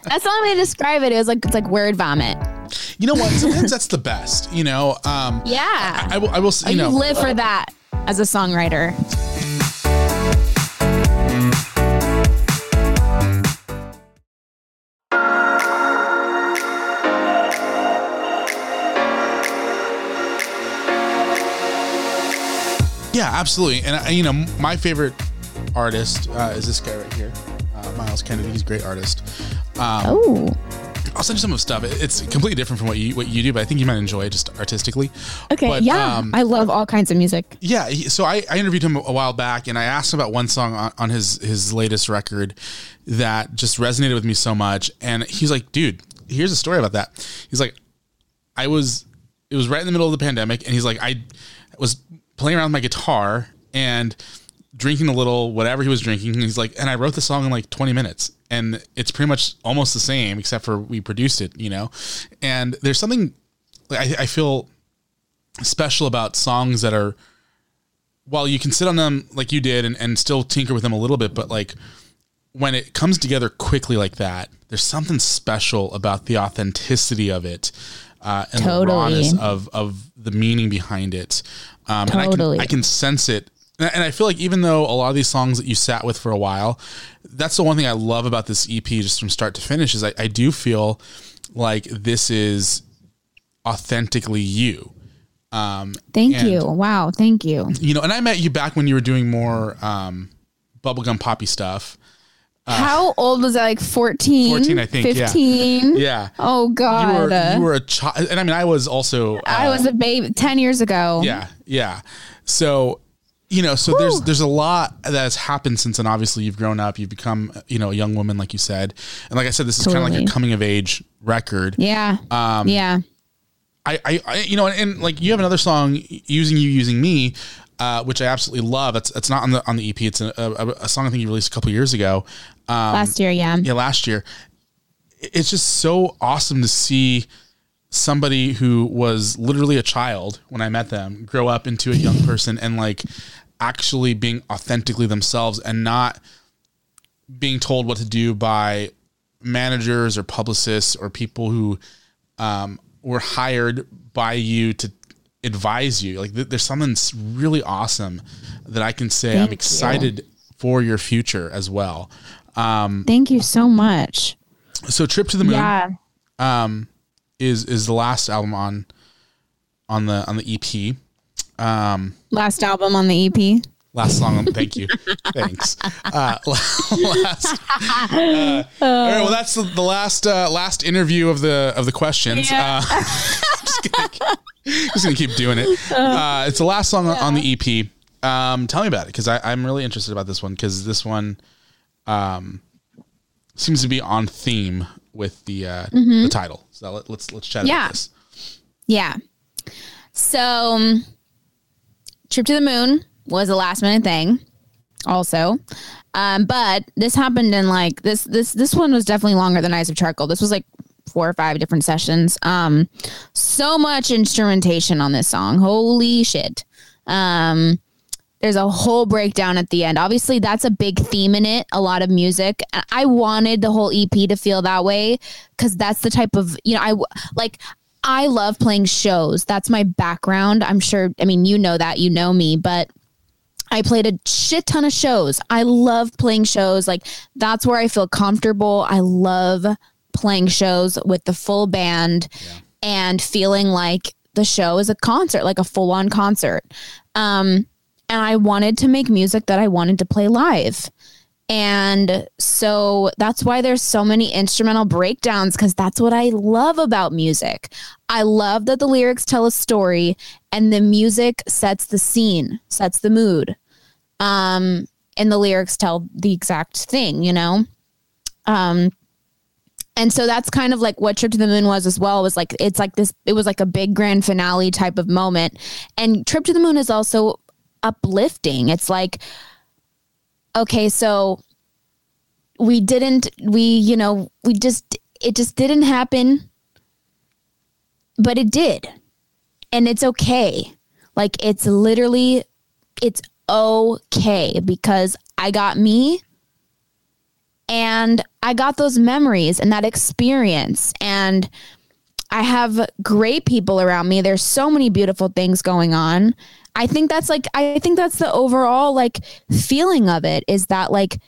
[0.02, 1.12] That's the only way to describe it.
[1.12, 2.36] It was like it's like word vomit.
[2.98, 3.30] you know what?
[3.32, 4.52] Sometimes that's the best.
[4.52, 4.98] You know.
[5.04, 5.62] Um, Yeah.
[6.10, 6.28] I, I will.
[6.30, 6.52] I will.
[6.66, 6.90] You you know.
[6.90, 7.66] live for that
[8.06, 8.92] as a songwriter.
[23.12, 23.82] Yeah, absolutely.
[23.82, 25.14] And you know, my favorite
[25.74, 27.32] artist uh, is this guy right here,
[27.76, 28.50] uh, Myles Kennedy.
[28.50, 29.22] He's a great artist.
[29.78, 30.56] Um, oh.
[31.16, 31.84] I'll send you some of stuff.
[31.84, 34.22] It's completely different from what you what you do, but I think you might enjoy
[34.22, 35.10] it just artistically.
[35.52, 35.68] Okay.
[35.68, 36.16] But, yeah.
[36.16, 37.56] um, I love all kinds of music.
[37.60, 40.32] Yeah, he, so I, I interviewed him a while back, and I asked him about
[40.32, 42.58] one song on, on his his latest record
[43.06, 44.90] that just resonated with me so much.
[45.00, 47.76] And he's like, "Dude, here's a story about that." He's like,
[48.56, 49.04] "I was,
[49.50, 51.22] it was right in the middle of the pandemic, and he's like, I
[51.78, 51.96] was
[52.36, 54.16] playing around with my guitar and
[54.76, 56.34] drinking a little whatever he was drinking.
[56.34, 59.28] And he's like, and I wrote the song in like 20 minutes, and it's pretty
[59.28, 61.90] much almost the same, except for we produced it, you know.
[62.42, 63.34] And there's something
[63.90, 64.68] I, I feel
[65.62, 67.14] special about songs that are
[68.26, 70.92] while you can sit on them like you did and, and still tinker with them
[70.92, 71.74] a little bit, but like
[72.52, 77.70] when it comes together quickly like that, there's something special about the authenticity of it
[78.22, 78.96] uh, and the Totally.
[78.96, 81.42] rawness of of the meaning behind it.
[81.86, 82.56] Um, and I Totally.
[82.56, 83.50] can I can sense it.
[83.78, 86.16] And I feel like even though a lot of these songs that you sat with
[86.16, 86.78] for a while,
[87.24, 90.04] that's the one thing I love about this EP, just from start to finish, is
[90.04, 91.00] I, I do feel
[91.54, 92.82] like this is
[93.66, 94.92] authentically you.
[95.50, 96.64] Um, Thank and- you.
[96.64, 97.10] Wow.
[97.10, 97.68] Thank you.
[97.80, 100.30] you know, and I met you back when you were doing more um,
[100.82, 101.96] bubblegum poppy stuff.
[102.66, 103.64] How old was I?
[103.64, 104.56] Like 14?
[104.56, 105.96] 14, I think, 15?
[105.98, 106.30] Yeah.
[106.38, 107.30] Oh, You God.
[107.30, 109.38] were you were a child, and I mean, I was also.
[109.44, 111.20] I uh, was a baby 10 years ago.
[111.22, 112.00] Yeah, yeah.
[112.46, 113.00] So,
[113.54, 116.06] you know, so there's there's a lot that has happened since then.
[116.06, 118.94] Obviously, you've grown up, you've become, you know, a young woman, like you said,
[119.30, 121.76] and like I said, this is kind of like a coming of age record.
[121.78, 122.18] Yeah.
[122.30, 122.98] Um, yeah.
[123.86, 127.00] I, I, I you know, and, and like you have another song, using you, using
[127.00, 127.34] me,
[127.78, 128.96] uh, which I absolutely love.
[128.96, 130.02] It's it's not on the on the EP.
[130.02, 132.24] It's a, a, a song I think you released a couple years ago.
[132.66, 133.56] Um, Last year, yeah.
[133.56, 134.24] Yeah, last year.
[135.20, 137.26] It's just so awesome to see
[137.94, 142.18] somebody who was literally a child when I met them grow up into a young
[142.24, 143.02] person and like
[143.68, 146.20] actually being authentically themselves and not
[147.38, 148.90] being told what to do by
[149.42, 151.78] managers or publicists or people who
[152.38, 154.92] um, were hired by you to
[155.42, 156.20] advise you.
[156.20, 156.94] Like th- there's something
[157.36, 158.20] really awesome
[158.68, 159.52] that I can say Thank I'm you.
[159.54, 160.24] excited
[160.58, 162.10] for your future as well.
[162.56, 164.36] Um, Thank you so much.
[164.88, 165.90] so Trip to the Moon Yeah.
[166.38, 166.88] um,
[167.38, 168.86] is is the last album on
[169.88, 170.96] on the on the EP.
[171.58, 173.62] Um, Last album on the EP.
[173.92, 174.38] last song.
[174.38, 174.88] on- Thank you.
[175.34, 175.76] Thanks.
[176.04, 177.60] Uh, last.
[178.12, 179.20] Uh, all right.
[179.22, 182.50] Well, that's the, the last uh, last interview of the of the questions.
[182.50, 182.80] Yeah.
[182.84, 183.00] Uh,
[183.64, 185.68] just, gonna, just gonna keep doing it.
[185.92, 187.86] Uh, it's the last song on the EP.
[188.28, 191.38] Um, tell me about it because I'm really interested about this one because this one
[192.06, 192.62] um,
[193.54, 196.24] seems to be on theme with the uh, Mhm.
[196.24, 196.66] the title.
[196.72, 197.82] So let, let's let's chat Yeah.
[197.84, 198.08] about this.
[198.86, 199.16] Yeah.
[200.12, 200.38] So,
[200.74, 201.04] um,
[202.30, 204.40] Trip to the Moon was a last minute thing,
[205.06, 205.58] also.
[206.14, 209.90] Um, but this happened in like this this this one was definitely longer than Eyes
[209.90, 210.26] of Charcoal.
[210.26, 210.64] This was like
[211.08, 212.38] four or five different sessions.
[212.42, 212.88] Um,
[213.34, 215.58] so much instrumentation on this song.
[215.58, 216.64] Holy shit.
[217.06, 217.78] Um,
[218.40, 219.98] There's a whole breakdown at the end.
[219.98, 222.62] Obviously, that's a big theme in it, a lot of music.
[222.90, 225.18] I wanted the whole EP to feel that way
[225.56, 226.94] because that's the type of, you know, I
[227.36, 227.58] like,
[228.04, 229.44] I love playing shows.
[229.46, 230.62] That's my background.
[230.62, 232.90] I'm sure, I mean, you know that, you know me, but
[233.70, 235.40] I played a shit ton of shows.
[235.48, 236.86] I love playing shows.
[236.86, 237.02] Like,
[237.34, 238.86] that's where I feel comfortable.
[238.88, 239.66] I love
[240.12, 242.28] playing shows with the full band
[242.82, 246.62] and feeling like the show is a concert, like a full on concert.
[247.14, 247.66] Um,
[248.08, 250.90] and I wanted to make music that I wanted to play live.
[251.48, 257.12] And so that's why there's so many instrumental breakdowns because that's what I love about
[257.12, 257.72] music.
[258.08, 260.16] I love that the lyrics tell a story
[260.52, 263.56] and the music sets the scene, sets the mood.
[264.20, 267.66] Um, and the lyrics tell the exact thing, you know?
[268.46, 268.90] Um,
[269.96, 272.22] and so that's kind of like what Trip to the Moon was as well.
[272.22, 273.14] Was like it's like this.
[273.26, 275.58] It was like a big grand finale type of moment.
[275.96, 277.38] And Trip to the Moon is also
[277.82, 278.70] uplifting.
[278.70, 279.18] It's like,
[280.56, 281.40] okay, so
[282.58, 283.28] we didn't.
[283.42, 286.50] We you know we just it just didn't happen,
[288.18, 288.88] but it did,
[289.72, 290.74] and it's okay.
[291.16, 292.44] Like it's literally,
[293.00, 296.22] it's okay because I got me
[297.68, 300.92] and I got those memories and that experience.
[301.00, 301.48] And
[302.30, 304.20] I have great people around me.
[304.20, 306.34] There's so many beautiful things going on.
[306.74, 309.20] I think that's like, I think that's the overall like
[309.50, 311.18] feeling of it is that like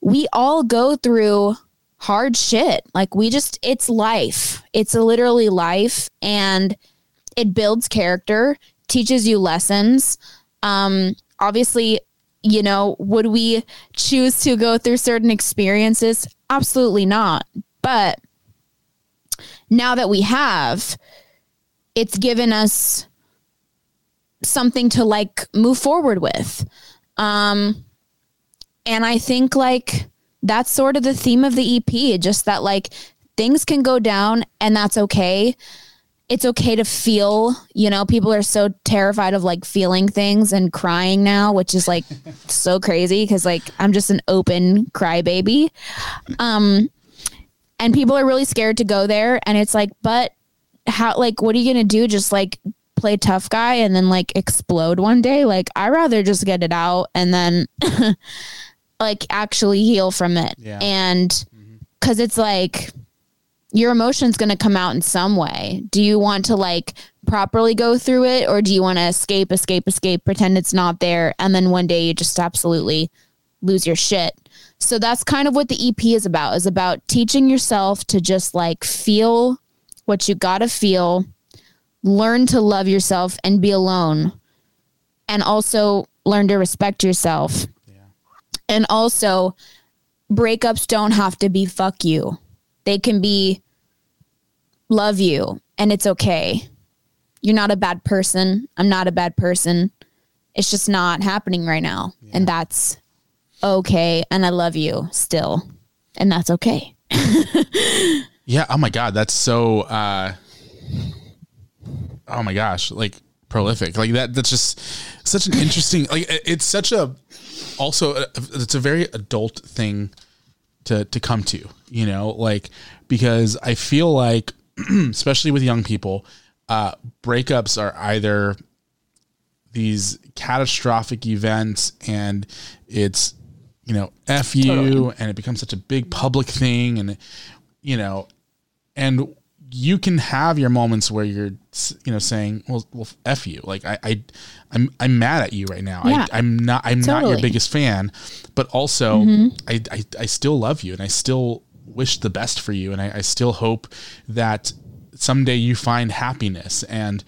[0.00, 1.54] we all go through
[1.98, 2.82] hard shit.
[2.94, 4.62] Like we just, it's life.
[4.72, 6.76] It's literally life and
[7.36, 8.56] it builds character,
[8.88, 10.18] teaches you lessons.
[10.62, 12.00] Um, obviously,
[12.42, 13.64] you know, would we
[13.94, 16.26] choose to go through certain experiences?
[16.50, 17.44] Absolutely not.
[17.82, 18.20] But
[19.70, 20.96] now that we have,
[21.94, 23.06] it's given us
[24.42, 26.66] something to like move forward with.
[27.16, 27.84] Um,
[28.86, 30.06] and I think like
[30.42, 32.88] that's sort of the theme of the EP, just that like
[33.36, 35.54] things can go down and that's okay
[36.28, 40.72] it's okay to feel, you know, people are so terrified of like feeling things and
[40.72, 42.04] crying now, which is like
[42.48, 45.70] so crazy because like I'm just an open crybaby.
[46.38, 46.90] Um
[47.78, 50.32] and people are really scared to go there and it's like, but
[50.86, 52.06] how like what are you gonna do?
[52.06, 52.58] Just like
[52.98, 55.44] play tough guy and then like explode one day?
[55.44, 57.66] Like I rather just get it out and then
[59.00, 60.54] like actually heal from it.
[60.58, 60.78] Yeah.
[60.82, 61.76] And mm-hmm.
[62.00, 62.90] cause it's like
[63.72, 65.84] your emotion's going to come out in some way.
[65.90, 66.94] Do you want to like
[67.26, 71.00] properly go through it or do you want to escape, escape, escape, pretend it's not
[71.00, 73.10] there and then one day you just absolutely
[73.60, 74.34] lose your shit?
[74.78, 76.54] So that's kind of what the EP is about.
[76.54, 79.58] Is about teaching yourself to just like feel
[80.06, 81.26] what you got to feel,
[82.02, 84.32] learn to love yourself and be alone.
[85.28, 87.66] And also learn to respect yourself.
[88.68, 89.56] And also
[90.30, 92.38] breakups don't have to be fuck you
[92.88, 93.62] they can be
[94.88, 96.62] love you and it's okay.
[97.42, 98.66] You're not a bad person.
[98.78, 99.90] I'm not a bad person.
[100.54, 102.14] It's just not happening right now.
[102.32, 102.96] And that's
[103.62, 104.22] okay.
[104.30, 105.68] And I love you still.
[106.16, 106.94] And that's okay.
[108.46, 108.64] Yeah.
[108.70, 109.12] Oh my God.
[109.12, 109.82] That's so.
[109.82, 110.32] uh
[112.28, 112.90] Oh my gosh.
[112.90, 113.14] Like
[113.48, 113.96] prolific.
[113.96, 114.34] Like that.
[114.34, 114.80] That's just
[115.26, 116.06] such an interesting.
[116.10, 117.14] Like it's such a.
[117.78, 120.10] Also, uh, it's a very adult thing
[120.84, 121.68] to to come to.
[121.88, 122.70] You know, like
[123.08, 124.52] because I feel like,
[125.10, 126.26] especially with young people,
[126.68, 126.92] uh,
[127.22, 128.56] breakups are either
[129.72, 132.46] these catastrophic events and
[132.86, 133.34] it's
[133.84, 135.14] you know f you Totally.
[135.18, 137.16] and it becomes such a big public thing and
[137.80, 138.28] you know
[138.96, 139.34] and
[139.70, 141.50] you can have your moments where you're
[142.04, 144.22] you know saying well well f you like i, I
[144.72, 146.26] i'm i'm mad at you right now Yeah.
[146.32, 148.10] I, i'm not i'm not your biggest fan
[148.54, 149.60] but also Mhm.
[149.68, 153.00] I, I i still love you and i still wish the best for you and
[153.02, 153.88] i, I still hope
[154.28, 154.72] that
[155.14, 157.22] someday you find happiness and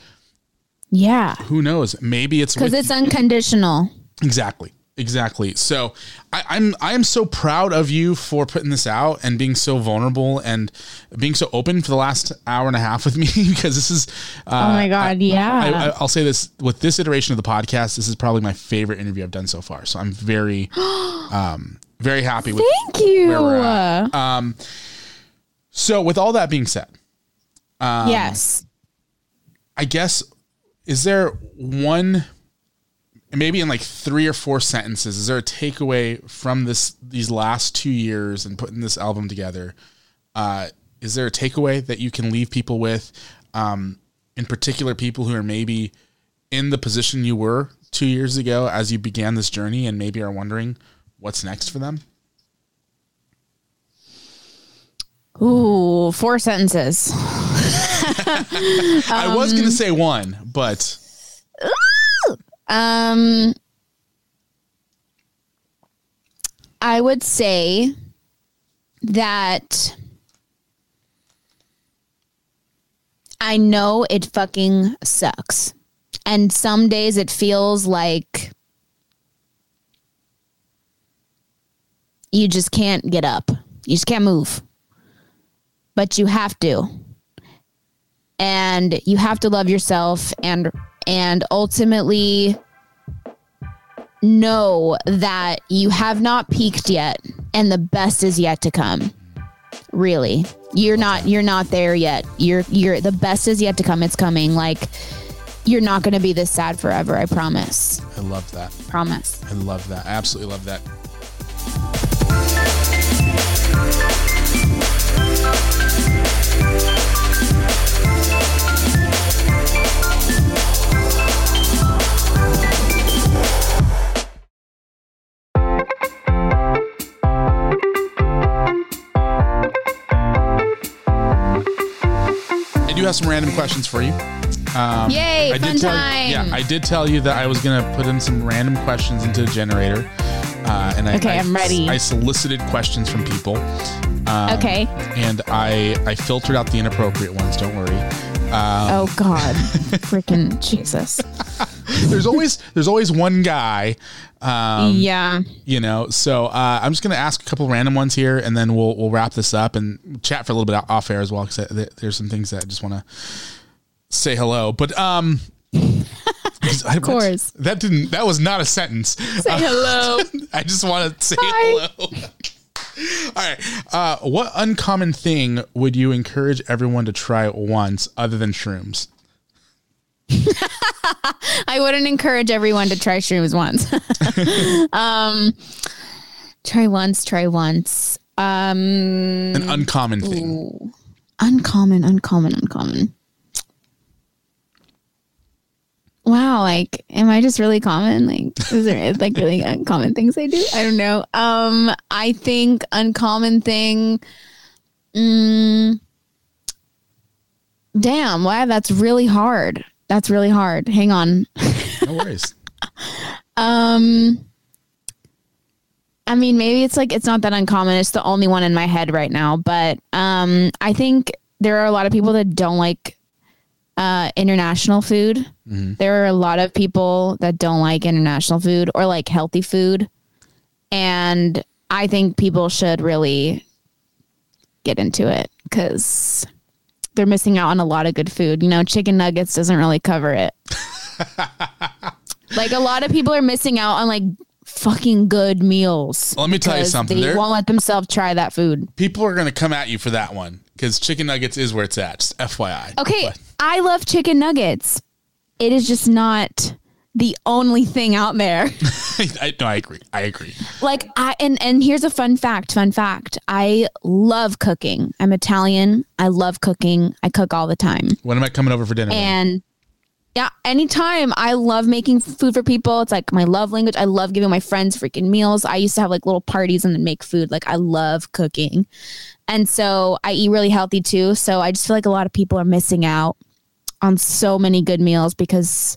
[0.91, 1.35] Yeah.
[1.35, 3.91] who knows maybe it's Because it's unconditional.
[4.23, 4.73] Exactly.
[5.01, 5.55] Exactly.
[5.55, 5.95] So
[6.33, 9.79] I, I'm I am so proud of you for putting this out and being so
[9.79, 10.71] vulnerable and
[11.19, 14.07] being so open for the last hour and a half with me because this is.
[14.47, 15.61] Uh, Oh my God, I- yeah.
[15.61, 17.97] I, I, I'll say this with this iteration of the podcast.
[17.97, 19.87] This is probably my favorite interview I've done so far.
[19.87, 22.65] So I'm very, um, very happy with.
[22.93, 23.29] Thank you.
[23.29, 24.15] Where we're at.
[24.15, 24.55] Um,
[25.71, 26.89] so with all that being said,
[27.81, 28.65] um, yes.
[29.77, 30.23] I guess
[30.87, 32.25] is there one
[33.39, 37.75] maybe in like three or four sentences is there a takeaway from this these last
[37.75, 39.75] two years and putting this album together
[40.35, 40.69] uh
[41.01, 43.13] is there a takeaway that you can leave people with
[43.55, 43.99] um
[44.37, 45.93] in particular people who are maybe
[46.51, 50.23] in the position you were two years ago as you began this journey and maybe
[50.23, 50.77] are wondering
[51.19, 52.01] what's next for them?
[55.43, 57.13] Ooh, four sentences.
[59.11, 60.99] I was going to say one, but
[62.71, 63.53] Um,
[66.81, 67.95] I would say
[69.03, 69.97] that
[73.41, 75.75] I know it fucking sucks.
[76.25, 78.53] And some days it feels like
[82.31, 83.51] you just can't get up.
[83.85, 84.63] You just can't move.
[85.97, 86.89] But you have to.
[88.39, 90.71] And you have to love yourself and
[91.07, 92.57] and ultimately
[94.23, 97.19] know that you have not peaked yet
[97.55, 99.13] and the best is yet to come.
[99.93, 100.45] Really.
[100.75, 102.25] You're not you're not there yet.
[102.39, 104.03] You're you're the best is yet to come.
[104.03, 104.55] It's coming.
[104.55, 104.79] Like
[105.65, 108.01] you're not going to be this sad forever, I promise.
[108.17, 108.73] I love that.
[108.89, 109.43] Promise.
[109.45, 110.07] I love that.
[110.07, 110.81] I absolutely love that.
[133.01, 134.13] Do have some random questions for you.
[134.77, 136.31] Um, Yay, I fun did tell, time.
[136.31, 139.25] Yeah, I did tell you that I was going to put in some random questions
[139.25, 140.09] into the generator.
[140.67, 141.89] Uh, and I, Okay, I, I'm ready.
[141.89, 143.57] I solicited questions from people.
[144.29, 144.87] Um, Okay.
[145.17, 147.57] And I, I filtered out the inappropriate ones.
[147.57, 147.97] Don't worry.
[148.53, 149.55] Um, oh god.
[150.01, 151.21] Freaking Jesus.
[152.11, 153.95] there's always there's always one guy.
[154.41, 155.43] Um, yeah.
[155.65, 158.75] You know, so uh, I'm just gonna ask a couple random ones here, and then
[158.75, 161.45] we'll we'll wrap this up and chat for a little bit off air as well,
[161.45, 163.05] because there's some things that I just want to
[164.09, 164.73] say hello.
[164.73, 165.41] But um,
[165.73, 167.53] of course.
[167.53, 169.11] that didn't that was not a sentence.
[169.11, 170.19] Say hello.
[170.53, 171.89] I just want to say Hi.
[171.97, 172.29] hello.
[173.37, 173.59] All right.
[173.93, 179.09] Uh, what uncommon thing would you encourage everyone to try once other than shrooms?
[181.69, 183.91] I wouldn't encourage everyone to try shrooms once.
[184.93, 185.53] um,
[186.65, 188.19] try once, try once.
[188.39, 190.49] Um, An uncommon thing.
[190.49, 190.93] ooh.
[191.41, 193.15] uncommon, uncommon, uncommon.
[196.31, 198.29] Wow, like, am I just really common?
[198.29, 200.65] Like, is there like really uncommon things I do?
[200.73, 201.25] I don't know.
[201.35, 204.21] Um, I think uncommon thing.
[205.13, 205.99] Mm,
[207.99, 209.85] damn, wow, that's really hard.
[210.07, 210.87] That's really hard.
[210.87, 211.47] Hang on.
[212.07, 212.55] No worries.
[213.57, 214.43] Um,
[216.27, 217.99] I mean, maybe it's like it's not that uncommon.
[217.99, 221.31] It's the only one in my head right now, but um, I think
[221.61, 223.19] there are a lot of people that don't like
[224.01, 225.47] uh, international food.
[225.67, 230.09] There are a lot of people that don't like international food or like healthy food,
[230.91, 233.65] and I think people should really
[234.83, 236.45] get into it because
[237.15, 238.63] they're missing out on a lot of good food.
[238.65, 240.55] You know, chicken nuggets doesn't really cover it.
[242.57, 244.23] like a lot of people are missing out on like
[244.65, 246.35] fucking good meals.
[246.37, 247.17] Let me tell you something.
[247.21, 248.89] They There- won't let themselves try that food.
[248.97, 251.99] People are gonna come at you for that one because chicken nuggets is where it's
[251.99, 252.21] at.
[252.21, 252.95] Just FYI.
[252.99, 255.03] Okay, But- I love chicken nuggets.
[255.59, 256.75] It is just not
[257.15, 258.71] the only thing out there.
[259.19, 259.99] I, no, I agree.
[260.15, 260.55] I agree.
[260.81, 263.37] like I and and here's a fun fact, fun fact.
[263.49, 265.13] I love cooking.
[265.21, 266.07] I'm Italian.
[266.19, 267.15] I love cooking.
[267.23, 268.09] I cook all the time.
[268.23, 269.13] When am I coming over for dinner?
[269.13, 269.63] And
[270.35, 273.03] yeah, anytime I love making food for people.
[273.03, 273.97] It's like my love language.
[273.97, 275.67] I love giving my friends freaking meals.
[275.67, 277.51] I used to have like little parties and then make food.
[277.51, 278.87] Like I love cooking.
[279.49, 281.35] And so I eat really healthy too.
[281.35, 283.37] So I just feel like a lot of people are missing out
[284.03, 285.97] on so many good meals because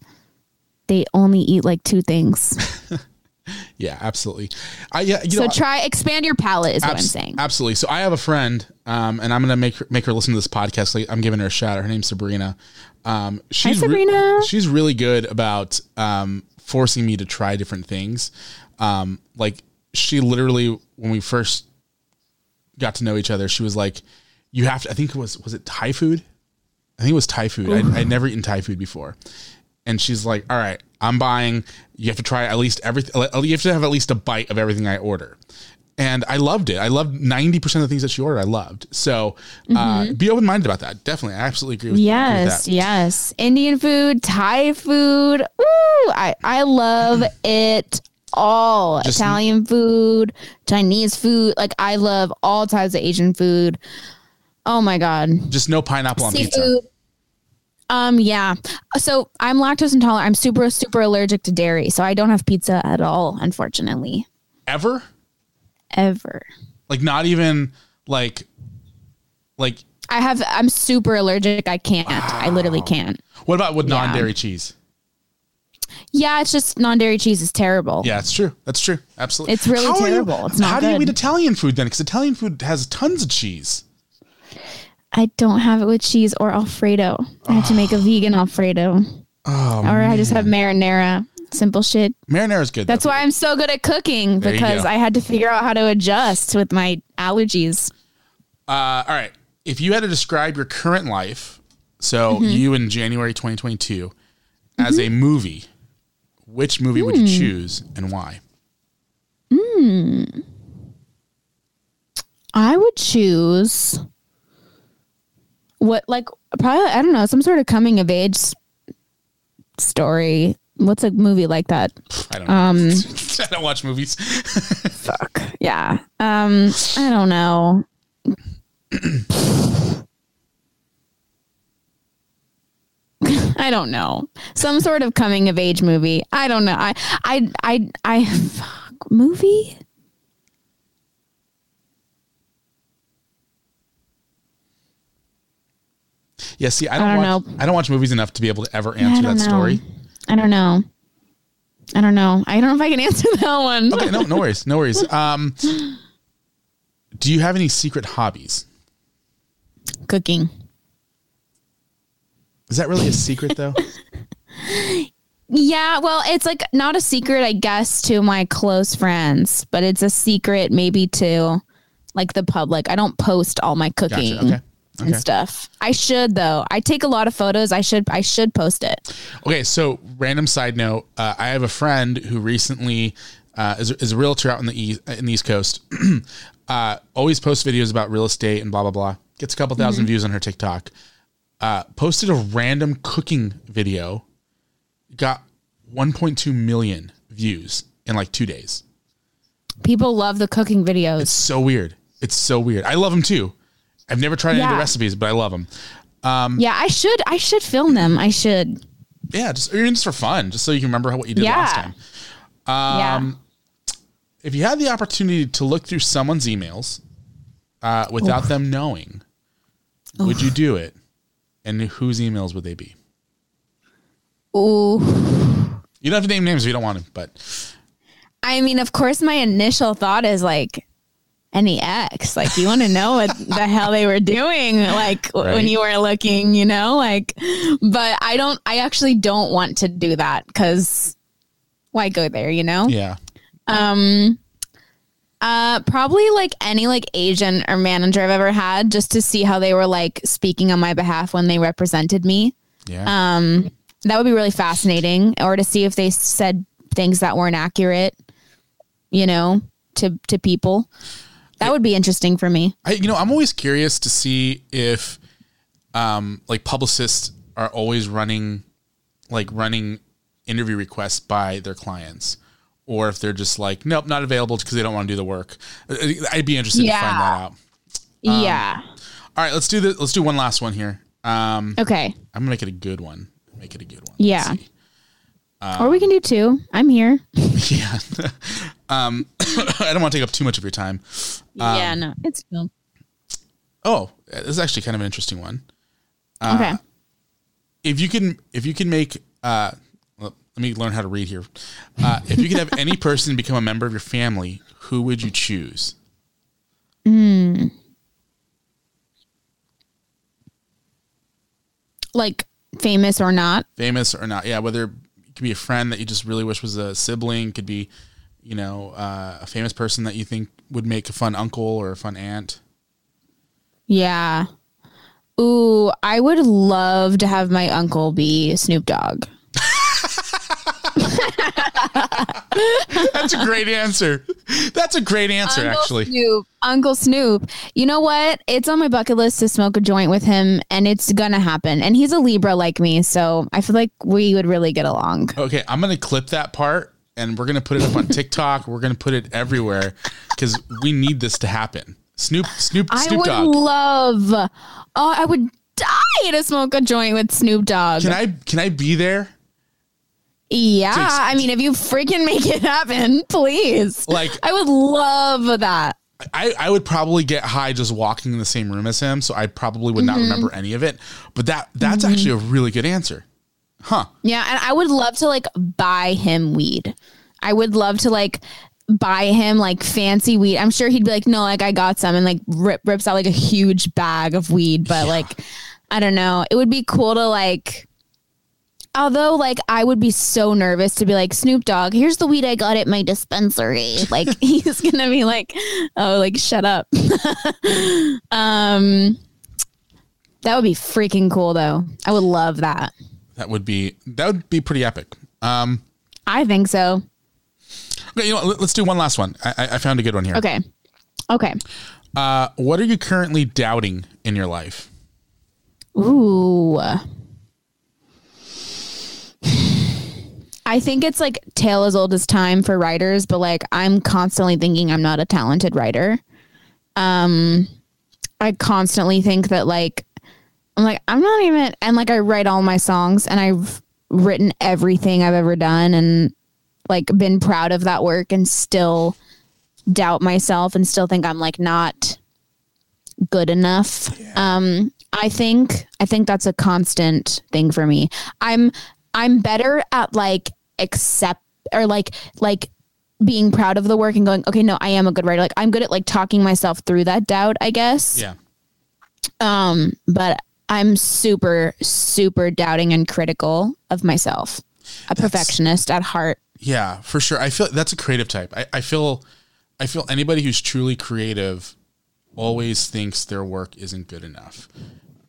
[0.87, 2.57] they only eat like two things.
[3.77, 4.49] yeah, absolutely.
[4.91, 5.23] I yeah.
[5.23, 7.35] You so know, try expand your palate is what I'm saying.
[7.37, 7.75] Absolutely.
[7.75, 10.37] So I have a friend, um, and I'm gonna make her, make her listen to
[10.37, 10.95] this podcast.
[10.95, 11.77] Like, I'm giving her a shout.
[11.77, 11.83] out.
[11.83, 12.57] Her name's Sabrina.
[13.05, 14.41] Um, she's re- Sabrina.
[14.47, 18.31] she's really good about um, forcing me to try different things.
[18.79, 19.63] Um, like
[19.93, 21.67] she literally, when we first
[22.79, 24.01] got to know each other, she was like,
[24.51, 26.23] "You have to." I think it was was it Thai food.
[26.99, 27.69] I think it was Thai food.
[27.71, 29.15] I, I'd never eaten Thai food before.
[29.85, 31.63] And she's like, all right, I'm buying.
[31.95, 33.21] You have to try at least everything.
[33.21, 35.37] You have to have at least a bite of everything I order.
[35.97, 36.77] And I loved it.
[36.77, 38.39] I loved 90% of the things that she ordered.
[38.39, 38.87] I loved.
[38.91, 39.35] So
[39.75, 41.03] uh, be open minded about that.
[41.03, 41.35] Definitely.
[41.35, 43.33] I absolutely agree with, agree with Yes, yes.
[43.37, 45.41] Indian food, Thai food.
[45.41, 48.01] Ooh, I, I love it
[48.33, 49.03] all.
[49.03, 50.33] Just- Italian food,
[50.67, 51.53] Chinese food.
[51.57, 53.77] Like I love all types of Asian food.
[54.65, 55.29] Oh my god.
[55.49, 56.79] Just no pineapple on pizza.
[57.89, 58.55] Um, yeah.
[58.97, 60.25] So I'm lactose intolerant.
[60.25, 64.25] I'm super, super allergic to dairy, so I don't have pizza at all, unfortunately.
[64.65, 65.03] Ever?
[65.95, 66.41] Ever.
[66.89, 67.71] Like not even
[68.07, 68.43] like
[69.57, 69.77] like
[70.09, 70.41] I have.
[70.47, 71.67] I'm super allergic.
[71.67, 72.07] I can't.
[72.09, 73.19] I literally can't.
[73.45, 74.73] what about with non-dairy cheese?
[76.11, 78.01] Yeah, it's just non-dairy cheese is terrible.
[78.05, 78.55] Yeah, it's true.
[78.65, 78.97] That's true.
[79.17, 79.53] Absolutely.
[79.53, 80.45] It's really How are you- terrible.
[80.47, 81.85] It's not How do you eat Italian food then?
[81.87, 83.83] Because Italian food has tons of cheese.
[85.13, 87.23] I don't have it with cheese or Alfredo.
[87.47, 89.01] I have to make a vegan Alfredo,
[89.45, 91.27] Oh, or I just have marinara.
[91.51, 92.15] Simple shit.
[92.29, 92.87] marinara is good.
[92.87, 93.11] That's though.
[93.11, 94.89] why I'm so good at cooking There you because go.
[94.89, 97.91] I had to figure out how to adjust with my allergies.
[98.67, 99.31] Uh, all right.
[99.65, 101.59] If you had to describe your current life,
[101.99, 102.51] so Mhm.
[102.53, 104.11] you in January 2022,
[104.79, 105.65] as a movie,
[106.47, 107.27] which movie would you Hmm.
[107.39, 108.39] choose and why?
[109.53, 110.23] Hmm.
[112.53, 113.99] I would choose
[115.83, 116.29] what, like,
[116.59, 118.37] probably I don't know, some sort of coming of age
[119.77, 120.55] story.
[120.77, 121.91] What's a movie like that?
[122.31, 122.53] I don't know.
[122.53, 122.89] Um,
[123.39, 124.15] I don't watch movies.
[124.91, 125.41] fuck.
[125.59, 125.99] Yeah.
[126.19, 127.83] Um, I don't know.
[133.57, 134.29] I don't know.
[134.55, 136.23] Some sort of coming of age movie.
[136.31, 136.75] I don't know.
[136.77, 136.93] I
[137.23, 139.77] I I I fuck, movie?
[146.57, 148.65] Yeah, see, I don't, I don't watch, I don't watch movies enough to be able
[148.65, 149.43] to ever answer that know.
[149.43, 149.81] story.
[150.27, 150.83] I don't know.
[151.95, 152.43] I don't know.
[152.47, 153.93] I don't know if I can answer that one.
[153.93, 155.03] Okay, no, no worries, no worries.
[155.13, 155.55] Um,
[157.17, 158.65] do you have any secret hobbies?
[160.07, 160.49] Cooking.
[162.69, 163.73] Is that really a secret though?
[165.55, 170.01] Yeah, well, it's like not a secret, I guess, to my close friends, but it's
[170.01, 171.61] a secret maybe to
[172.15, 172.89] like the public.
[172.89, 174.61] I don't post all my cooking Okay.
[174.99, 175.17] And Okay.
[175.19, 175.69] stuff.
[175.81, 176.65] I should though.
[176.69, 177.71] I take a lot of photos.
[177.71, 179.13] I should I should post it.
[179.47, 183.15] Okay, so random side note: uh, I have a friend who recently
[183.55, 185.81] uh, is, is a realtor out in the east, in the East Coast.
[186.67, 189.15] uh, always posts videos about real estate and blah blah blah.
[189.39, 190.07] Gets a couple 1000 Mhm.
[190.07, 190.89] views on her TikTok.
[191.59, 194.25] Uh, posted a random cooking video,
[195.15, 195.43] got
[195.93, 198.83] 1.2 million views in like two days.
[199.83, 201.21] People love the cooking videos.
[201.21, 201.95] It's so weird.
[202.21, 202.83] It's so weird.
[202.85, 203.53] I love them too.
[204.09, 205.67] I've never tried any of the recipes, but I love them.
[206.23, 208.17] Um, yeah, I should I should film them.
[208.17, 208.85] I should.
[209.29, 211.43] Yeah, just even just for fun, just so you can remember how- what you did
[211.45, 211.57] Yeah.
[211.57, 211.95] last time.
[212.67, 213.39] Um,
[214.43, 216.99] If you had the opportunity to look through someone's emails
[217.81, 218.49] uh, without Oof.
[218.49, 219.21] them knowing,
[220.19, 220.95] would you do it?
[221.65, 222.95] And whose emails would they be?
[224.55, 224.99] Ooh.
[226.01, 227.31] You don't have to name names if you don't want to, but
[228.43, 230.85] I mean, of course my initial thought is like
[231.53, 232.35] any ex.
[232.35, 235.53] Like you want to know what the hell they were doing like Right.
[235.53, 236.97] when you were looking, you know?
[236.97, 237.33] Like
[237.81, 241.15] but I don't I actually don't want to do that cuz
[241.91, 242.87] why go there, you know?
[242.87, 243.15] yeah.
[243.67, 244.39] Um
[245.41, 249.59] uh probably like any like agent or manager I've ever had just to see how
[249.59, 252.55] they were like speaking on my behalf when they represented me.
[252.87, 253.05] Yeah.
[253.37, 253.69] Um
[254.03, 256.65] that would be really fascinating or to see if they said
[256.95, 258.15] things that weren't accurate,
[259.11, 259.61] you know,
[259.95, 260.89] to to people.
[261.63, 262.75] That would be interesting for me.
[262.85, 265.19] I, you know, I'm always curious to see if,
[265.93, 268.63] um, like publicists are always running,
[269.29, 269.99] like running
[270.45, 272.37] interview requests by their clients,
[272.85, 275.23] or if they're just like, nope, not available because they don't want to do the
[275.23, 275.55] work.
[275.89, 277.51] I- I'd be interested to find that out.
[277.51, 278.81] Um, yeah.
[279.35, 281.01] All right, let's do the let's do one last one here.
[281.23, 282.13] Um, Okay.
[282.33, 283.29] I'm gonna make it a good one.
[283.57, 284.15] Make it a good one.
[284.19, 284.55] Yeah.
[285.61, 286.59] Um, or we can do two.
[286.73, 287.19] I'm here.
[287.33, 287.97] yeah.
[288.89, 290.99] Um, I don't want to take up too much of your time.
[291.59, 292.13] Um, yeah, no.
[292.23, 292.69] It's cool.
[293.85, 295.61] Oh, this is actually kind of an interesting one.
[296.39, 296.73] Uh, Okay.
[297.83, 299.71] If you can, if you can make, uh,
[300.17, 301.43] well, let me learn how to read here.
[302.01, 305.21] Uh, if you could have any person become a member of your family, who would
[305.21, 305.95] you choose?
[307.05, 307.71] Mm.
[312.13, 312.45] Like
[312.79, 313.65] famous or not?
[313.75, 314.45] Famous or not?
[314.45, 314.91] Yeah, whether it
[315.35, 317.89] could be a friend that you just really wish was a sibling, could be,
[318.43, 321.91] you know, uh, a famous person that you think would make a fun uncle or
[321.91, 322.59] a fun aunt.
[323.87, 324.45] Yeah.
[325.39, 329.25] Ooh, I would love to have my uncle be Snoop Dogg.
[333.13, 334.25] That's a great answer.
[334.73, 336.05] That's a great answer, Uncle actually.
[336.05, 336.45] Snoop.
[336.61, 337.49] Uncle Snoop.
[337.73, 338.41] You know what?
[338.47, 341.81] It's on my bucket list to smoke a joint with him, and it's gonna happen.
[341.81, 345.31] And he's a Libra like me, so I feel like we would really get along.
[345.37, 348.67] Okay, I'm gonna clip that part and we're gonna put it up on TikTok.
[348.67, 349.93] we're gonna put it everywhere
[350.31, 351.95] because we need this to happen.
[352.15, 352.87] Snoop, Snoop.
[352.91, 353.55] I Snoop would Dogg.
[353.55, 354.49] love.
[354.95, 355.49] Oh, I would.
[355.75, 358.03] die to smoke a joint with Snoop Dogg.
[358.03, 359.29] Can I can I be there?
[360.49, 364.07] Yeah, I mean, if you freaking make it happen, please.
[364.07, 365.97] Like- I would love that.
[366.31, 369.33] I, I would probably get high just walking in the same room as him, so
[369.33, 370.23] I probably would not Mhm.
[370.23, 370.99] remember any of it.
[371.33, 373.25] But that that's actually a really good answer.
[373.83, 374.05] Huh.
[374.21, 376.95] Yeah, and I would love to like buy him weed.
[377.41, 378.39] I would love to like
[378.87, 380.57] buy him like fancy weed.
[380.57, 383.15] I'm sure he'd be like, no, like I got some, and like rip, rips out
[383.15, 384.87] like a huge bag of weed.
[384.87, 385.27] But like,
[385.91, 386.45] I don't know.
[386.49, 387.87] It would be cool to like.
[388.95, 392.45] Although, like, I would be so nervous to be like, Snoop Dogg, here's the weed
[392.45, 393.95] I got at my dispensary.
[394.11, 395.51] Like, he's gonna be like,
[395.97, 396.87] oh, like, shut up.
[398.31, 399.17] um,
[400.43, 401.85] that would be freaking cool, though.
[402.05, 402.93] I would love that.
[403.35, 405.15] That would be that would be pretty epic.
[405.41, 405.81] Um
[406.27, 407.01] I think so.
[408.17, 409.35] okay, you know what, let- let's do one last one.
[409.43, 410.35] I, I- I found a good one here.
[410.35, 410.59] Okay.
[411.29, 411.53] Okay.
[412.15, 414.89] Uh what are you currently doubting in your life?
[415.97, 416.79] Ooh.
[420.65, 424.55] I think it's like tale as old as time for writers, but like I'm constantly
[424.55, 426.17] thinking I'm not a talented writer.
[426.95, 427.67] Um
[428.39, 430.05] I constantly think that like
[430.77, 434.53] I'm like I'm not even and like I write all my songs and I've written
[434.59, 436.33] everything I've ever done and
[436.89, 439.15] like been proud of that work and still
[439.91, 442.17] doubt myself and still think I'm like not
[443.29, 444.09] good enough.
[444.37, 448.09] Um I think I think that's a constant thing for me.
[448.41, 448.71] I'm
[449.13, 451.41] I'm better at like accept
[451.71, 452.69] or like like
[453.23, 455.41] being proud of the work and going, okay, no, I am a good writer.
[455.41, 458.19] Like I'm good at like talking myself through that doubt, I guess.
[458.19, 458.33] Yeah.
[459.39, 460.39] Um, but
[460.73, 464.59] I'm super, super doubting and critical of myself.
[465.09, 466.39] A perfectionist at heart.
[466.59, 467.39] Yeah, for sure.
[467.39, 468.53] I feel that's a creative type.
[468.55, 469.23] I, I feel
[469.79, 471.75] I feel anybody who's truly creative
[472.35, 474.67] always thinks their work isn't good enough.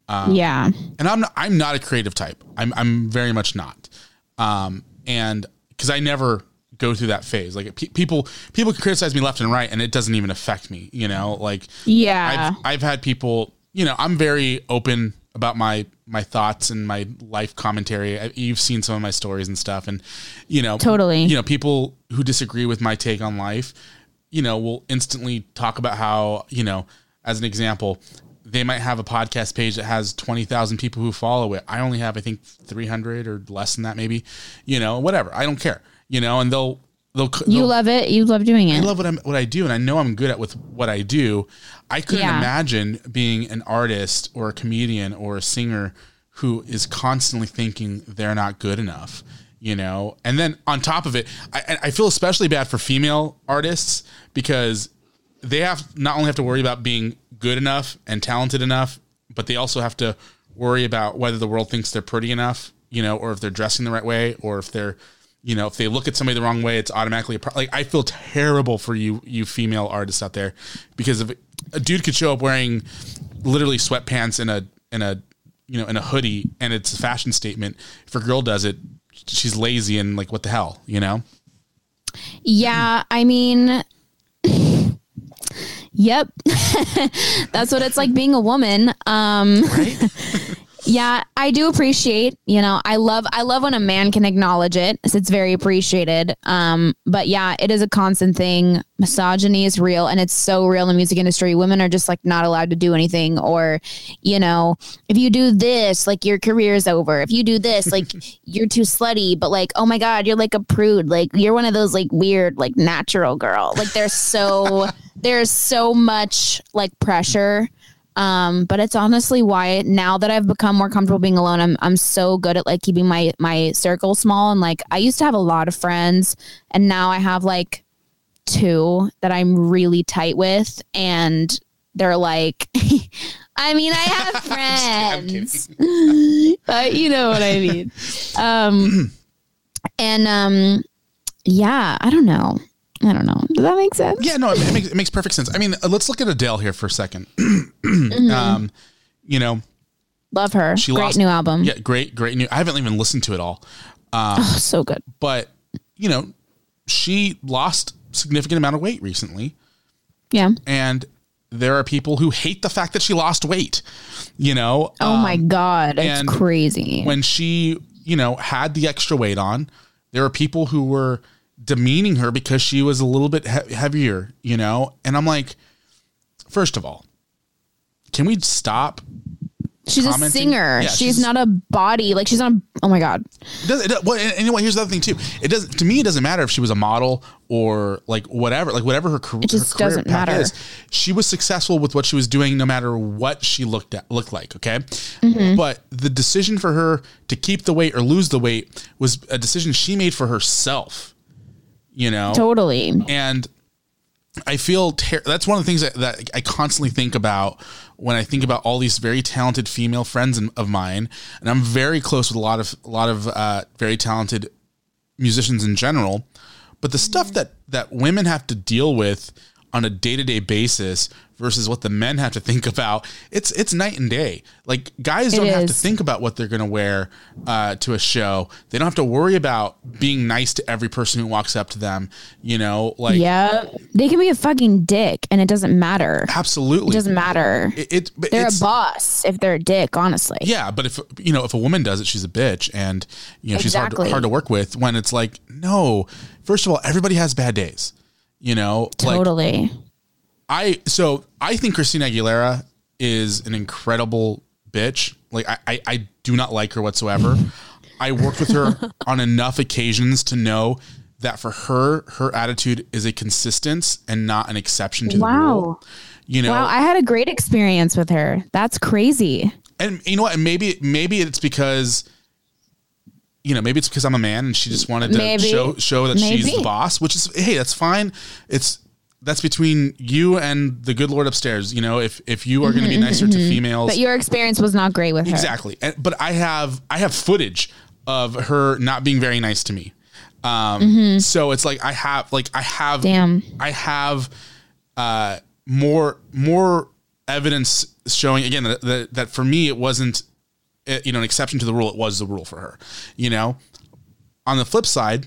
[0.08, 0.70] Um, Yeah.
[0.98, 2.42] and I'm not, I'm not a creative type.
[2.56, 3.88] I'm I'm very much not.
[4.38, 6.42] Um, and because I never
[6.78, 7.54] go through that phase.
[7.54, 10.70] Like pe- people people can criticize me left and right, and it doesn't even affect
[10.70, 10.90] me.
[10.92, 12.54] You know, like Yeah.
[12.64, 13.54] I've I've had people.
[13.72, 18.20] You know, I'm very open about my my thoughts and my life commentary.
[18.20, 20.02] I- You've seen some of my stories and stuff, and
[20.48, 21.24] you know, Totally.
[21.24, 23.72] You know, people who disagree with my take on life,
[24.30, 26.86] you know, will instantly talk about how you know,
[27.24, 27.98] as an example,
[28.44, 31.64] they might have a podcast page that has 20,000 people who follow it.
[31.66, 34.22] I only have, I think, 300 or less than that, maybe,
[34.66, 35.34] you know, whatever.
[35.34, 36.78] I don't care, you know, and they'll,
[37.14, 38.10] they'll, You they'll- love it.
[38.10, 38.78] You love doing it.
[38.78, 39.64] I love what I'm, what I do.
[39.64, 41.46] And I know I'm good at with what I do.
[41.90, 42.38] I couldn't Yeah.
[42.38, 45.94] imagine being an artist or a comedian or a singer
[46.38, 49.22] who is constantly thinking they're not good enough,
[49.60, 50.16] you know?
[50.24, 54.88] And then on top of it, I, I feel especially bad for female artists because
[55.42, 58.98] they have not only have to worry about being good enough and talented enough,
[59.32, 60.16] but they also have to
[60.56, 63.84] worry about whether the world thinks they're pretty enough, you know, or if they're dressing
[63.84, 64.96] the right way, or if they're,
[65.44, 67.68] you know, if they look at somebody the wrong way, it's automatically a pro- like.
[67.72, 70.54] I feel terrible for you, you female artists out there,
[70.96, 71.36] because if
[71.74, 72.82] a dude could show up wearing
[73.42, 75.22] literally sweatpants and a in a
[75.68, 77.76] you know in a hoodie and it's a fashion statement,
[78.06, 78.76] if a girl does it,
[79.12, 81.22] she's lazy and like what the hell, you know?
[82.42, 83.82] Yeah, I mean,
[85.92, 86.28] yep,
[87.52, 88.94] that's what it's like being a woman.
[89.06, 89.62] Um,
[90.86, 92.36] yeah, I do appreciate.
[92.46, 95.00] You know, I love I love when a man can acknowledge it.
[95.02, 96.36] It's very appreciated.
[96.42, 98.82] Um, but yeah, it is a constant thing.
[98.98, 101.54] Misogyny is real, and it's so real in the music industry.
[101.54, 103.80] Women are just like not allowed to do anything, or
[104.20, 104.76] you know,
[105.08, 107.20] if you do this, like your career is over.
[107.22, 108.12] If you do this, like
[108.44, 109.38] you're too slutty.
[109.38, 111.08] But like, oh my god, you're like a prude.
[111.08, 113.74] Like you're one of those like weird like natural girl.
[113.76, 117.68] Like there's so there's so much like pressure.
[118.16, 121.96] Um, but it's honestly why now that I've become more comfortable being alone, I'm I'm
[121.96, 124.52] so good at like keeping my my circle small.
[124.52, 126.36] And like I used to have a lot of friends,
[126.70, 127.84] and now I have like
[128.46, 131.58] two that I'm really tight with, and
[131.94, 132.68] they're like,
[133.56, 135.68] I mean, I have friends,
[136.66, 137.92] but you know what I mean.
[138.36, 139.12] Um,
[139.98, 140.82] and um,
[141.44, 142.58] yeah, I don't know.
[143.06, 143.40] I don't know.
[143.52, 144.18] Does that make sense?
[144.22, 145.54] Yeah, no, it, it makes it makes perfect sense.
[145.54, 147.26] I mean, uh, let's look at Adele here for a 2nd
[147.84, 148.30] Mhm.
[148.32, 148.70] Um,
[149.26, 149.60] you know,
[150.32, 150.76] Love her.
[150.76, 151.64] she Great lost new album.
[151.64, 152.48] Yeah, great, great new.
[152.50, 153.62] I haven't even listened to it all.
[154.12, 155.02] Um, Oh, so good.
[155.20, 155.48] But
[155.96, 156.32] you know,
[156.86, 159.54] she lost significant amount of weight recently,
[160.30, 160.50] Yeah.
[160.66, 161.04] and
[161.50, 163.80] there are people who hate the fact that she lost weight.
[164.36, 164.92] You know.
[165.00, 167.02] Oh my Um, god, it's crazy.
[167.04, 169.70] when she, you know, had the extra weight on,
[170.12, 171.20] there were people who were
[171.62, 174.94] demeaning her because she was a little bit he- heavier, you know?
[175.04, 175.56] And I'm like,
[176.48, 177.04] first of all,
[178.12, 179.00] can we stop
[179.86, 180.80] She's a singer.
[180.80, 182.14] Yeah, she's, not a body.
[182.14, 182.52] Like she's not.
[182.52, 183.22] A, oh my god.
[183.64, 184.62] It does, it, does- well, and, and you know what?
[184.62, 185.14] Here's the other thing too.
[185.42, 185.78] It doesn't.
[185.78, 186.00] to me.
[186.00, 189.40] It doesn't matter if she was a model or like whatever, like whatever her, car-
[189.42, 190.40] It just her career doesn't path matter.
[190.40, 190.54] is.
[190.90, 194.32] She was successful with what she was doing, no matter what she looked at looked
[194.32, 194.56] like.
[194.56, 194.78] Okay,
[195.20, 195.54] Mhm.
[195.54, 199.36] but the decision for her to keep the weight or lose the weight was a
[199.36, 201.13] decision she made for herself.
[201.94, 202.92] You know, Totally.
[203.08, 203.46] and
[204.46, 207.62] I feel ter- that's one of the things that, that I constantly think about
[207.96, 211.08] when I think about all these very talented female friends in- of mine,
[211.40, 214.50] and I'm very close with a lot of a lot of uh, very talented
[215.18, 216.26] musicians in general.
[216.80, 219.30] But the stuff that that women have to deal with
[219.74, 223.50] on a day to day basis versus what the men have to think about, it's
[223.52, 224.42] it's night and day.
[224.66, 227.10] Like guys don't have to think about what they're going to wear
[227.46, 228.48] uh, to a show.
[228.70, 231.78] They don't have to worry about being nice to every person who walks up to
[231.78, 232.08] them.
[232.40, 236.24] You know, like yeah, they can be a fucking dick, and it doesn't matter.
[236.28, 237.72] Absolutely, It doesn't matter.
[237.76, 239.96] It, it They're a boss if they're a dick.
[239.96, 240.38] Honestly.
[240.40, 243.04] Yeah, but if you know if a woman does it, she's a bitch, and
[243.42, 244.76] you know she's hard hard to work with.
[244.76, 246.06] When it's like, no,
[246.44, 247.92] first of all, everybody has bad days.
[248.44, 249.70] You know, like Totally.
[250.50, 252.62] I so I think Christina Aguilera
[252.98, 255.14] is an incredible bitch.
[255.30, 257.38] Like I, I, I do not like her whatsoever.
[257.98, 260.78] I worked with her on enough occasions to know
[261.20, 265.54] that for her, her attitude is a consistence and not an exception to the Wow.
[265.54, 265.82] rule.
[266.26, 268.44] You know, wow, I had a great experience with her.
[268.52, 269.54] That's crazy.
[269.80, 270.38] and you know what?
[270.38, 272.04] Maybe maybe it's because
[273.44, 275.44] you know maybe it's because I'm a man and she just wanted to Maybe.
[275.50, 278.12] show show that she's the boss, which is hey, that's fine.
[278.48, 278.78] It's
[279.22, 281.72] that's between you and the good Lord upstairs.
[281.72, 284.60] You know, if if you are going to be nicer to females, But your experience
[284.60, 285.32] was not great with her.
[285.32, 285.76] exactly.
[285.80, 287.70] And, but I have I have footage
[288.06, 289.92] of her not being very nice to me.
[290.42, 291.22] Um, Mhm.
[291.22, 293.42] so it's like I have like I have Damn.
[293.58, 294.28] I have
[294.96, 296.88] uh more more
[297.26, 300.22] evidence showing again that, that, that for me it wasn't
[300.86, 302.78] you know an exception to the rule it was the rule for her
[303.16, 303.56] you know
[304.46, 305.26] on the flip side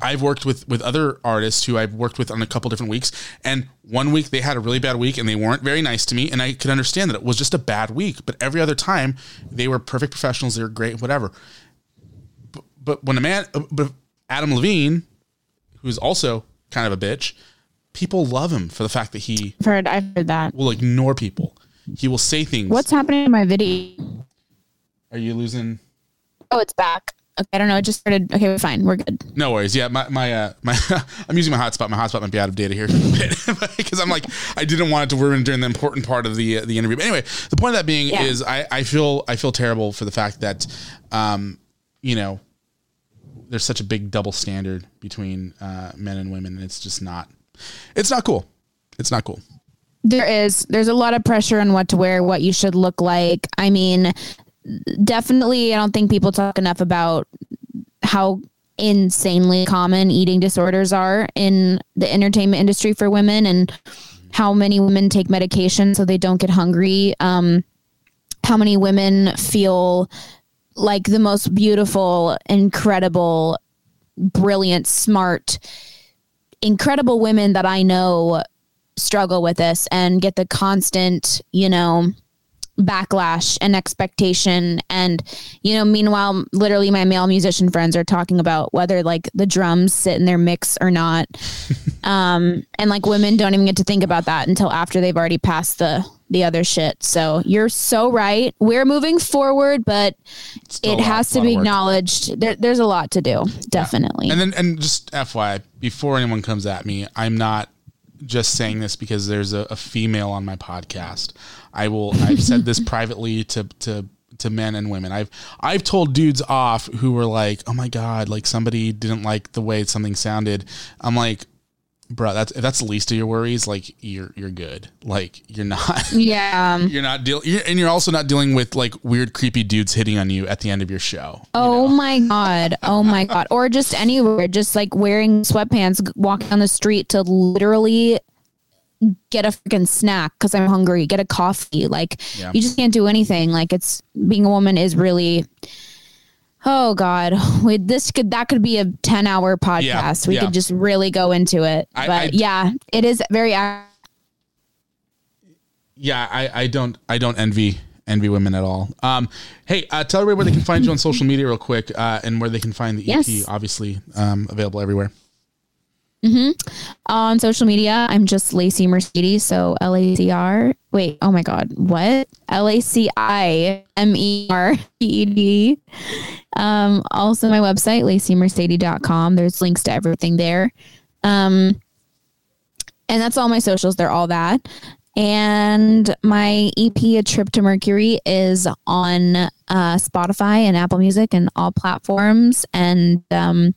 [0.00, 3.10] I've worked with with other artists who I've worked with on a couple different weeks
[3.44, 6.14] and one week they had a really bad week and they weren't very nice to
[6.14, 8.74] me and I could understand that it was just a bad week but every other
[8.74, 9.16] time
[9.50, 11.32] they were perfect professionals they were great whatever
[12.52, 13.92] but, but when a man uh, but
[14.28, 15.04] Adam Levine
[15.82, 17.32] who's also kind of a bitch
[17.92, 20.54] people love him for the fact that he I've heard, I've heard that.
[20.54, 21.56] will ignore people
[21.96, 23.94] he will say things What's happening in my video?
[25.12, 25.78] Are you losing
[26.52, 27.12] Oh, it's back.
[27.38, 27.76] Okay, I don't know.
[27.76, 28.34] It just started.
[28.34, 28.84] Okay, we're fine.
[28.84, 29.22] We're good.
[29.36, 29.74] No worries.
[29.76, 30.76] Yeah, my my uh, my
[31.28, 31.88] I'm using my hotspot.
[31.88, 34.26] My hotspot might be out of data here for a bit because I'm like
[34.56, 36.96] I didn't want it to ruin during the important part of the uh, the interview.
[36.96, 38.22] But anyway, the point of that being Yeah.
[38.24, 40.66] is I I feel I feel terrible for the fact that
[41.12, 41.58] um
[42.02, 42.40] you know
[43.48, 47.30] there's such a big double standard between uh, men and women, and it's just not
[47.94, 48.44] it's not cool.
[48.98, 49.40] It's not cool.
[50.02, 50.66] There is.
[50.68, 53.46] There's a lot of pressure on what to wear, what you should look like.
[53.58, 54.12] I mean,
[55.04, 57.26] definitely, I don't think people talk enough about
[58.02, 58.40] how
[58.78, 63.72] insanely common eating disorders are in the entertainment industry for women and
[64.32, 67.14] how many women take medication so they don't get hungry.
[67.20, 67.64] Um,
[68.44, 70.10] how many women feel
[70.76, 73.58] like the most beautiful, incredible,
[74.16, 75.58] brilliant, smart,
[76.62, 78.42] incredible women that I know
[78.96, 82.12] struggle with this and get the constant, you know,
[82.80, 84.80] backlash and expectation.
[84.90, 85.22] And
[85.62, 89.92] you know meanwhile literally my male musician friends are talking about whether like the drums
[89.94, 91.26] sit in their mix or not.
[92.02, 95.36] Um and like women don't even get to think about that until after they've already
[95.36, 97.02] passed the the other shit.
[97.02, 98.54] So you're so right.
[98.58, 100.16] We're moving forward but
[100.70, 102.40] Still it lot- has to be acknowledged.
[102.40, 104.30] There, there's a lot to do definitely.
[104.30, 107.68] And then, and just FYI, before anyone comes at me, I'm not
[108.24, 111.32] just saying this because there's a, a female on my podcast.
[111.72, 112.12] I will.
[112.22, 114.06] I've said this privately to to
[114.38, 115.12] to men and women.
[115.12, 115.30] I've
[115.60, 119.62] I've told dudes off who were like, "Oh my god, like somebody didn't like the
[119.62, 120.64] way something sounded."
[121.00, 121.46] I'm like,
[122.10, 123.66] bro, that's if that's the least of your worries.
[123.66, 124.88] Like you're you're good.
[125.04, 126.12] Like you're not.
[126.12, 130.18] yeah You're not dealing, and you're also not dealing with like weird, creepy dudes hitting
[130.18, 131.42] on you at the end of your show.
[131.54, 132.74] Oh my god.
[132.82, 133.46] Oh my god.
[133.50, 138.18] Or just anywhere, just like wearing sweatpants, walking down the street to literally
[139.30, 141.86] get a freaking snack because I'm hungry, get a coffee.
[141.86, 142.50] Like Yeah.
[142.52, 143.50] you just can't do anything.
[143.50, 145.46] Like it's being a woman is really
[146.64, 147.34] Oh God,
[147.64, 150.28] we, this could that could be a ten hour podcast.
[150.28, 150.42] we yeah.
[150.42, 151.88] could just really go into it.
[151.94, 153.50] I- but I- yeah, it is very.
[153.50, 153.84] yeah,
[156.30, 158.90] I, I don't I don't envy envy women at all.
[159.02, 159.28] Um,
[159.66, 162.20] hey, uh, tell everybody where they can find you on social media real quick, uh,
[162.24, 163.26] and where they can find the EP.
[163.26, 163.44] Yes.
[163.48, 165.12] Obviously, um, available everywhere.
[166.24, 166.50] Hmm
[167.06, 169.42] On social media, I'm just Lacey Mercedes.
[169.42, 170.74] So L A C R.
[170.92, 172.28] Wait, oh my God, what?
[172.48, 175.78] L A C I M E R E D.
[176.56, 179.36] Um, also my website, laceymercedes.com.
[179.36, 180.72] There's links to everything there.
[181.22, 181.80] Um,
[183.08, 183.96] and that's all my socials.
[183.96, 184.60] They're all that.
[185.16, 191.48] And my EP, A Trip to Mercury, is on uh, Spotify and Apple Music and
[191.56, 192.64] all platforms.
[192.72, 193.74] And um,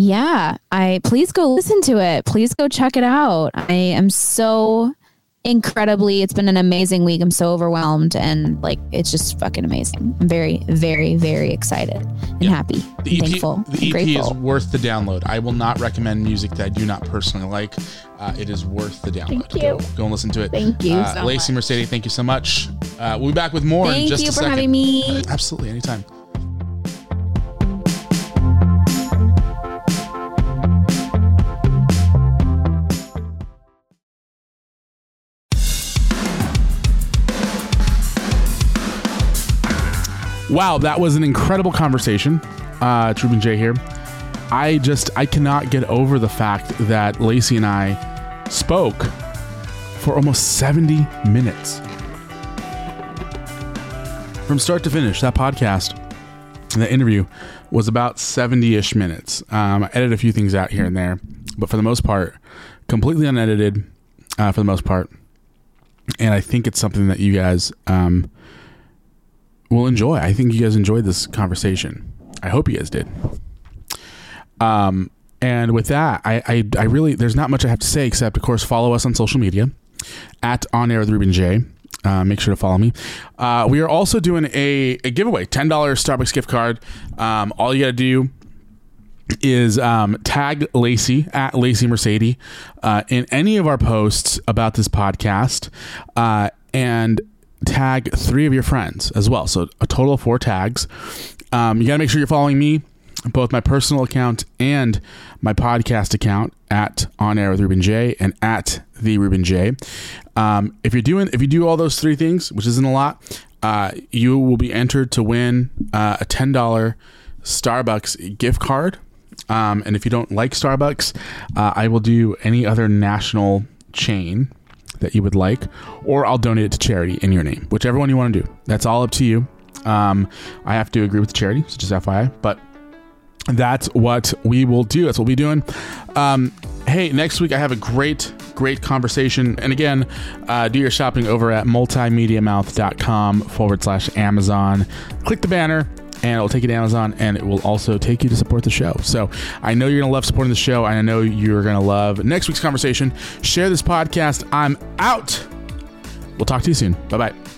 [0.00, 2.24] yeah, I please go listen to it.
[2.24, 3.50] Please go check it out.
[3.54, 4.94] I am so
[5.44, 7.20] incredibly it's been an amazing week.
[7.20, 10.14] I'm so overwhelmed and like it's just fucking amazing.
[10.20, 12.78] I'm very, very, very excited and happy.
[13.02, 13.64] The EP, thankful.
[13.70, 14.30] the EP grateful.
[14.30, 15.24] is worth the download.
[15.26, 17.74] I will not recommend music that I do not personally like.
[18.20, 19.50] Uh, it is worth the download.
[19.50, 19.60] Thank you.
[19.62, 20.52] Go, go and listen to it.
[20.52, 22.68] Thank you Uh, so Lacey Mercedes, thank you so much.
[23.00, 24.50] Uh, we'll be back with more in Thank just you a for second.
[24.50, 25.24] having me.
[25.28, 26.04] Absolutely, anytime.
[40.50, 42.40] Wow, that was an incredible conversation.
[42.80, 43.74] Uh, Ruben J here.
[44.50, 49.04] I just I cannot get over the fact that Lacey and I spoke
[49.98, 51.80] for almost 70 minutes.
[54.46, 55.94] From start to finish, that podcast,
[56.70, 57.26] that interview
[57.70, 59.42] was about 70-ish minutes.
[59.50, 61.20] Um, I edited a few things out here and there,
[61.58, 62.36] but for the most part,
[62.88, 63.84] completely unedited
[64.38, 65.10] uh, for the most part.
[66.18, 68.30] And I think it's something that you guys um,
[69.70, 70.16] will enjoy.
[70.16, 72.12] I think you guys enjoyed this conversation.
[72.42, 73.08] I hope you guys did.
[74.60, 78.06] Um, and with that, I, I, I really, there's not much I have to say
[78.06, 79.70] except, of course, follow us on social media
[80.42, 81.60] at On Air with Ruben J.
[82.04, 82.92] Uh, make sure to follow me.
[83.38, 86.80] Uh, we are also doing a, a giveaway $10 Starbucks gift card.
[87.18, 88.30] Um, all you got to do
[89.42, 92.36] is um, tag Lacey at Lacey Mercedes
[92.82, 95.68] uh, in any of our posts about this podcast
[96.16, 97.20] uh, and
[97.64, 99.46] tag three of your friends as well.
[99.46, 100.86] So a total of four tags.
[101.52, 102.82] Um, you got to make sure you're following me,
[103.26, 105.00] both my personal account and
[105.40, 109.72] my podcast account at On Air with Ruben J and at the Ruben J.
[110.36, 113.42] Um, if you're doing, if you do all those three things, which isn't a lot,
[113.62, 116.96] uh, you will be entered to win uh, a ten dollar
[117.42, 118.98] Starbucks gift card.
[119.48, 121.16] Um, and if you don't like Starbucks,
[121.56, 124.52] uh, I will do any other national chain
[125.00, 125.64] that you would like,
[126.04, 128.48] or I'll donate it to charity in your name, whichever one you want to do.
[128.66, 129.46] That's all up to you.
[129.84, 130.28] Um,
[130.64, 132.32] I have to agree with the charity, so just FYI.
[132.42, 132.58] But
[133.48, 135.06] that's what we will do.
[135.06, 135.62] That's what we'll be doing.
[136.16, 136.52] Um,
[136.86, 139.58] hey, next week I have a great, great conversation.
[139.60, 140.06] And again,
[140.48, 144.86] uh, do your shopping over at multimediamouth.com forward slash Amazon.
[145.24, 145.88] Click the banner
[146.22, 148.70] and it'll take you to Amazon and it will also take you to support the
[148.70, 148.94] show.
[149.02, 149.30] So
[149.62, 150.84] I know you're going to love supporting the show.
[150.84, 153.12] And I know you're going to love next week's conversation.
[153.42, 154.48] Share this podcast.
[154.52, 155.46] I'm out.
[156.36, 156.92] We'll talk to you soon.
[157.08, 157.57] Bye bye.